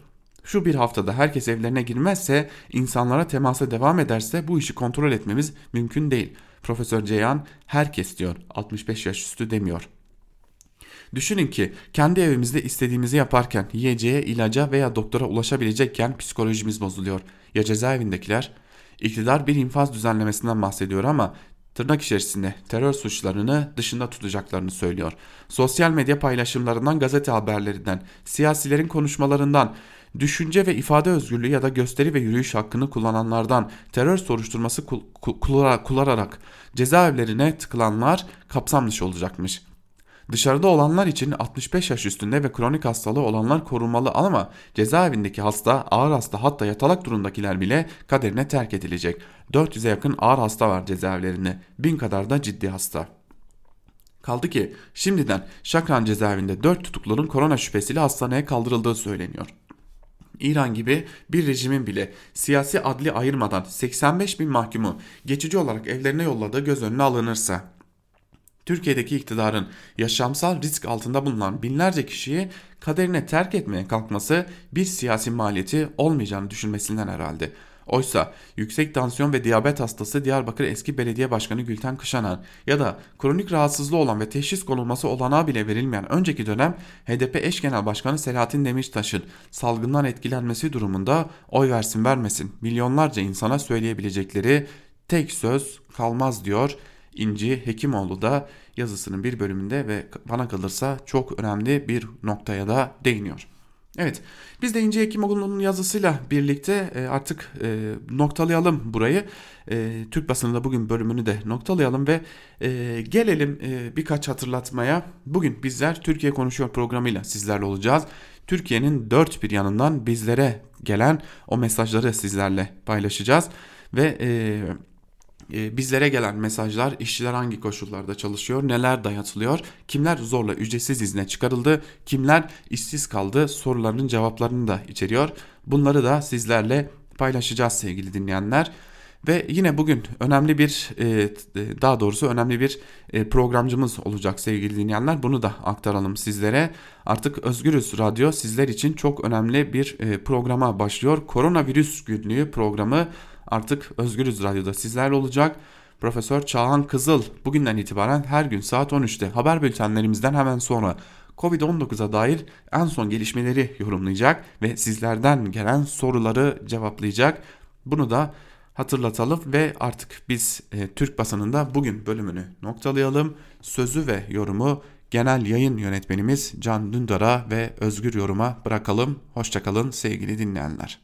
Şu 0.45 0.65
bir 0.65 0.75
haftada 0.75 1.13
herkes 1.13 1.49
evlerine 1.49 1.83
girmezse, 1.83 2.51
insanlara 2.73 3.27
temasa 3.27 3.71
devam 3.71 3.99
ederse 3.99 4.49
bu 4.49 4.59
işi 4.59 4.75
kontrol 4.75 5.13
etmemiz 5.13 5.55
mümkün 5.73 6.11
değil. 6.11 6.35
Profesör 6.63 7.05
Ceyhan 7.05 7.47
herkes 7.67 8.19
diyor, 8.19 8.37
65 8.51 9.07
yaş 9.07 9.19
üstü 9.23 9.51
demiyor.'' 9.51 10.00
Düşünün 11.15 11.47
ki 11.47 11.73
kendi 11.93 12.21
evimizde 12.21 12.63
istediğimizi 12.63 13.17
yaparken 13.17 13.69
yiyeceğe, 13.73 14.23
ilaca 14.23 14.71
veya 14.71 14.97
doktora 14.97 15.25
ulaşabilecekken 15.25 16.17
psikolojimiz 16.17 16.81
bozuluyor. 16.81 17.21
Ya 17.55 17.65
cezaevindekiler? 17.65 18.53
İktidar 19.01 19.47
bir 19.47 19.55
infaz 19.55 19.95
düzenlemesinden 19.95 20.63
bahsediyor 20.63 21.05
ama 21.05 21.35
tırnak 21.75 22.03
içerisinde 22.03 22.55
terör 22.69 22.93
suçlarını 22.93 23.73
dışında 23.77 24.11
tutacaklarını 24.11 24.71
söylüyor. 24.71 25.13
Sosyal 25.49 25.91
medya 25.91 26.19
paylaşımlarından, 26.19 26.99
gazete 26.99 27.31
haberlerinden, 27.31 28.03
siyasilerin 28.25 28.89
konuşmalarından, 28.89 29.75
düşünce 30.19 30.67
ve 30.67 30.75
ifade 30.75 31.11
özgürlüğü 31.11 31.49
ya 31.49 31.63
da 31.63 31.69
gösteri 31.69 32.15
ve 32.15 32.21
yürüyüş 32.21 32.55
hakkını 32.55 32.91
kullananlardan 32.91 33.71
terör 33.93 34.17
soruşturması 34.17 34.87
kullanarak 35.81 36.39
cezaevlerine 36.77 37.59
tıkılanlar 37.59 38.27
kapsam 38.49 38.89
dışı 38.89 39.05
olacakmış. 39.05 39.70
Dışarıda 40.33 40.69
olanlar 40.69 41.07
için 41.07 41.31
65 41.31 41.91
yaş 41.91 42.07
üstünde 42.07 42.43
ve 42.45 42.53
kronik 42.53 42.85
hastalığı 42.85 43.21
olanlar 43.21 43.65
korunmalı 43.65 44.11
ama 44.11 44.51
cezaevindeki 44.75 45.43
hasta, 45.43 45.83
ağır 45.83 46.11
hasta 46.11 46.43
hatta 46.43 46.67
yatalak 46.67 47.05
durumdakiler 47.05 47.61
bile 47.61 47.89
kaderine 48.07 48.49
terk 48.49 48.75
edilecek. 48.75 49.23
400'e 49.53 49.89
yakın 49.89 50.15
ağır 50.19 50.39
hasta 50.39 50.69
var 50.69 50.87
cezaevlerinde, 50.87 51.59
1000 51.79 51.97
kadar 51.97 52.31
da 52.31 52.43
ciddi 52.43 52.69
hasta. 52.69 53.09
Kaldı 54.23 54.51
ki 54.51 54.75
şimdiden 54.95 55.47
Şakran 55.63 56.05
cezaevinde 56.05 56.63
4 56.63 56.85
tutuklunun 56.85 57.27
korona 57.27 57.57
şüphesiyle 57.57 58.01
hastaneye 58.01 58.45
kaldırıldığı 58.45 58.95
söyleniyor. 58.95 59.47
İran 60.41 60.75
gibi 60.75 61.07
bir 61.31 61.47
rejimin 61.47 61.87
bile 61.87 62.13
siyasi 62.35 62.81
adli 62.81 63.13
ayırmadan 63.13 63.63
85 63.63 64.41
bin 64.41 64.49
mahkumu 64.49 64.99
geçici 65.27 65.59
olarak 65.59 65.87
evlerine 65.87 66.23
yolladığı 66.23 66.65
göz 66.65 66.83
önüne 66.83 67.03
alınırsa 67.03 67.80
Türkiye'deki 68.71 69.17
iktidarın 69.17 69.69
yaşamsal 69.99 70.63
risk 70.63 70.85
altında 70.85 71.27
bulunan 71.27 71.63
binlerce 71.63 72.07
kişiyi 72.07 72.49
kaderine 72.81 73.27
terk 73.27 73.55
etmeye 73.55 73.89
kalkması 73.89 74.47
bir 74.73 74.85
siyasi 74.85 75.31
maliyeti 75.31 75.89
olmayacağını 75.97 76.51
düşünmesinden 76.51 77.09
herhalde. 77.09 77.53
Oysa 77.87 78.33
yüksek 78.57 78.95
tansiyon 78.95 79.33
ve 79.33 79.45
diyabet 79.45 79.81
hastası 79.81 80.25
Diyarbakır 80.25 80.65
eski 80.65 80.99
belediye 80.99 81.31
başkanı 81.31 81.63
Gülten 81.63 81.97
Kışanan 81.97 82.43
ya 82.67 82.81
da 82.81 82.99
kronik 83.19 83.53
rahatsızlığı 83.53 83.97
olan 83.97 84.21
ve 84.21 84.29
teşhis 84.29 84.65
konulması 84.65 85.09
olanağı 85.09 85.47
bile 85.47 85.67
verilmeyen 85.67 86.13
önceki 86.13 86.47
dönem 86.47 86.77
HDP 87.07 87.37
eş 87.37 87.61
genel 87.61 87.87
başkanı 87.87 88.19
Selahattin 88.19 88.65
Demirtaş'ın 88.65 89.23
salgından 89.51 90.05
etkilenmesi 90.05 90.73
durumunda 90.73 91.31
oy 91.49 91.71
versin 91.71 92.05
vermesin 92.05 92.53
milyonlarca 92.61 93.23
insana 93.23 93.59
söyleyebilecekleri 93.59 94.67
tek 95.09 95.33
söz 95.33 95.81
kalmaz 95.97 96.45
diyor 96.45 96.77
İnci 97.15 97.67
Hekimoğlu 97.67 98.23
da 98.23 98.49
yazısının 98.77 99.25
bir 99.25 99.41
bölümünde 99.41 99.87
ve 99.87 100.07
bana 100.29 100.49
kalırsa 100.49 100.99
çok 101.07 101.41
önemli 101.41 101.89
bir 101.89 102.07
noktaya 102.23 102.69
da 102.69 102.95
değiniyor. 103.05 103.47
Evet 103.99 104.23
biz 104.63 104.75
de 104.75 104.81
İnci 104.81 105.01
Hekimoğlu'nun 105.01 105.61
yazısıyla 105.61 106.21
birlikte 106.31 106.91
e, 106.95 107.07
artık 107.07 107.53
e, 107.63 107.95
noktalayalım 108.11 108.95
burayı. 108.95 109.25
E, 109.71 110.05
Türk 110.11 110.29
basınında 110.29 110.65
bugün 110.65 110.89
bölümünü 110.89 111.27
de 111.27 111.39
noktalayalım 111.45 112.07
ve 112.07 112.21
gelelim 113.03 113.59
birkaç 113.97 114.29
hatırlatmaya. 114.29 115.07
Bugün 115.27 115.63
bizler 115.63 116.01
Türkiye 116.01 116.33
Konuşuyor 116.33 116.71
programıyla 116.71 117.25
sizlerle 117.25 117.65
olacağız. 117.65 118.05
Türkiye'nin 118.47 119.11
dört 119.11 119.43
bir 119.43 119.51
yanından 119.51 120.07
bizlere 120.07 120.63
gelen 120.83 121.23
o 121.49 121.57
mesajları 121.57 122.15
sizlerle 122.15 122.73
paylaşacağız. 122.87 123.49
Ve 123.95 124.19
bizlere 125.53 126.09
gelen 126.09 126.37
mesajlar 126.37 126.95
işçiler 126.99 127.33
hangi 127.33 127.61
koşullarda 127.61 128.15
çalışıyor, 128.15 128.69
neler 128.69 129.05
dayatılıyor, 129.05 129.61
kimler 129.89 130.17
zorla 130.17 130.55
ücretsiz 130.55 131.03
izne 131.03 131.27
çıkarıldı, 131.27 131.83
kimler 132.07 132.51
işsiz 132.71 133.07
kaldı 133.07 133.49
sorularının 133.49 134.09
cevaplarını 134.09 134.69
da 134.69 134.81
içeriyor. 134.89 135.29
Bunları 135.67 136.05
da 136.05 136.23
sizlerle 136.23 136.91
paylaşacağız 137.19 137.73
sevgili 137.73 138.15
dinleyenler. 138.15 138.71
Ve 139.29 139.47
yine 139.49 139.79
bugün 139.79 140.03
önemli 140.21 140.59
bir 140.59 140.91
e, 140.99 141.29
daha 141.83 142.01
doğrusu 142.01 142.27
önemli 142.27 142.61
bir 142.61 142.79
e, 143.13 143.29
programcımız 143.29 144.07
olacak 144.07 144.41
sevgili 144.41 144.77
dinleyenler. 144.77 145.23
Bunu 145.23 145.43
da 145.43 145.55
aktaralım 145.65 146.17
sizlere. 146.17 146.71
Artık 147.07 147.39
Özgürüz 147.39 147.99
Radyo 147.99 148.33
sizler 148.33 148.69
için 148.69 148.93
çok 148.93 149.25
önemli 149.25 149.73
bir 149.73 149.97
programa 150.25 150.79
başlıyor. 150.79 151.27
Koronavirüs 151.27 152.05
günlüğü 152.05 152.51
programı 152.51 153.09
artık 153.51 153.91
Özgürüz 153.99 154.43
Radyo'da 154.43 154.75
sizlerle 154.75 155.15
olacak. 155.15 155.57
Profesör 156.01 156.43
Çağhan 156.43 156.87
Kızıl 156.87 157.23
bugünden 157.45 157.77
itibaren 157.77 158.23
her 158.23 158.45
gün 158.45 158.61
saat 158.61 158.93
13'te 158.93 159.29
haber 159.29 159.63
bültenlerimizden 159.63 160.35
hemen 160.35 160.59
sonra 160.59 160.97
Covid-19'a 161.39 162.13
dair 162.13 162.45
en 162.73 162.87
son 162.87 163.11
gelişmeleri 163.11 163.77
yorumlayacak 163.79 164.45
ve 164.63 164.77
sizlerden 164.77 165.53
gelen 165.53 165.83
soruları 165.83 166.63
cevaplayacak. 166.67 167.43
Bunu 167.87 168.11
da 168.11 168.35
hatırlatalım 168.75 169.41
ve 169.47 169.75
artık 169.81 170.23
biz 170.29 170.61
e, 170.73 170.89
Türk 170.89 171.19
basınında 171.19 171.75
bugün 171.75 172.07
bölümünü 172.07 172.45
noktalayalım. 172.63 173.35
Sözü 173.63 174.07
ve 174.07 174.25
yorumu 174.29 174.83
genel 175.11 175.47
yayın 175.47 175.77
yönetmenimiz 175.77 176.53
Can 176.59 176.93
Dündar'a 176.93 177.47
ve 177.51 177.71
Özgür 177.81 178.15
Yorum'a 178.15 178.59
bırakalım. 178.65 179.19
Hoşçakalın 179.35 179.91
sevgili 179.91 180.39
dinleyenler. 180.39 180.99